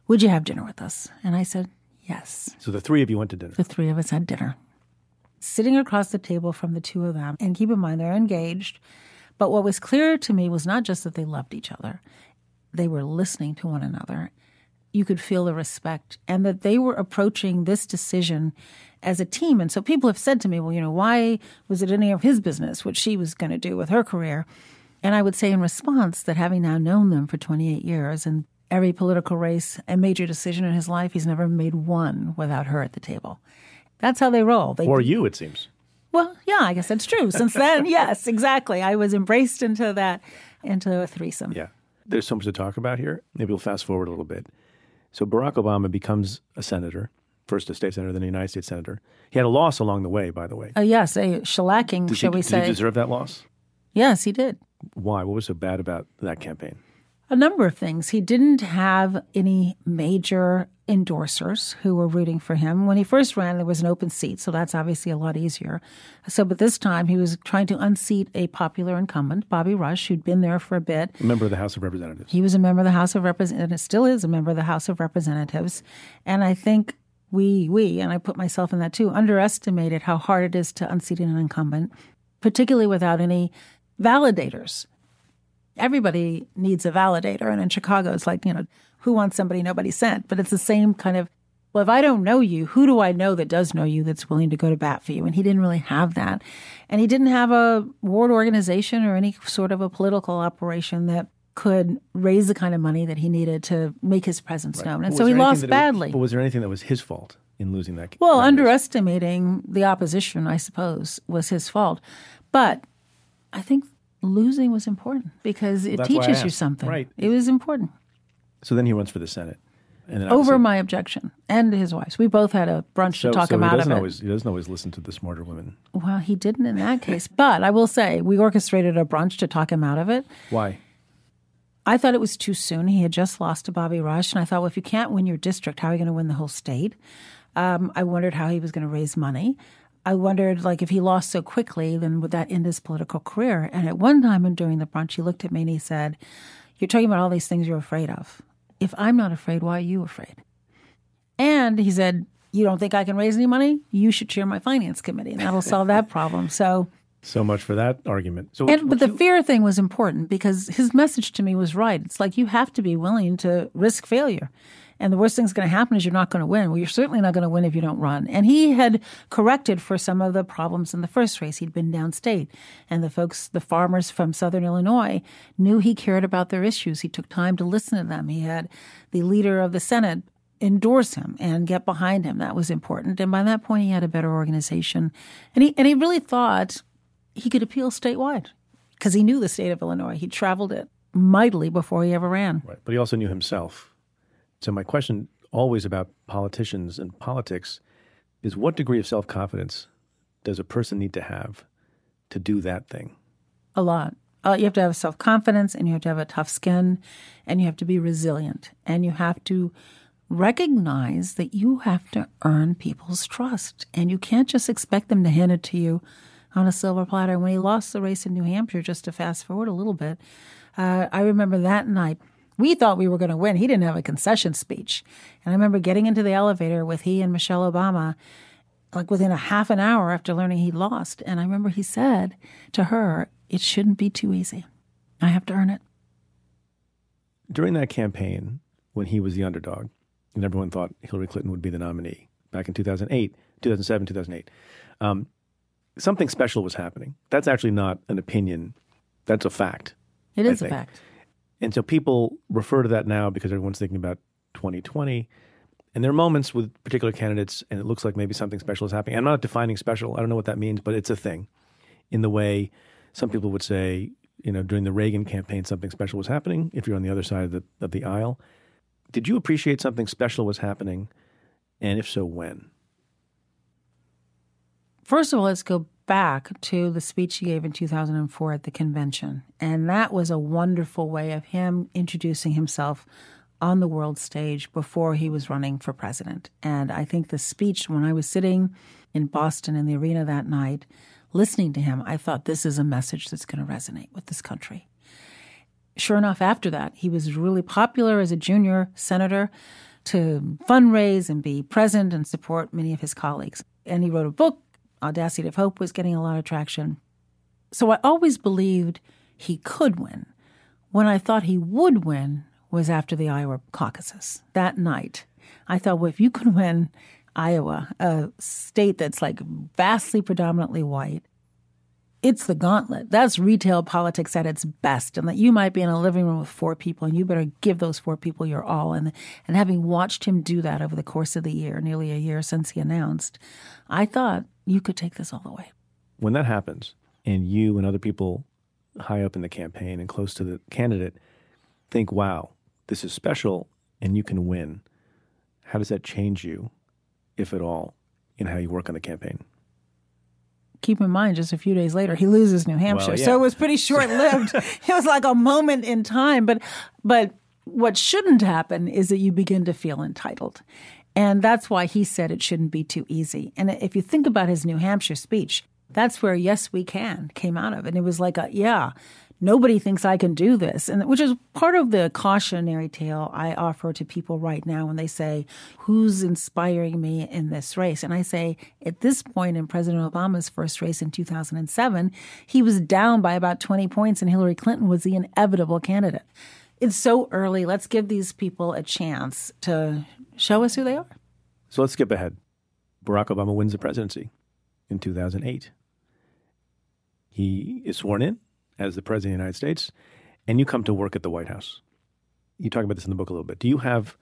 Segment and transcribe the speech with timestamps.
[0.08, 1.10] Would you have dinner with us?
[1.22, 1.70] And I said,
[2.04, 2.56] Yes.
[2.60, 3.56] So the three of you went to dinner.
[3.58, 4.56] The three of us had dinner
[5.44, 7.36] sitting across the table from the two of them.
[7.40, 8.80] And keep in mind, they're engaged.
[9.38, 12.02] But what was clear to me was not just that they loved each other,
[12.74, 14.32] they were listening to one another.
[14.94, 18.54] You could feel the respect and that they were approaching this decision
[19.02, 19.60] as a team.
[19.60, 22.22] And so people have said to me, well, you know, why was it any of
[22.22, 24.46] his business what she was going to do with her career?
[25.02, 28.46] And I would say in response that having now known them for 28 years and
[28.72, 32.82] every political race and major decision in his life, he's never made one without her
[32.82, 33.40] at the table.
[34.04, 34.74] That's how they roll.
[34.74, 35.70] They or you, it seems.
[36.12, 37.32] Well, yeah, I guess that's true.
[37.32, 38.82] Since then, yes, exactly.
[38.82, 40.20] I was embraced into that,
[40.62, 41.54] into a threesome.
[41.54, 41.68] Yeah.
[42.06, 43.24] There's so much to talk about here.
[43.34, 44.48] Maybe we'll fast forward a little bit.
[45.14, 47.12] So Barack Obama becomes a senator,
[47.48, 49.00] first a state senator, then a United States senator.
[49.30, 50.74] He had a loss along the way, by the way.
[50.76, 52.60] Uh, yes, a shellacking, did shall he, we did say.
[52.60, 53.44] he deserve that loss?
[53.94, 54.58] Yes, he did.
[54.96, 55.24] Why?
[55.24, 56.76] What was so bad about that campaign?
[57.30, 58.10] A number of things.
[58.10, 62.86] He didn't have any major endorsers who were rooting for him.
[62.86, 65.82] When he first ran, there was an open seat, so that's obviously a lot easier.
[66.28, 70.24] So, but this time he was trying to unseat a popular incumbent, Bobby Rush, who'd
[70.24, 71.12] been there for a bit.
[71.20, 72.32] A member of the House of Representatives.
[72.32, 74.64] He was a member of the House of Representatives, still is a member of the
[74.64, 75.84] House of Representatives.
[76.26, 76.96] And I think
[77.32, 80.92] we, we, and I put myself in that too, underestimated how hard it is to
[80.92, 81.94] unseat an incumbent,
[82.42, 83.52] particularly without any
[84.02, 84.86] validators
[85.78, 87.52] everybody needs a validator.
[87.52, 88.66] And in Chicago, it's like, you know,
[89.00, 90.28] who wants somebody nobody sent?
[90.28, 91.30] But it's the same kind of,
[91.74, 94.30] well, if I don't know you, who do I know that does know you that's
[94.30, 95.26] willing to go to bat for you?
[95.26, 96.42] And he didn't really have that.
[96.88, 101.28] And he didn't have a ward organization or any sort of a political operation that
[101.56, 104.88] could raise the kind of money that he needed to make his presence right.
[104.88, 105.04] known.
[105.04, 106.08] And so he lost badly.
[106.08, 108.16] Was, but was there anything that was his fault in losing that?
[108.20, 112.02] Well, underestimating the opposition, I suppose, was his fault.
[112.52, 112.84] But
[113.52, 113.86] I think
[114.24, 116.90] losing was important because it That's teaches you something.
[116.90, 117.08] Right.
[117.18, 117.92] It was important.
[118.64, 119.58] So then he runs for the Senate.
[120.08, 122.18] And Over my objection and his wife's.
[122.18, 123.94] We both had a brunch so, to talk so him out of it.
[123.94, 125.78] Always, he doesn't always listen to the smarter women.
[125.94, 127.28] Well, he didn't in that case.
[127.36, 130.26] But I will say, we orchestrated a brunch to talk him out of it.
[130.50, 130.80] Why?
[131.86, 132.88] I thought it was too soon.
[132.88, 134.34] He had just lost to Bobby Rush.
[134.34, 136.14] And I thought, well, if you can't win your district, how are you going to
[136.14, 136.96] win the whole state?
[137.56, 139.58] Um, I wondered how he was going to raise money.
[140.06, 143.70] I wondered, like, if he lost so quickly, then would that end his political career?
[143.72, 146.18] And at one time during the brunch, he looked at me and he said,
[146.78, 148.42] You're talking about all these things you're afraid of.
[148.80, 150.36] If I'm not afraid, why are you afraid?
[151.40, 153.80] And he said, You don't think I can raise any money?
[153.92, 156.50] You should chair my finance committee, and that'll solve that problem.
[156.50, 156.90] So,
[157.22, 158.50] so much for that argument.
[158.52, 162.02] So, and, but the fear thing was important because his message to me was right.
[162.04, 164.52] It's like you have to be willing to risk failure.
[165.04, 166.70] And the worst thing that's going to happen is you're not going to win.
[166.70, 168.26] Well, you're certainly not going to win if you don't run.
[168.28, 171.58] And he had corrected for some of the problems in the first race.
[171.58, 172.48] He'd been downstate.
[172.90, 175.22] And the folks, the farmers from Southern Illinois,
[175.58, 177.02] knew he cared about their issues.
[177.02, 178.30] He took time to listen to them.
[178.30, 178.70] He had
[179.12, 180.24] the leader of the Senate
[180.62, 182.38] endorse him and get behind him.
[182.38, 183.20] That was important.
[183.20, 185.12] And by that point, he had a better organization.
[185.54, 186.82] And he, and he really thought
[187.36, 188.48] he could appeal statewide
[188.92, 190.16] because he knew the state of Illinois.
[190.16, 192.62] He traveled it mightily before he ever ran.
[192.66, 192.78] Right.
[192.86, 193.93] But he also knew himself
[194.64, 197.80] so my question always about politicians and politics
[198.42, 199.88] is what degree of self confidence
[200.44, 201.64] does a person need to have
[202.30, 203.16] to do that thing?
[203.76, 204.16] A lot.
[204.44, 207.00] Uh, you have to have self confidence and you have to have a tough skin
[207.48, 209.72] and you have to be resilient and you have to
[210.30, 215.30] recognize that you have to earn people's trust and you can't just expect them to
[215.30, 216.02] hand it to you
[216.56, 217.40] on a silver platter.
[217.40, 220.20] When he lost the race in New Hampshire, just to fast forward a little bit,
[220.78, 222.18] uh, I remember that night.
[222.58, 223.56] We thought we were going to win.
[223.56, 225.04] He didn't have a concession speech.
[225.44, 228.16] And I remember getting into the elevator with he and Michelle Obama,
[228.94, 231.24] like within a half an hour after learning he lost.
[231.26, 232.36] And I remember he said
[232.74, 234.66] to her, It shouldn't be too easy.
[235.22, 235.82] I have to earn it.
[237.52, 238.60] During that campaign,
[238.94, 239.90] when he was the underdog,
[240.36, 244.50] and everyone thought Hillary Clinton would be the nominee back in 2008, 2007, 2008,
[245.02, 245.28] um,
[245.98, 247.16] something special was happening.
[247.30, 248.74] That's actually not an opinion,
[249.26, 249.96] that's a fact.
[250.36, 251.00] It is a fact.
[251.64, 254.18] And so people refer to that now because everyone's thinking about
[254.56, 255.30] 2020.
[255.96, 258.92] And there are moments with particular candidates, and it looks like maybe something special is
[258.92, 259.18] happening.
[259.18, 260.16] I'm not defining special.
[260.16, 261.48] I don't know what that means, but it's a thing.
[262.12, 262.70] In the way
[263.14, 264.12] some people would say,
[264.44, 266.70] you know, during the Reagan campaign, something special was happening.
[266.74, 268.42] If you're on the other side of the of the aisle,
[269.14, 271.08] did you appreciate something special was happening,
[271.80, 272.72] and if so, when?
[275.06, 278.72] First of all, let's go back to the speech he gave in 2004 at the
[278.72, 279.44] convention.
[279.60, 283.06] And that was a wonderful way of him introducing himself
[283.62, 286.50] on the world stage before he was running for president.
[286.62, 288.76] And I think the speech, when I was sitting
[289.14, 290.86] in Boston in the arena that night,
[291.32, 294.42] listening to him, I thought this is a message that's going to resonate with this
[294.42, 294.88] country.
[295.96, 299.50] Sure enough, after that, he was really popular as a junior senator
[300.06, 303.64] to fundraise and be present and support many of his colleagues.
[303.86, 304.60] And he wrote a book
[305.04, 306.98] Audacity of Hope was getting a lot of traction.
[307.72, 309.00] So I always believed
[309.36, 310.26] he could win.
[310.92, 314.42] When I thought he would win was after the Iowa caucuses.
[314.54, 315.26] That night,
[315.68, 316.90] I thought, well, if you could win
[317.36, 319.40] Iowa, a state that's like
[319.76, 321.24] vastly predominantly white,
[322.24, 323.12] it's the gauntlet.
[323.12, 325.18] That's retail politics at its best.
[325.18, 327.48] And that you might be in a living room with four people and you better
[327.60, 328.94] give those four people your all.
[328.94, 329.12] And,
[329.46, 332.42] and having watched him do that over the course of the year, nearly a year
[332.42, 333.38] since he announced,
[333.90, 335.74] I thought you could take this all the way.
[336.18, 336.96] When that happens
[337.26, 338.46] and you and other people
[339.02, 341.16] high up in the campaign and close to the candidate
[341.92, 342.52] think, wow,
[342.88, 343.68] this is special
[344.02, 344.82] and you can win,
[345.66, 346.72] how does that change you,
[347.36, 347.96] if at all,
[348.38, 349.40] in how you work on the campaign?
[350.84, 353.12] Keep in mind, just a few days later, he loses New Hampshire.
[353.12, 353.26] Well, yeah.
[353.26, 354.54] So it was pretty short lived.
[354.54, 356.46] it was like a moment in time.
[356.46, 356.62] But,
[357.04, 360.62] but what shouldn't happen is that you begin to feel entitled.
[361.16, 363.54] And that's why he said it shouldn't be too easy.
[363.56, 367.58] And if you think about his New Hampshire speech, that's where Yes We Can came
[367.58, 367.86] out of.
[367.86, 368.92] And it was like a, yeah,
[369.44, 370.88] nobody thinks I can do this.
[370.88, 374.96] And which is part of the cautionary tale I offer to people right now when
[374.96, 375.46] they say,
[375.80, 378.04] who's inspiring me in this race?
[378.04, 382.12] And I say, at this point in President Obama's first race in 2007,
[382.46, 386.24] he was down by about 20 points and Hillary Clinton was the inevitable candidate.
[386.80, 387.66] It's so early.
[387.66, 390.06] Let's give these people a chance to
[390.38, 391.08] show us who they are.
[391.70, 392.38] So let's skip ahead.
[393.06, 394.30] Barack Obama wins the presidency
[394.90, 395.72] in 2008.
[397.30, 398.38] He is sworn in
[398.80, 399.92] as the President of the United States,
[400.48, 401.82] and you come to work at the White House.
[402.58, 403.60] You talk about this in the book a little bit.
[403.60, 404.18] Do you have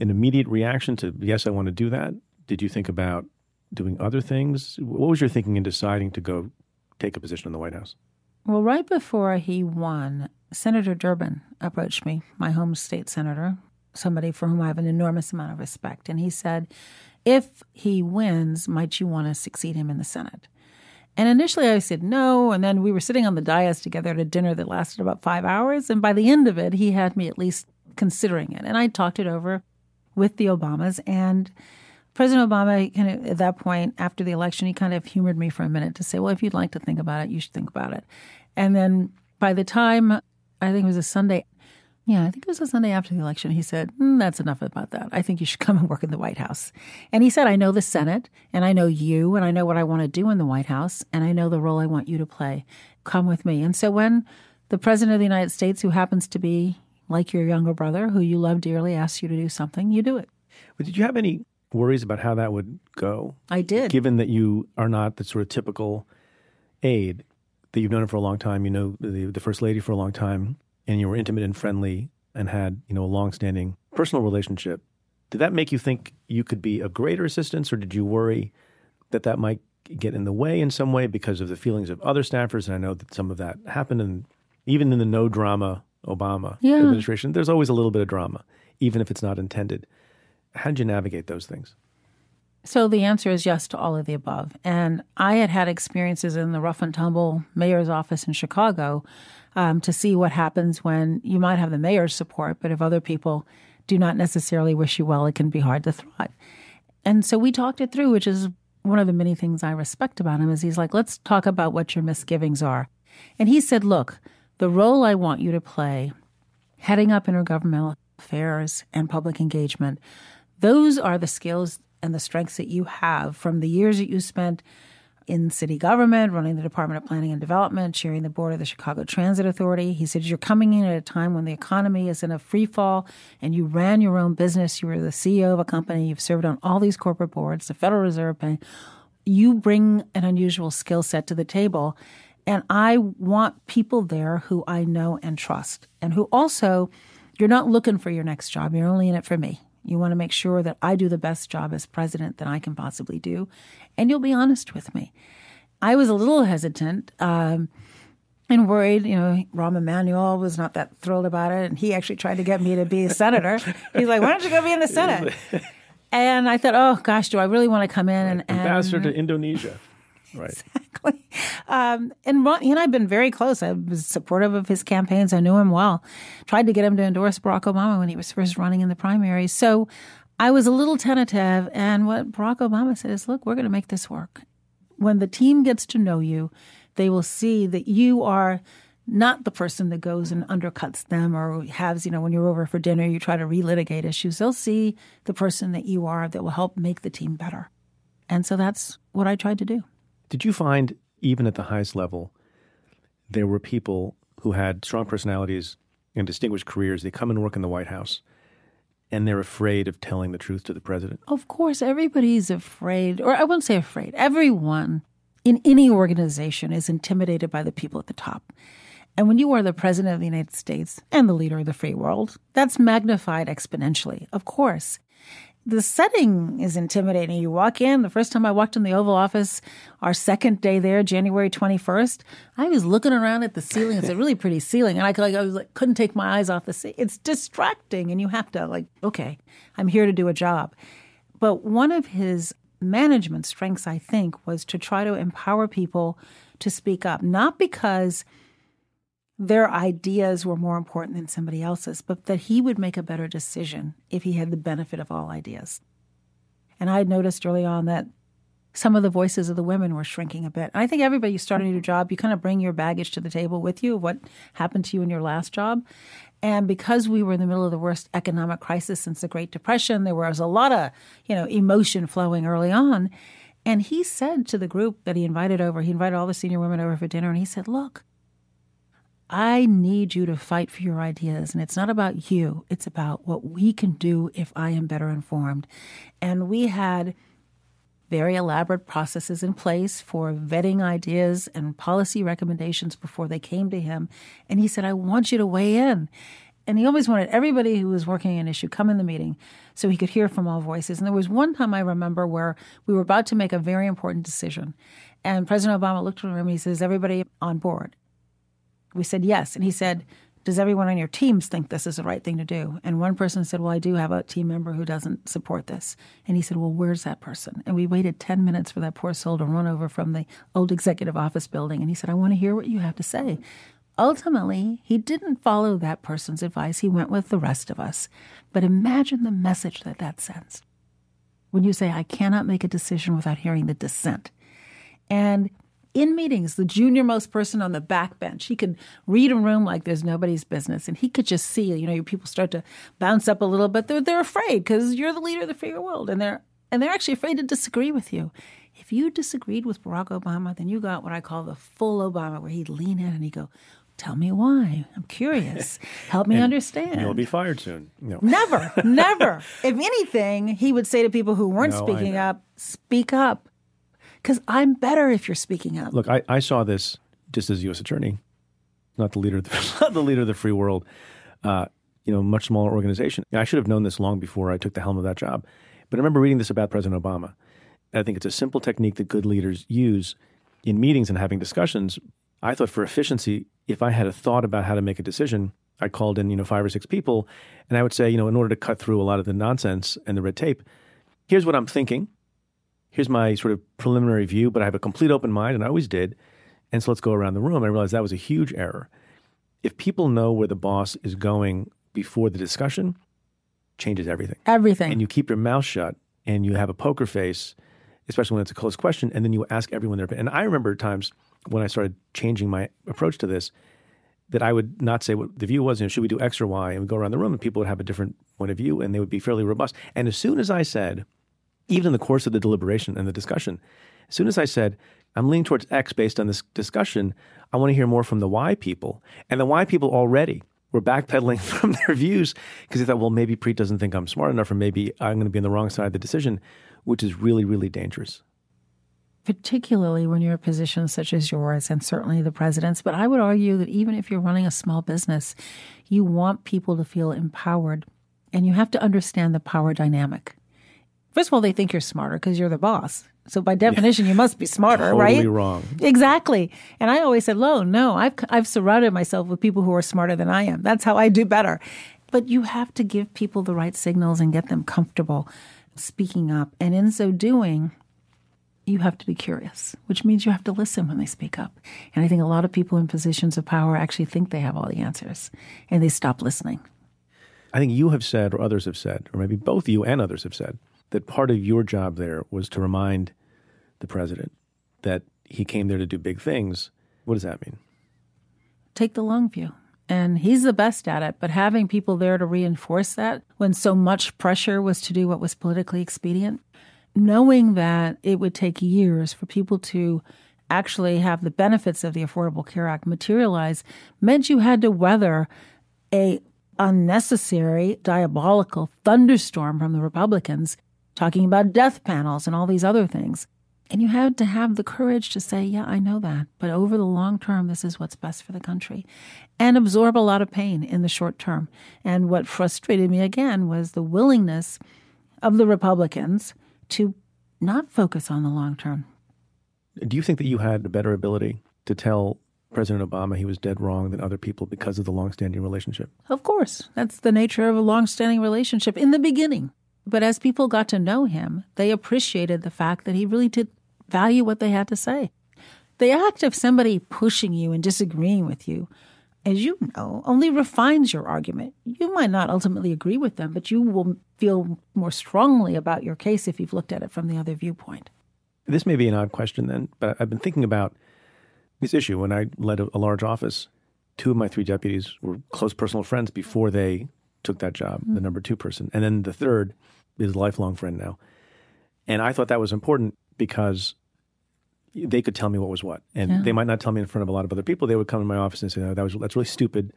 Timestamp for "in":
5.56-5.62, 7.48-7.52, 19.90-19.98, 46.04-46.12, 50.30-50.38, 80.14-80.24, 80.60-80.70, 84.92-84.98, 96.36-96.52, 98.24-98.32, 125.26-125.50, 130.72-130.84, 132.22-132.30, 149.08-149.16, 164.72-164.80, 168.08-168.26, 178.80-178.88, 207.56-207.62, 215.44-215.60, 227.80-228.02, 228.76-228.84, 265.02-265.10, 267.32-267.40, 289.42-289.52, 295.76-296.08, 298.90-298.98, 335.96-336.14, 352.98-353.06, 380.64-380.80, 386.18-386.30, 388.26-388.34, 421.88-421.92, 440.30-440.36, 466.74-466.92, 472.76-472.88, 520.62-520.82, 538.78-538.92, 576.80-576.86, 578.00-578.06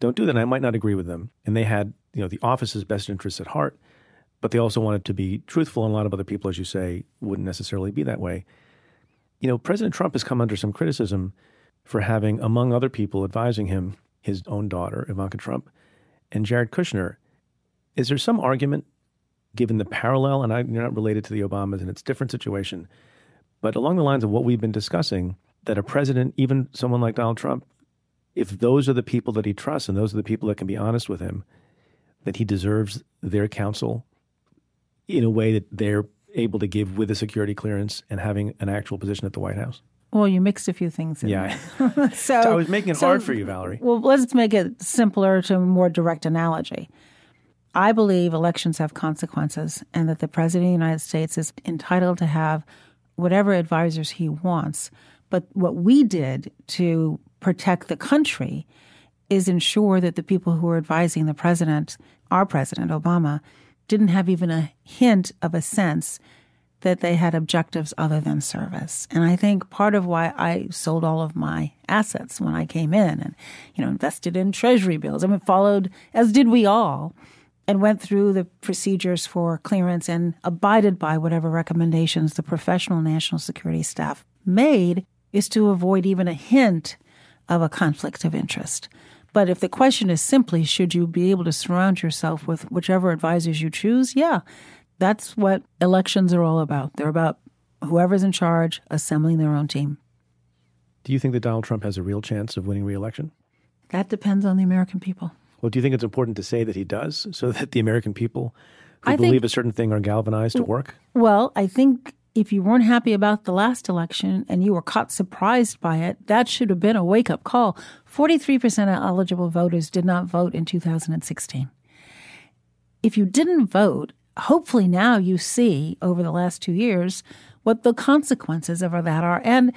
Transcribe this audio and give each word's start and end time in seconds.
Don't 0.00 0.16
do 0.16 0.26
that." 0.26 0.30
And 0.30 0.38
I 0.38 0.44
might 0.44 0.62
not 0.62 0.74
agree 0.74 0.94
with 0.94 1.06
them, 1.06 1.30
and 1.46 1.56
they 1.56 1.64
had 1.64 1.94
you 2.12 2.20
know 2.20 2.28
the 2.28 2.40
office's 2.42 2.84
best 2.84 3.08
interests 3.08 3.40
at 3.40 3.46
heart, 3.48 3.78
but 4.40 4.50
they 4.50 4.58
also 4.58 4.80
wanted 4.80 5.04
to 5.06 5.14
be 5.14 5.38
truthful. 5.46 5.84
And 5.84 5.94
a 5.94 5.96
lot 5.96 6.04
of 6.04 6.12
other 6.12 6.24
people, 6.24 6.50
as 6.50 6.58
you 6.58 6.64
say, 6.64 7.04
wouldn't 7.20 7.46
necessarily 7.46 7.90
be 7.90 8.02
that 8.02 8.20
way. 8.20 8.44
You 9.40 9.48
know, 9.48 9.56
President 9.56 9.94
Trump 9.94 10.14
has 10.14 10.24
come 10.24 10.40
under 10.40 10.56
some 10.56 10.72
criticism 10.72 11.32
for 11.84 12.00
having, 12.00 12.40
among 12.40 12.72
other 12.72 12.88
people 12.88 13.24
advising 13.24 13.66
him, 13.66 13.96
his 14.20 14.42
own 14.46 14.68
daughter 14.68 15.06
Ivanka 15.08 15.36
Trump 15.36 15.70
and 16.32 16.44
Jared 16.44 16.70
Kushner. 16.70 17.16
Is 17.96 18.08
there 18.08 18.18
some 18.18 18.40
argument, 18.40 18.84
given 19.54 19.78
the 19.78 19.84
parallel, 19.84 20.42
and 20.42 20.52
I, 20.52 20.58
you're 20.60 20.82
not 20.82 20.94
related 20.94 21.24
to 21.24 21.32
the 21.32 21.42
Obamas, 21.42 21.80
and 21.80 21.88
it's 21.88 22.02
a 22.02 22.04
different 22.04 22.30
situation? 22.30 22.88
But 23.60 23.76
along 23.76 23.96
the 23.96 24.02
lines 24.02 24.24
of 24.24 24.30
what 24.30 24.44
we've 24.44 24.60
been 24.60 24.72
discussing, 24.72 25.36
that 25.64 25.78
a 25.78 25.82
president, 25.82 26.34
even 26.36 26.68
someone 26.72 27.00
like 27.00 27.14
Donald 27.14 27.36
Trump, 27.36 27.64
if 28.34 28.50
those 28.50 28.88
are 28.88 28.92
the 28.92 29.02
people 29.02 29.32
that 29.34 29.46
he 29.46 29.54
trusts 29.54 29.88
and 29.88 29.96
those 29.96 30.12
are 30.12 30.16
the 30.16 30.22
people 30.22 30.48
that 30.48 30.56
can 30.56 30.66
be 30.66 30.76
honest 30.76 31.08
with 31.08 31.20
him, 31.20 31.44
that 32.24 32.36
he 32.36 32.44
deserves 32.44 33.02
their 33.22 33.48
counsel 33.48 34.04
in 35.08 35.24
a 35.24 35.30
way 35.30 35.52
that 35.52 35.66
they're 35.70 36.04
able 36.34 36.58
to 36.58 36.66
give 36.66 36.98
with 36.98 37.10
a 37.10 37.14
security 37.14 37.54
clearance 37.54 38.02
and 38.10 38.20
having 38.20 38.54
an 38.60 38.68
actual 38.68 38.98
position 38.98 39.26
at 39.26 39.32
the 39.32 39.40
White 39.40 39.56
House? 39.56 39.82
Well, 40.12 40.28
you 40.28 40.40
mixed 40.40 40.68
a 40.68 40.72
few 40.72 40.90
things 40.90 41.22
in 41.22 41.28
yeah. 41.28 41.58
so, 41.78 42.10
so, 42.12 42.40
I 42.40 42.54
was 42.54 42.68
making 42.68 42.90
it 42.90 42.96
so, 42.96 43.06
hard 43.06 43.22
for 43.22 43.32
you, 43.32 43.44
Valerie. 43.44 43.80
Well, 43.82 44.00
let's 44.00 44.32
make 44.32 44.54
it 44.54 44.80
simpler 44.80 45.42
to 45.42 45.56
a 45.56 45.60
more 45.60 45.88
direct 45.88 46.24
analogy. 46.24 46.88
I 47.74 47.92
believe 47.92 48.32
elections 48.32 48.78
have 48.78 48.94
consequences 48.94 49.82
and 49.92 50.08
that 50.08 50.20
the 50.20 50.28
President 50.28 50.66
of 50.66 50.68
the 50.70 50.84
United 50.84 51.00
States 51.00 51.36
is 51.36 51.52
entitled 51.64 52.18
to 52.18 52.26
have 52.26 52.64
whatever 53.16 53.52
advisors 53.52 54.10
he 54.10 54.28
wants. 54.28 54.90
But 55.30 55.44
what 55.52 55.76
we 55.76 56.04
did 56.04 56.52
to 56.68 57.18
protect 57.40 57.88
the 57.88 57.96
country 57.96 58.66
is 59.30 59.48
ensure 59.48 60.00
that 60.00 60.16
the 60.16 60.22
people 60.22 60.54
who 60.54 60.66
were 60.66 60.76
advising 60.76 61.26
the 61.26 61.34
president, 61.34 61.96
our 62.30 62.46
president, 62.46 62.90
Obama, 62.90 63.40
didn't 63.88 64.08
have 64.08 64.28
even 64.28 64.50
a 64.50 64.72
hint 64.82 65.32
of 65.42 65.54
a 65.54 65.62
sense 65.62 66.18
that 66.80 67.00
they 67.00 67.14
had 67.14 67.34
objectives 67.34 67.94
other 67.96 68.20
than 68.20 68.40
service. 68.40 69.08
And 69.10 69.24
I 69.24 69.36
think 69.36 69.70
part 69.70 69.94
of 69.94 70.04
why 70.04 70.32
I 70.36 70.68
sold 70.70 71.02
all 71.02 71.22
of 71.22 71.34
my 71.34 71.72
assets 71.88 72.40
when 72.40 72.54
I 72.54 72.66
came 72.66 72.92
in 72.92 73.20
and, 73.20 73.34
you 73.74 73.82
know, 73.82 73.90
invested 73.90 74.36
in 74.36 74.52
treasury 74.52 74.98
bills. 74.98 75.24
I 75.24 75.26
mean, 75.26 75.40
followed, 75.40 75.90
as 76.12 76.30
did 76.30 76.48
we 76.48 76.66
all, 76.66 77.14
and 77.66 77.80
went 77.80 78.00
through 78.00 78.32
the 78.32 78.44
procedures 78.44 79.26
for 79.26 79.58
clearance 79.58 80.08
and 80.08 80.34
abided 80.44 80.98
by 80.98 81.16
whatever 81.18 81.50
recommendations 81.50 82.34
the 82.34 82.42
professional 82.42 83.00
national 83.00 83.38
security 83.38 83.82
staff 83.82 84.24
made 84.44 85.06
is 85.32 85.48
to 85.48 85.70
avoid 85.70 86.06
even 86.06 86.28
a 86.28 86.34
hint 86.34 86.96
of 87.48 87.62
a 87.62 87.68
conflict 87.68 88.24
of 88.24 88.34
interest. 88.34 88.88
But 89.32 89.48
if 89.48 89.60
the 89.60 89.68
question 89.68 90.10
is 90.10 90.20
simply, 90.20 90.64
should 90.64 90.94
you 90.94 91.06
be 91.06 91.30
able 91.30 91.44
to 91.44 91.52
surround 91.52 92.02
yourself 92.02 92.46
with 92.46 92.70
whichever 92.70 93.10
advisors 93.10 93.60
you 93.60 93.68
choose? 93.68 94.14
Yeah, 94.14 94.40
that's 94.98 95.36
what 95.36 95.62
elections 95.80 96.32
are 96.32 96.42
all 96.42 96.60
about. 96.60 96.92
They're 96.96 97.08
about 97.08 97.38
whoever's 97.82 98.22
in 98.22 98.32
charge 98.32 98.80
assembling 98.90 99.38
their 99.38 99.54
own 99.54 99.68
team. 99.68 99.98
Do 101.02 101.12
you 101.12 101.18
think 101.18 101.32
that 101.32 101.40
Donald 101.40 101.64
Trump 101.64 101.82
has 101.82 101.98
a 101.98 102.02
real 102.02 102.22
chance 102.22 102.56
of 102.56 102.66
winning 102.66 102.84
re 102.84 102.94
election? 102.94 103.32
That 103.90 104.08
depends 104.08 104.44
on 104.44 104.56
the 104.56 104.62
American 104.62 105.00
people. 105.00 105.32
Well, 105.64 105.70
do 105.70 105.78
you 105.78 105.82
think 105.82 105.94
it's 105.94 106.04
important 106.04 106.36
to 106.36 106.42
say 106.42 106.62
that 106.62 106.76
he 106.76 106.84
does 106.84 107.26
so 107.32 107.50
that 107.50 107.70
the 107.70 107.80
American 107.80 108.12
people 108.12 108.54
who 109.00 109.12
I 109.12 109.16
believe 109.16 109.40
think- 109.40 109.44
a 109.44 109.48
certain 109.48 109.72
thing 109.72 109.94
are 109.94 109.98
galvanized 109.98 110.56
to 110.56 110.62
work? 110.62 110.96
Well, 111.14 111.52
I 111.56 111.66
think 111.66 112.12
if 112.34 112.52
you 112.52 112.62
weren't 112.62 112.84
happy 112.84 113.14
about 113.14 113.44
the 113.44 113.52
last 113.54 113.88
election 113.88 114.44
and 114.46 114.62
you 114.62 114.74
were 114.74 114.82
caught 114.82 115.10
surprised 115.10 115.80
by 115.80 116.00
it, 116.00 116.18
that 116.26 116.48
should 116.48 116.68
have 116.68 116.80
been 116.80 116.96
a 116.96 117.02
wake 117.02 117.30
up 117.30 117.44
call. 117.44 117.78
43% 118.06 118.94
of 118.94 119.02
eligible 119.02 119.48
voters 119.48 119.88
did 119.88 120.04
not 120.04 120.26
vote 120.26 120.54
in 120.54 120.66
2016. 120.66 121.70
If 123.02 123.16
you 123.16 123.24
didn't 123.24 123.68
vote, 123.68 124.12
hopefully 124.36 124.86
now 124.86 125.16
you 125.16 125.38
see 125.38 125.96
over 126.02 126.22
the 126.22 126.30
last 126.30 126.60
two 126.60 126.72
years 126.72 127.22
what 127.62 127.84
the 127.84 127.94
consequences 127.94 128.82
of 128.82 128.92
that 128.92 129.24
are. 129.24 129.40
And 129.42 129.72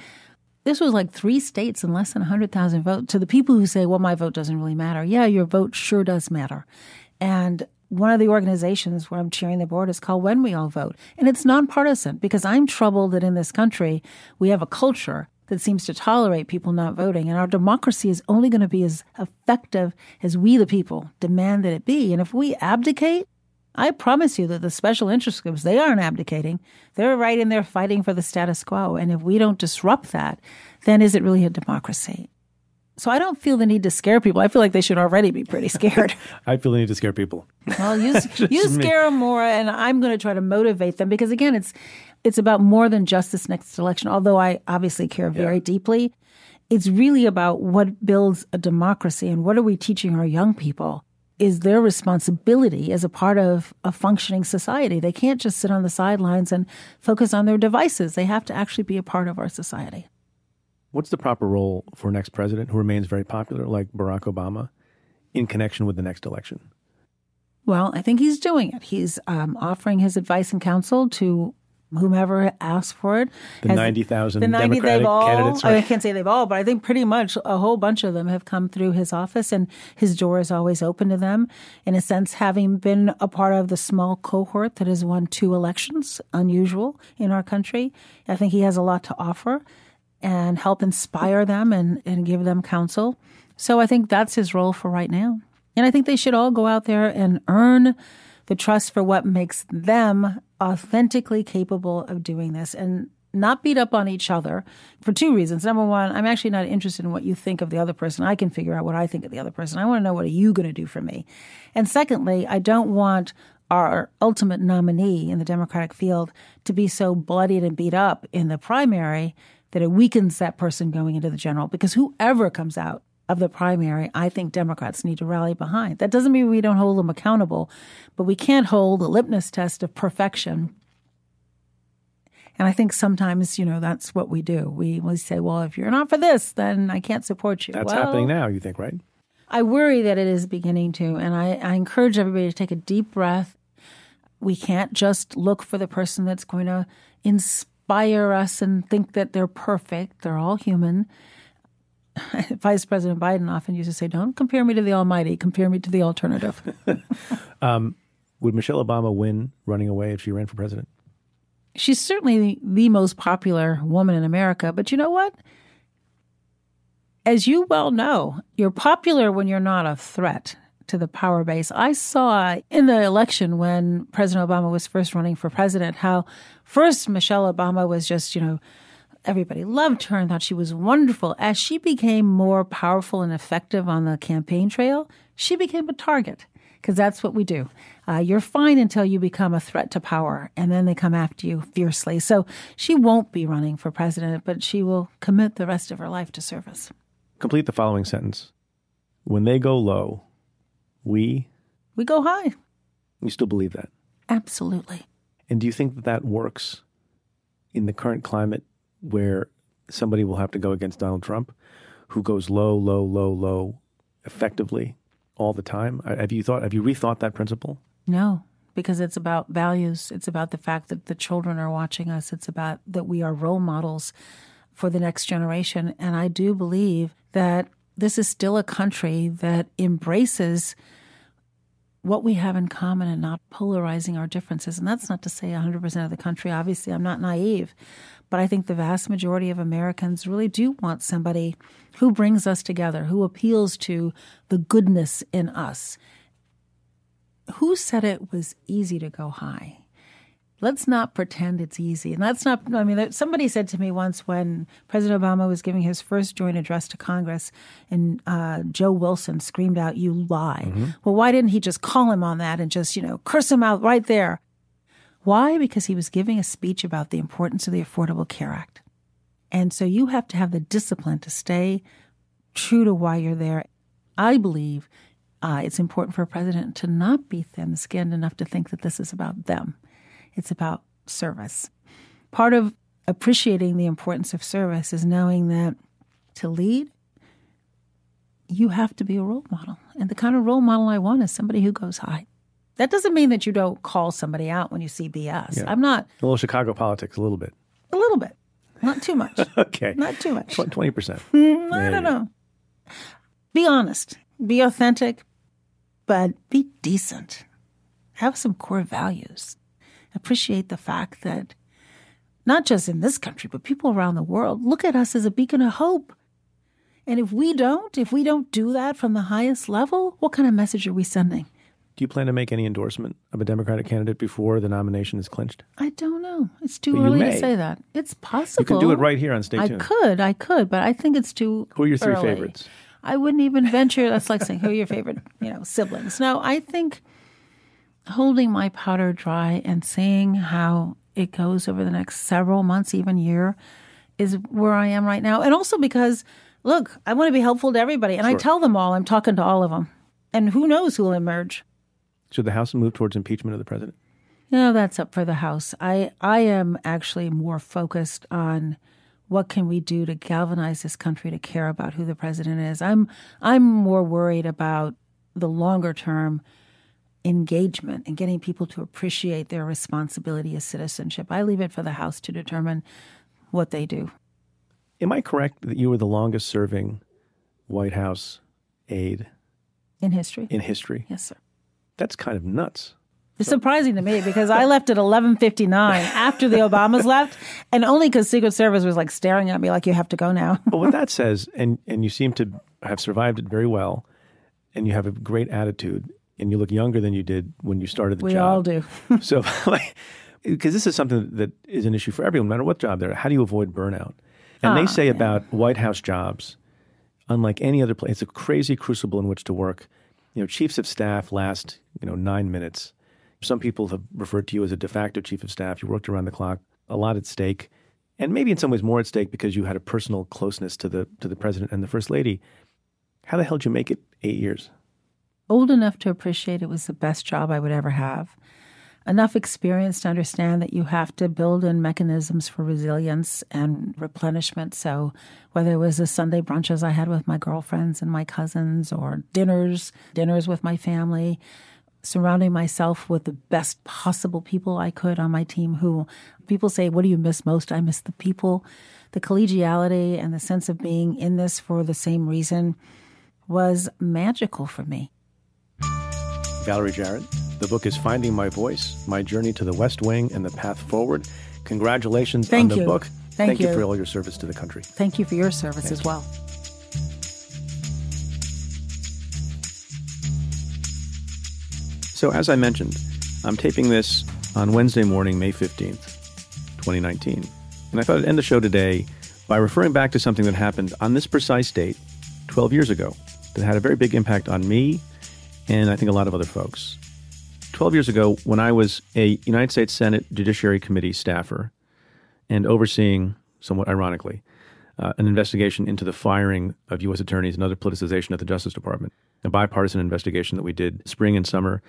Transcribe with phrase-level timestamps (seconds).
[0.68, 3.10] this was like three states and less than 100,000 votes.
[3.12, 5.02] To the people who say, well, my vote doesn't really matter.
[5.02, 6.66] Yeah, your vote sure does matter.
[7.20, 10.68] And one of the organizations where I'm chairing the board is called When We All
[10.68, 10.94] Vote.
[11.16, 14.02] And it's nonpartisan because I'm troubled that in this country
[14.38, 17.30] we have a culture that seems to tolerate people not voting.
[17.30, 21.64] And our democracy is only going to be as effective as we, the people, demand
[21.64, 22.12] that it be.
[22.12, 23.26] And if we abdicate,
[23.78, 26.58] I promise you that the special interest groups, they aren't abdicating.
[26.96, 28.96] They're right in there fighting for the status quo.
[28.96, 30.40] And if we don't disrupt that,
[30.84, 32.28] then is it really a democracy?
[32.96, 34.40] So I don't feel the need to scare people.
[34.40, 36.12] I feel like they should already be pretty scared.
[36.46, 37.46] I feel the need to scare people.
[37.78, 38.14] Well, you
[38.50, 41.72] you scare them more, and I'm going to try to motivate them because again, it's
[42.24, 44.08] it's about more than just this next election.
[44.08, 46.12] Although I obviously care very deeply,
[46.70, 51.04] it's really about what builds a democracy and what are we teaching our young people
[51.38, 55.00] is their responsibility as a part of a functioning society.
[55.00, 56.66] They can't just sit on the sidelines and
[57.00, 58.14] focus on their devices.
[58.14, 60.08] They have to actually be a part of our society.
[60.90, 64.70] What's the proper role for a next president who remains very popular, like Barack Obama,
[65.34, 66.60] in connection with the next election?
[67.66, 68.82] Well, I think he's doing it.
[68.82, 71.54] He's um, offering his advice and counsel to
[71.92, 73.28] whomever asked for it.
[73.62, 75.78] The Has- 90,000 the 90 Democratic they've all, candidates, I, mean.
[75.78, 78.28] I can't say they've all, but I think pretty much a whole bunch of them
[78.28, 81.48] have come through his office, and his door is always open to them.
[81.86, 85.54] In a sense, having been a part of the small cohort that has won two
[85.54, 87.92] elections, unusual in our country,
[88.26, 89.62] I think he has a lot to offer
[90.20, 93.16] and help inspire them and, and give them counsel.
[93.56, 95.40] So I think that's his role for right now.
[95.76, 97.94] And I think they should all go out there and earn
[98.46, 103.92] the trust for what makes them authentically capable of doing this and not beat up
[103.94, 104.64] on each other
[105.00, 105.64] for two reasons.
[105.64, 108.24] Number one, I'm actually not interested in what you think of the other person.
[108.24, 109.78] I can figure out what I think of the other person.
[109.78, 111.26] I want to know what are you going to do for me.
[111.74, 113.32] And secondly, I don't want
[113.70, 116.32] our ultimate nominee in the Democratic field
[116.64, 119.34] to be so bloodied and beat up in the primary
[119.72, 123.48] that it weakens that person going into the general because whoever comes out of the
[123.48, 125.98] primary, I think Democrats need to rally behind.
[125.98, 127.70] That doesn't mean we don't hold them accountable,
[128.16, 130.74] but we can't hold the litmus test of perfection.
[132.58, 134.68] And I think sometimes, you know, that's what we do.
[134.68, 137.72] We, we say, well, if you're not for this, then I can't support you.
[137.72, 138.94] That's Well, happening now, you think, right?
[139.48, 142.76] I worry that it is beginning to, and I, I encourage everybody to take a
[142.76, 143.56] deep breath.
[144.40, 146.86] We can't just look for the person that's going to
[147.22, 150.22] inspire us and think that they're perfect.
[150.22, 151.06] They're all human.
[152.50, 155.78] Vice President Biden often used to say, Don't compare me to the Almighty, compare me
[155.78, 156.62] to the alternative.
[157.60, 157.96] Um,
[158.40, 160.86] would Michelle Obama win running away if she ran for president?
[161.74, 165.34] She's certainly the, the most popular woman in America, but you know what?
[167.26, 170.56] As you well know, you're popular when you're not a threat
[170.86, 171.70] to the power base.
[171.70, 176.24] I saw in the election when President Obama was first running for president how
[176.64, 178.58] first Michelle Obama was just, you know,
[179.28, 181.36] everybody loved her and thought she was wonderful.
[181.38, 186.46] As she became more powerful and effective on the campaign trail, she became a target
[186.80, 187.68] because that's what we do.
[188.08, 191.46] Uh, you're fine until you become a threat to power, and then they come after
[191.46, 192.18] you fiercely.
[192.18, 196.08] So she won't be running for president, but she will commit the rest of her
[196.08, 196.90] life to service.
[197.38, 198.52] Complete the following sentence.
[199.24, 200.22] When they go low,
[201.04, 201.48] we,
[201.96, 202.54] We go high.
[203.20, 203.90] you still believe that?
[204.28, 205.02] Absolutely.
[205.50, 206.82] And do you think that that works
[207.74, 208.62] in the current climate
[209.00, 209.48] where
[209.90, 211.54] somebody will have to go against Donald Trump,
[212.08, 213.78] who goes low, low, low, low,
[214.24, 214.96] effectively
[215.36, 216.00] all the time?
[216.04, 216.62] Have you thought?
[216.62, 217.78] Have you rethought that principle?
[218.06, 218.42] No,
[218.74, 220.10] because it's about values.
[220.10, 222.32] It's about the fact that the children are watching us.
[222.32, 224.12] It's about that we are role models
[224.72, 225.94] for the next generation.
[225.98, 230.76] And I do believe that this is still a country that embraces
[232.02, 234.78] what we have in common and not polarizing our differences.
[234.78, 236.50] And that's not to say 100% of the country.
[236.50, 237.74] Obviously, I'm not naive.
[238.30, 241.56] But I think the vast majority of Americans really do want somebody
[241.98, 244.12] who brings us together, who appeals to
[244.48, 245.96] the goodness in us.
[247.54, 249.78] Who said it was easy to go high?
[250.60, 252.12] Let's not pretend it's easy.
[252.12, 255.82] And that's not, I mean, somebody said to me once when President Obama was giving
[255.82, 257.52] his first joint address to Congress
[257.90, 260.70] and uh, Joe Wilson screamed out, You lie.
[261.04, 263.62] Well, why didn't he just call him on that and just, you know, curse him
[263.62, 264.40] out right there?
[265.24, 265.58] Why?
[265.58, 268.80] Because he was giving a speech about the importance of the Affordable Care Act.
[269.50, 271.82] And so you have to have the discipline to stay
[272.54, 273.64] true to why you're there.
[274.16, 274.88] I believe
[275.42, 278.82] uh, it's important for a president to not be thin skinned enough to think that
[278.82, 279.76] this is about them.
[280.34, 281.70] It's about service.
[282.30, 282.74] Part of
[283.06, 285.76] appreciating the importance of service is knowing that
[286.36, 286.90] to lead,
[288.48, 289.78] you have to be a role model.
[289.98, 292.26] And the kind of role model I want is somebody who goes high.
[292.78, 295.58] That doesn't mean that you don't call somebody out when you see BS.
[295.58, 295.64] Yeah.
[295.66, 297.52] I'm not A little Chicago politics, a little bit.
[297.92, 298.36] a little bit,
[298.82, 299.94] not too much, Okay.
[299.96, 300.54] not too much.
[300.54, 301.20] Twenty percent.
[301.32, 302.28] Hmm, I don't know.
[303.52, 305.24] Be honest, be authentic,
[306.06, 307.44] but be decent.
[308.14, 309.56] Have some core values.
[310.14, 311.54] Appreciate the fact that
[312.46, 315.30] not just in this country, but people around the world look at us as a
[315.30, 316.12] beacon of hope.
[317.06, 320.48] And if we don't, if we don't do that from the highest level, what kind
[320.48, 321.46] of message are we sending?
[321.98, 325.28] Do you plan to make any endorsement of a Democratic candidate before the nomination is
[325.28, 325.64] clinched?
[325.78, 326.48] I don't know.
[326.62, 327.82] It's too But early to say that.
[327.92, 328.62] It's possible.
[328.62, 329.82] You can do it right here on Stay Tuned.
[329.82, 331.66] I could, I could, but I think it's too.
[331.74, 332.22] Who are your three early.
[332.22, 332.68] favorites?
[333.02, 334.08] I wouldn't even venture.
[334.10, 336.20] That's like saying who are your favorite, you know, siblings.
[336.20, 337.02] No, I think
[338.06, 343.18] holding my powder dry and seeing how it goes over the next several months, even
[343.18, 343.56] year,
[344.18, 345.42] is where I am right now.
[345.42, 346.24] And also because,
[346.62, 349.34] look, I want to be helpful to everybody, and I tell them all I'm talking
[349.34, 349.90] to all of them,
[350.32, 351.64] and who knows who will emerge.
[352.30, 353.96] Should the House move towards impeachment of the president?
[354.50, 355.74] No, that's up for the House.
[355.80, 358.76] I I am actually more focused on
[359.28, 362.80] what can we do to galvanize this country to care about who the president is.
[362.80, 363.08] I'm
[363.42, 364.94] I'm more worried about
[365.36, 366.40] the longer term
[367.24, 371.26] engagement and getting people to appreciate their responsibility as citizenship.
[371.30, 372.82] I leave it for the House to determine
[373.50, 374.10] what they do.
[375.00, 377.00] Am I correct that you were the longest serving
[377.66, 378.40] White House
[378.88, 379.26] aide
[380.00, 380.46] In history.
[380.50, 381.06] in history?
[381.08, 381.36] Yes, sir.
[381.98, 382.94] That's kind of nuts.
[383.38, 385.70] It's surprising to me because I left at 11:59
[386.14, 387.38] after the Obamas left
[387.70, 390.32] and only cuz Secret Service was like staring at me like you have to go
[390.32, 390.58] now.
[390.66, 392.50] But what that says, and and you seem to
[392.82, 394.04] have survived it very well,
[394.74, 397.86] and you have a great attitude, and you look younger than you did when you
[397.86, 398.66] started the we job.
[398.66, 399.18] We all do.
[399.20, 399.94] So, like,
[400.42, 403.12] because this is something that is an issue for everyone, no matter what job they're.
[403.12, 403.18] at.
[403.18, 404.14] How do you avoid burnout?
[404.62, 406.56] And they ah, say about White House jobs,
[407.28, 409.88] unlike any other place, it's a crazy crucible in which to work.
[410.38, 412.92] You know, chiefs of staff last you know nine minutes.
[413.42, 415.82] Some people have referred to you as a de facto chief of staff.
[415.82, 417.70] You worked around the clock, a lot at stake,
[418.20, 420.88] and maybe in some ways more at stake because you had a personal closeness to
[420.88, 422.40] the to the president and the first lady.
[423.26, 424.70] How the hell did you make it eight years?
[425.50, 428.36] old enough to appreciate it was the best job I would ever have.
[429.08, 434.74] Enough experience to understand that you have to build in mechanisms for resilience and replenishment.
[434.74, 435.14] So,
[435.52, 439.24] whether it was the Sunday brunches I had with my girlfriends and my cousins, or
[439.32, 441.40] dinners, dinners with my family,
[442.02, 446.06] surrounding myself with the best possible people I could on my team who
[446.46, 447.72] people say, What do you miss most?
[447.72, 448.62] I miss the people.
[449.12, 452.76] The collegiality and the sense of being in this for the same reason
[453.46, 455.10] was magical for me.
[456.66, 457.24] Valerie Jarrett.
[457.58, 460.80] The book is Finding My Voice My Journey to the West Wing and the Path
[460.82, 461.28] Forward.
[461.64, 462.86] Congratulations Thank on the you.
[462.86, 463.08] book.
[463.32, 463.74] Thank you you.
[463.74, 464.82] for all your service to the country.
[464.82, 466.20] Thank you for your service as well.
[472.14, 472.96] So, as I mentioned,
[473.44, 476.16] I'm taping this on Wednesday morning, May 15th,
[476.76, 477.44] 2019.
[477.90, 479.04] And I thought I'd end the show today
[479.48, 481.96] by referring back to something that happened on this precise date
[482.46, 483.16] 12 years ago
[483.54, 485.00] that had a very big impact on me
[485.68, 486.98] and I think a lot of other folks.
[487.78, 491.70] 12 years ago, when I was a United States Senate Judiciary Committee staffer
[492.50, 494.42] and overseeing, somewhat ironically,
[494.98, 497.20] uh, an investigation into the firing of U.S.
[497.20, 499.12] attorneys and other politicization at the Justice Department,
[499.44, 501.80] a bipartisan investigation that we did spring and summer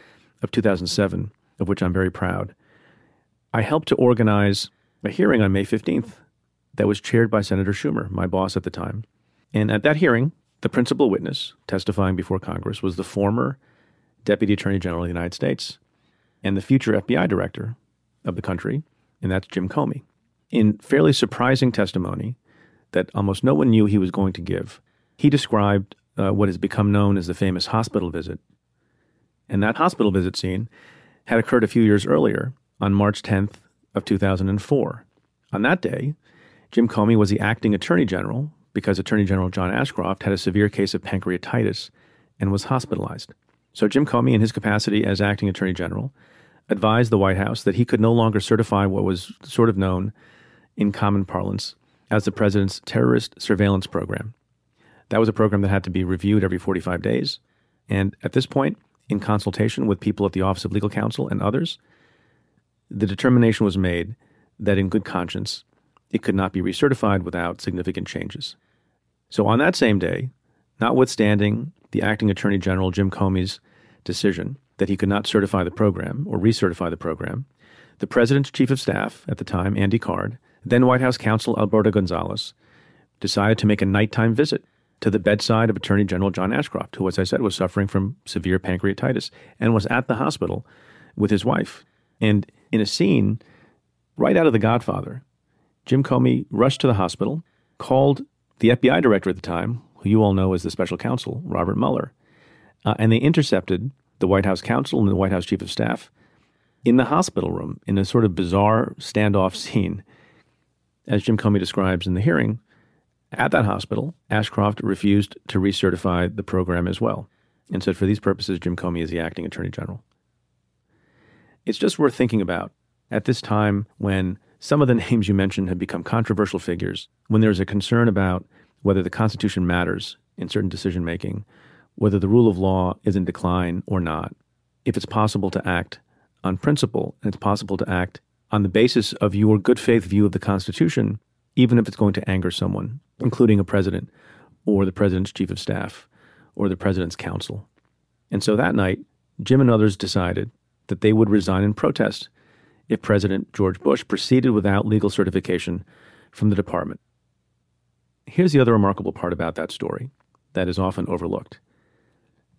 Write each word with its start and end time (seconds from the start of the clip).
of 0.44 0.52
2007, 0.52 1.32
of 1.60 1.68
which 1.68 1.82
I'm 1.82 1.92
very 1.92 2.12
proud. 2.12 2.54
I 3.52 3.64
helped 3.64 3.88
to 3.88 3.96
organize 3.96 4.70
a 5.04 5.10
hearing 5.10 5.42
on 5.42 5.54
May 5.54 5.66
15th 5.66 6.12
that 6.76 6.86
was 6.86 7.02
chaired 7.02 7.32
by 7.32 7.42
Senator 7.42 7.74
Schumer, 7.74 8.12
my 8.12 8.28
boss 8.28 8.56
at 8.56 8.62
the 8.62 8.70
time. 8.70 9.06
And 9.56 9.72
at 9.72 9.82
that 9.82 9.96
hearing, 9.96 10.34
the 10.62 10.70
principal 10.70 11.10
witness 11.10 11.56
testifying 11.66 12.16
before 12.16 12.38
Congress 12.38 12.84
was 12.84 12.96
the 12.96 13.04
former 13.04 13.58
Deputy 14.30 14.54
Attorney 14.54 14.78
General 14.78 15.02
of 15.02 15.08
the 15.08 15.14
United 15.14 15.34
States 15.34 15.80
and 16.44 16.56
the 16.56 16.62
future 16.62 16.94
FBI 16.94 17.28
director 17.28 17.76
of 18.24 18.36
the 18.36 18.44
country, 18.44 18.84
and 19.24 19.32
that's 19.32 19.48
Jim 19.48 19.68
Comey. 19.68 20.04
In 20.52 20.78
fairly 20.78 21.14
surprising 21.14 21.72
testimony 21.72 22.36
that 22.92 23.10
almost 23.16 23.44
no 23.44 23.56
one 23.56 23.72
knew 23.72 23.88
he 23.88 23.98
was 23.98 24.12
going 24.12 24.34
to 24.34 24.42
give, 24.42 24.82
he 25.18 25.32
described 25.32 25.96
uh, 26.16 26.30
what 26.30 26.48
has 26.48 26.60
become 26.60 26.92
known 26.92 27.18
as 27.18 27.26
the 27.26 27.34
famous 27.34 27.66
hospital 27.66 28.12
visit. 28.12 28.40
And 29.50 29.64
that 29.64 29.78
hospital 29.78 30.12
visit 30.12 30.36
scene 30.36 30.70
had 31.26 31.40
occurred 31.40 31.64
a 31.64 31.68
few 31.68 31.82
years 31.82 32.06
earlier 32.06 32.54
on 32.80 32.94
March 32.94 33.24
10th 33.24 33.56
of 33.96 34.06
2004. 34.06 35.06
On 35.54 35.62
that 35.64 35.82
day, 35.82 36.14
Jim 36.72 36.88
Comey 36.88 37.16
was 37.16 37.32
the 37.32 37.40
acting 37.40 37.74
attorney 37.74 38.06
general 38.06 38.52
because 38.74 39.00
Attorney 39.00 39.26
General 39.26 39.50
John 39.50 39.74
Ashcroft 39.74 40.22
had 40.22 40.34
a 40.34 40.38
severe 40.38 40.70
case 40.70 40.94
of 40.94 41.02
pancreatitis 41.02 41.90
and 42.40 42.52
was 42.52 42.66
hospitalized. 42.66 43.34
So 43.74 43.88
Jim 43.88 44.06
Comey, 44.06 44.34
in 44.34 44.42
his 44.42 44.52
capacity 44.52 45.06
as 45.06 45.22
acting 45.22 45.50
attorney 45.50 45.74
general, 45.74 46.12
advised 46.70 47.12
the 47.12 47.18
White 47.18 47.38
House 47.38 47.64
that 47.64 47.76
he 47.76 47.86
could 47.86 48.00
no 48.00 48.14
longer 48.14 48.40
certify 48.40 48.86
what 48.86 49.04
was 49.04 49.34
sort 49.44 49.70
of 49.70 49.78
known 49.78 50.14
in 50.78 50.92
common 50.92 51.26
parlance 51.26 51.76
as 52.12 52.26
the 52.26 52.32
president's 52.32 52.82
terrorist 52.86 53.40
surveillance 53.40 53.88
program. 53.88 54.34
That 55.10 55.20
was 55.20 55.30
a 55.30 55.34
program 55.34 55.62
that 55.62 55.70
had 55.70 55.84
to 55.86 55.90
be 55.90 56.04
reviewed 56.04 56.44
every 56.44 56.58
45 56.58 57.02
days. 57.02 57.40
And 57.88 58.16
at 58.24 58.34
this 58.34 58.46
point, 58.46 58.78
in 59.10 59.20
consultation 59.20 59.88
with 59.88 60.00
people 60.00 60.26
at 60.26 60.34
the 60.34 60.42
Office 60.42 60.66
of 60.66 60.72
Legal 60.72 60.90
Counsel 60.90 61.28
and 61.28 61.42
others, 61.42 61.80
the 62.92 63.08
determination 63.08 63.66
was 63.66 63.78
made 63.78 64.16
that 64.60 64.78
in 64.78 64.90
good 64.90 65.06
conscience, 65.06 65.64
it 66.12 66.22
could 66.22 66.36
not 66.36 66.54
be 66.54 66.62
recertified 66.62 67.24
without 67.24 67.62
significant 67.62 68.08
changes. 68.08 68.56
So 69.30 69.48
on 69.48 69.60
that 69.60 69.76
same 69.76 70.00
day, 70.00 70.30
notwithstanding 70.80 71.72
the 71.92 72.02
acting 72.02 72.30
Attorney 72.30 72.58
General 72.58 72.92
Jim 72.92 73.10
Comey's 73.10 73.60
decision 74.04 74.58
that 74.78 74.90
he 74.90 74.98
could 74.98 75.10
not 75.10 75.28
certify 75.28 75.64
the 75.64 75.72
program 75.72 76.26
or 76.28 76.38
recertify 76.38 76.90
the 76.90 76.98
program, 76.98 77.46
the 78.00 78.08
president's 78.08 78.52
chief 78.52 78.72
of 78.72 78.80
staff 78.80 79.26
at 79.28 79.38
the 79.38 79.44
time, 79.44 79.78
Andy 79.78 80.00
Card, 80.00 80.38
then 80.66 80.86
White 80.86 81.02
House 81.02 81.18
counsel 81.18 81.58
Alberto 81.60 81.92
Gonzales, 81.92 82.54
decided 83.20 83.58
to 83.58 83.68
make 83.68 83.82
a 83.82 83.86
nighttime 83.86 84.34
visit 84.34 84.64
to 85.02 85.10
the 85.10 85.20
bedside 85.20 85.70
of 85.70 85.76
Attorney 85.76 86.04
General 86.04 86.32
John 86.32 86.54
Ashcroft, 86.54 86.96
who, 86.98 87.08
as 87.08 87.20
I 87.20 87.24
said, 87.24 87.42
was 87.42 87.56
suffering 87.56 87.88
from 87.88 88.18
severe 88.26 88.60
pancreatitis 88.60 89.30
and 89.60 89.74
was 89.74 89.86
at 89.88 90.08
the 90.08 90.16
hospital 90.16 90.66
with 91.16 91.32
his 91.32 91.46
wife. 91.46 91.86
And 92.20 92.50
in 92.72 92.82
a 92.82 92.86
scene 92.86 93.42
right 94.18 94.36
out 94.36 94.48
of 94.48 94.54
The 94.54 94.60
Godfather, 94.60 95.24
Jim 95.86 96.04
Comey 96.04 96.46
rushed 96.50 96.82
to 96.82 96.88
the 96.88 96.96
hospital, 96.96 97.44
called 97.78 98.24
the 98.60 98.70
FBI 98.70 99.02
director 99.02 99.30
at 99.30 99.36
the 99.38 99.42
time, 99.42 99.82
who 100.02 100.10
you 100.10 100.24
all 100.24 100.34
know 100.34 100.54
as 100.54 100.64
the 100.64 100.72
special 100.72 100.98
counsel, 100.98 101.42
Robert 101.46 101.78
Mueller, 101.78 102.14
uh, 102.86 102.96
and 102.98 103.12
they 103.12 103.18
intercepted 103.18 103.92
the 104.20 104.28
White 104.28 104.46
House 104.46 104.62
counsel 104.62 105.00
and 105.00 105.10
the 105.10 105.16
White 105.16 105.32
House 105.32 105.46
chief 105.46 105.62
of 105.62 105.72
staff 105.72 106.12
in 106.86 106.98
the 106.98 107.06
hospital 107.06 107.52
room 107.52 107.80
in 107.88 107.98
a 107.98 108.06
sort 108.06 108.26
of 108.26 108.36
bizarre 108.36 108.94
standoff 109.00 109.56
scene. 109.56 110.04
As 111.08 111.24
Jim 111.24 111.38
Comey 111.38 111.60
describes 111.60 112.06
in 112.06 112.14
the 112.14 112.22
hearing, 112.22 112.60
at 113.32 113.52
that 113.52 113.66
hospital, 113.66 114.16
Ashcroft 114.30 114.82
refused 114.82 115.38
to 115.48 115.60
recertify 115.60 116.36
the 116.36 116.44
program 116.44 116.88
as 116.88 117.00
well 117.00 117.30
and 117.72 117.84
said, 117.84 117.98
for 117.98 118.06
these 118.06 118.20
purposes, 118.20 118.60
Jim 118.60 118.76
Comey 118.76 119.04
is 119.04 119.10
the 119.10 119.20
acting 119.20 119.46
attorney 119.46 119.70
general. 119.70 120.04
It's 121.66 121.78
just 121.78 122.00
worth 122.00 122.16
thinking 122.16 122.42
about 122.42 122.72
at 123.12 123.26
this 123.26 123.42
time 123.42 123.86
when 123.98 124.40
some 124.60 124.82
of 124.82 124.88
the 124.88 124.96
names 125.12 125.28
you 125.28 125.34
mentioned 125.34 125.70
have 125.70 125.78
become 125.78 126.04
controversial 126.04 126.60
figures, 126.60 127.08
when 127.28 127.42
there's 127.42 127.60
a 127.60 127.66
concern 127.66 128.08
about 128.08 128.46
whether 128.82 129.04
the 129.04 129.10
Constitution 129.10 129.68
matters 129.68 130.18
in 130.38 130.50
certain 130.50 130.70
decision 130.70 131.04
making, 131.04 131.46
whether 131.96 132.20
the 132.20 132.28
rule 132.28 132.48
of 132.48 132.58
law 132.58 132.98
is 133.04 133.16
in 133.16 133.26
decline 133.26 133.84
or 133.86 134.00
not, 134.00 134.34
if 134.86 134.96
it's 134.96 135.06
possible 135.06 135.52
to 135.52 135.68
act 135.68 136.00
on 136.44 136.58
principle 136.58 137.16
and 137.22 137.34
it's 137.34 137.42
possible 137.42 137.78
to 137.78 137.90
act 137.90 138.22
on 138.52 138.64
the 138.64 138.70
basis 138.70 139.14
of 139.14 139.36
your 139.36 139.58
good 139.58 139.80
faith 139.80 140.06
view 140.06 140.26
of 140.26 140.32
the 140.32 140.40
Constitution, 140.40 141.20
even 141.56 141.78
if 141.78 141.88
it's 141.88 141.98
going 141.98 142.14
to 142.14 142.30
anger 142.30 142.52
someone, 142.52 143.00
including 143.20 143.60
a 143.60 143.64
president 143.64 144.10
or 144.66 144.86
the 144.86 144.92
president's 144.92 145.32
chief 145.32 145.52
of 145.52 145.60
staff 145.60 146.08
or 146.56 146.70
the 146.70 146.78
president's 146.78 147.16
counsel. 147.16 147.68
And 148.32 148.44
so 148.44 148.56
that 148.56 148.76
night, 148.76 149.00
Jim 149.44 149.62
and 149.62 149.70
others 149.70 149.98
decided 149.98 150.52
that 150.88 151.02
they 151.02 151.14
would 151.14 151.30
resign 151.30 151.64
in 151.64 151.74
protest 151.74 152.30
if 152.88 153.02
President 153.02 153.52
George 153.54 153.80
Bush 153.80 154.08
proceeded 154.08 154.52
without 154.52 154.86
legal 154.86 155.10
certification 155.10 155.84
from 156.32 156.50
the 156.50 156.56
department. 156.56 157.00
Here's 158.30 158.54
the 158.54 158.60
other 158.60 158.74
remarkable 158.74 159.12
part 159.12 159.34
about 159.34 159.56
that 159.56 159.72
story 159.72 160.12
that 160.54 160.68
is 160.68 160.78
often 160.78 161.08
overlooked. 161.08 161.60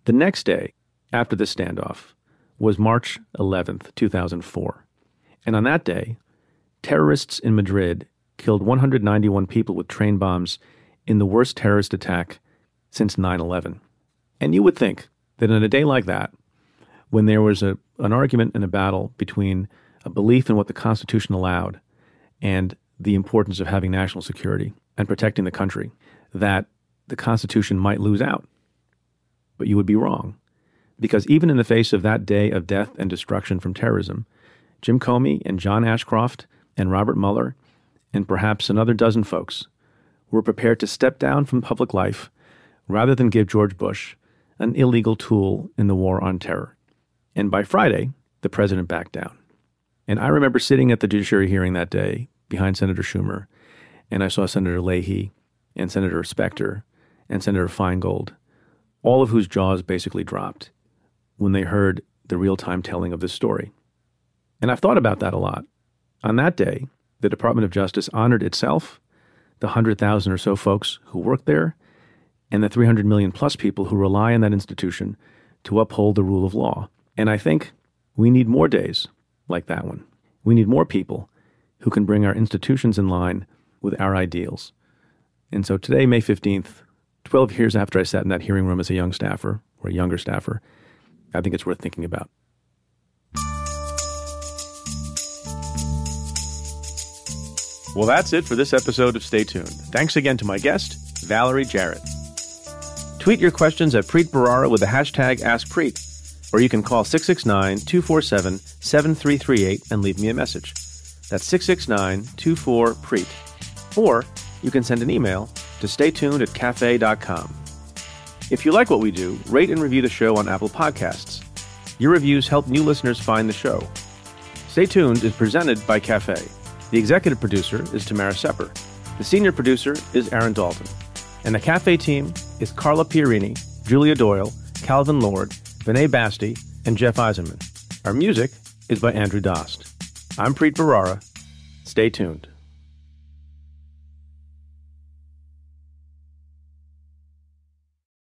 The 0.03 0.11
next 0.11 0.43
day, 0.43 0.73
after 1.13 1.33
this 1.33 1.55
standoff, 1.55 2.13
was 2.59 2.77
March 2.77 3.19
11th, 3.39 3.95
2004. 3.95 4.85
And 5.45 5.55
on 5.55 5.63
that 5.63 5.85
day, 5.85 6.17
terrorists 6.83 7.39
in 7.39 7.55
Madrid 7.55 8.05
killed 8.37 8.61
191 8.61 9.47
people 9.47 9.73
with 9.73 9.87
train 9.87 10.17
bombs 10.17 10.59
in 11.07 11.19
the 11.19 11.25
worst 11.25 11.55
terrorist 11.55 11.93
attack 11.93 12.39
since 12.89 13.17
9 13.17 13.39
11. 13.39 13.79
And 14.41 14.53
you 14.53 14.63
would 14.63 14.75
think 14.75 15.07
that 15.37 15.51
in 15.51 15.63
a 15.63 15.69
day 15.69 15.85
like 15.85 16.05
that, 16.05 16.33
when 17.11 17.27
there 17.27 17.41
was 17.41 17.63
a, 17.63 17.77
an 17.99 18.11
argument 18.11 18.51
and 18.55 18.63
a 18.63 18.67
battle 18.67 19.13
between 19.17 19.69
a 20.03 20.09
belief 20.09 20.49
in 20.49 20.57
what 20.57 20.67
the 20.67 20.73
Constitution 20.73 21.33
allowed 21.33 21.79
and 22.41 22.75
the 22.99 23.15
importance 23.15 23.61
of 23.61 23.67
having 23.67 23.91
national 23.91 24.21
security 24.21 24.73
and 24.97 25.07
protecting 25.07 25.45
the 25.45 25.51
country, 25.51 25.91
that 26.33 26.65
the 27.07 27.15
Constitution 27.15 27.77
might 27.77 27.99
lose 27.99 28.21
out. 28.21 28.47
But 29.57 29.67
you 29.67 29.75
would 29.75 29.85
be 29.85 29.95
wrong. 29.95 30.35
Because 30.99 31.27
even 31.27 31.49
in 31.49 31.57
the 31.57 31.63
face 31.63 31.93
of 31.93 32.03
that 32.03 32.25
day 32.25 32.51
of 32.51 32.67
death 32.67 32.91
and 32.97 33.09
destruction 33.09 33.59
from 33.59 33.73
terrorism, 33.73 34.25
Jim 34.81 34.99
Comey 34.99 35.41
and 35.45 35.59
John 35.59 35.83
Ashcroft 35.83 36.47
and 36.77 36.91
Robert 36.91 37.17
Mueller 37.17 37.55
and 38.13 38.27
perhaps 38.27 38.69
another 38.69 38.93
dozen 38.93 39.23
folks 39.23 39.67
were 40.29 40.41
prepared 40.41 40.79
to 40.79 40.87
step 40.87 41.19
down 41.19 41.45
from 41.45 41.61
public 41.61 41.93
life 41.93 42.31
rather 42.87 43.15
than 43.15 43.29
give 43.29 43.47
George 43.47 43.77
Bush 43.77 44.15
an 44.59 44.75
illegal 44.75 45.15
tool 45.15 45.69
in 45.77 45.87
the 45.87 45.95
war 45.95 46.23
on 46.23 46.39
terror. 46.39 46.77
And 47.35 47.49
by 47.49 47.63
Friday, 47.63 48.11
the 48.41 48.49
president 48.49 48.87
backed 48.87 49.13
down. 49.13 49.37
And 50.07 50.19
I 50.19 50.27
remember 50.27 50.59
sitting 50.59 50.91
at 50.91 50.99
the 50.99 51.07
judiciary 51.07 51.47
hearing 51.47 51.73
that 51.73 51.89
day 51.89 52.29
behind 52.49 52.77
Senator 52.77 53.01
Schumer, 53.01 53.47
and 54.11 54.23
I 54.23 54.27
saw 54.27 54.45
Senator 54.45 54.81
Leahy 54.81 55.31
and 55.75 55.91
Senator 55.91 56.23
Specter 56.23 56.83
and 57.29 57.41
Senator 57.41 57.67
Feingold, 57.67 58.35
all 59.01 59.21
of 59.23 59.29
whose 59.29 59.47
jaws 59.47 59.81
basically 59.81 60.23
dropped 60.23 60.69
when 61.37 61.53
they 61.53 61.63
heard 61.63 62.03
the 62.27 62.37
real 62.37 62.57
time 62.57 62.83
telling 62.83 63.13
of 63.13 63.21
this 63.21 63.33
story. 63.33 63.71
And 64.61 64.69
I've 64.69 64.79
thought 64.79 64.97
about 64.97 65.19
that 65.19 65.33
a 65.33 65.39
lot. 65.39 65.65
On 66.23 66.35
that 66.35 66.55
day, 66.55 66.87
the 67.21 67.29
Department 67.29 67.65
of 67.65 67.71
Justice 67.71 68.09
honored 68.13 68.43
itself, 68.43 68.99
the 69.59 69.67
100,000 69.67 70.31
or 70.31 70.37
so 70.37 70.55
folks 70.55 70.99
who 71.05 71.19
work 71.19 71.45
there, 71.45 71.75
and 72.51 72.63
the 72.63 72.69
300 72.69 73.05
million 73.05 73.31
plus 73.31 73.55
people 73.55 73.85
who 73.85 73.95
rely 73.95 74.33
on 74.33 74.41
that 74.41 74.53
institution 74.53 75.15
to 75.63 75.79
uphold 75.79 76.15
the 76.15 76.23
rule 76.23 76.45
of 76.45 76.53
law. 76.53 76.89
And 77.15 77.29
I 77.29 77.37
think 77.37 77.71
we 78.15 78.29
need 78.29 78.47
more 78.47 78.67
days 78.67 79.07
like 79.47 79.67
that 79.67 79.85
one. 79.85 80.03
We 80.43 80.53
need 80.53 80.67
more 80.67 80.85
people 80.85 81.29
who 81.79 81.89
can 81.89 82.05
bring 82.05 82.25
our 82.25 82.35
institutions 82.35 82.99
in 82.99 83.07
line 83.07 83.45
with 83.81 83.99
our 83.99 84.15
ideals. 84.15 84.73
And 85.51 85.65
so 85.65 85.77
today, 85.77 86.05
May 86.05 86.21
15th, 86.21 86.83
12 87.25 87.57
years 87.57 87.75
after 87.75 87.99
I 87.99 88.03
sat 88.03 88.23
in 88.23 88.29
that 88.29 88.41
hearing 88.41 88.65
room 88.65 88.79
as 88.79 88.89
a 88.89 88.93
young 88.93 89.13
staffer 89.13 89.61
or 89.83 89.89
a 89.89 89.93
younger 89.93 90.17
staffer, 90.17 90.61
I 91.33 91.41
think 91.41 91.55
it's 91.55 91.65
worth 91.65 91.79
thinking 91.79 92.05
about. 92.05 92.29
Well, 97.93 98.07
that's 98.07 98.31
it 98.31 98.45
for 98.45 98.55
this 98.55 98.71
episode 98.73 99.17
of 99.17 99.23
Stay 99.23 99.43
Tuned. 99.43 99.67
Thanks 99.67 100.15
again 100.15 100.37
to 100.37 100.45
my 100.45 100.57
guest, 100.57 101.25
Valerie 101.25 101.65
Jarrett. 101.65 102.01
Tweet 103.19 103.39
your 103.39 103.51
questions 103.51 103.95
at 103.95 104.05
Preet 104.05 104.29
Bharara 104.29 104.69
with 104.69 104.79
the 104.79 104.87
hashtag 104.87 105.41
AskPreet, 105.41 106.53
or 106.53 106.61
you 106.61 106.69
can 106.69 106.83
call 106.83 107.03
669 107.03 107.79
247 107.85 108.59
7338 108.59 109.91
and 109.91 110.01
leave 110.01 110.19
me 110.19 110.29
a 110.29 110.33
message. 110.33 110.73
That's 111.29 111.45
669 111.45 112.27
24 112.37 112.93
Preet. 112.95 113.27
Or 113.95 114.25
you 114.61 114.71
can 114.71 114.83
send 114.83 115.01
an 115.01 115.09
email 115.09 115.47
to 115.79 115.87
staytuned 115.87 116.41
at 116.41 116.53
cafe.com. 116.53 117.53
If 118.49 118.65
you 118.65 118.71
like 118.71 118.89
what 118.89 118.99
we 118.99 119.11
do, 119.11 119.39
rate 119.47 119.69
and 119.69 119.81
review 119.81 120.01
the 120.01 120.09
show 120.09 120.35
on 120.35 120.49
Apple 120.49 120.69
Podcasts. 120.69 121.43
Your 121.99 122.11
reviews 122.11 122.47
help 122.47 122.67
new 122.67 122.83
listeners 122.83 123.19
find 123.19 123.47
the 123.47 123.53
show. 123.53 123.87
Stay 124.67 124.85
Tuned 124.85 125.23
is 125.23 125.35
presented 125.35 125.85
by 125.85 125.99
Cafe. 125.99 126.35
The 126.91 126.97
executive 126.97 127.39
producer 127.39 127.83
is 127.95 128.05
Tamara 128.05 128.33
Sepper. 128.33 128.71
The 129.17 129.23
senior 129.23 129.51
producer 129.51 129.95
is 130.13 130.31
Aaron 130.33 130.53
Dalton. 130.53 130.87
And 131.43 131.55
the 131.55 131.59
Cafe 131.59 131.97
team 131.97 132.33
is 132.59 132.71
Carla 132.71 133.05
Pierini, 133.05 133.57
Julia 133.85 134.15
Doyle, 134.15 134.51
Calvin 134.81 135.19
Lord, 135.19 135.51
Vinay 135.85 136.09
Basti, 136.09 136.55
and 136.85 136.97
Jeff 136.97 137.15
Eisenman. 137.15 137.61
Our 138.05 138.13
music 138.13 138.51
is 138.89 138.99
by 138.99 139.11
Andrew 139.11 139.39
Dost. 139.39 139.87
I'm 140.37 140.53
Preet 140.53 140.73
Bharara. 140.73 141.23
Stay 141.83 142.09
tuned. 142.09 142.47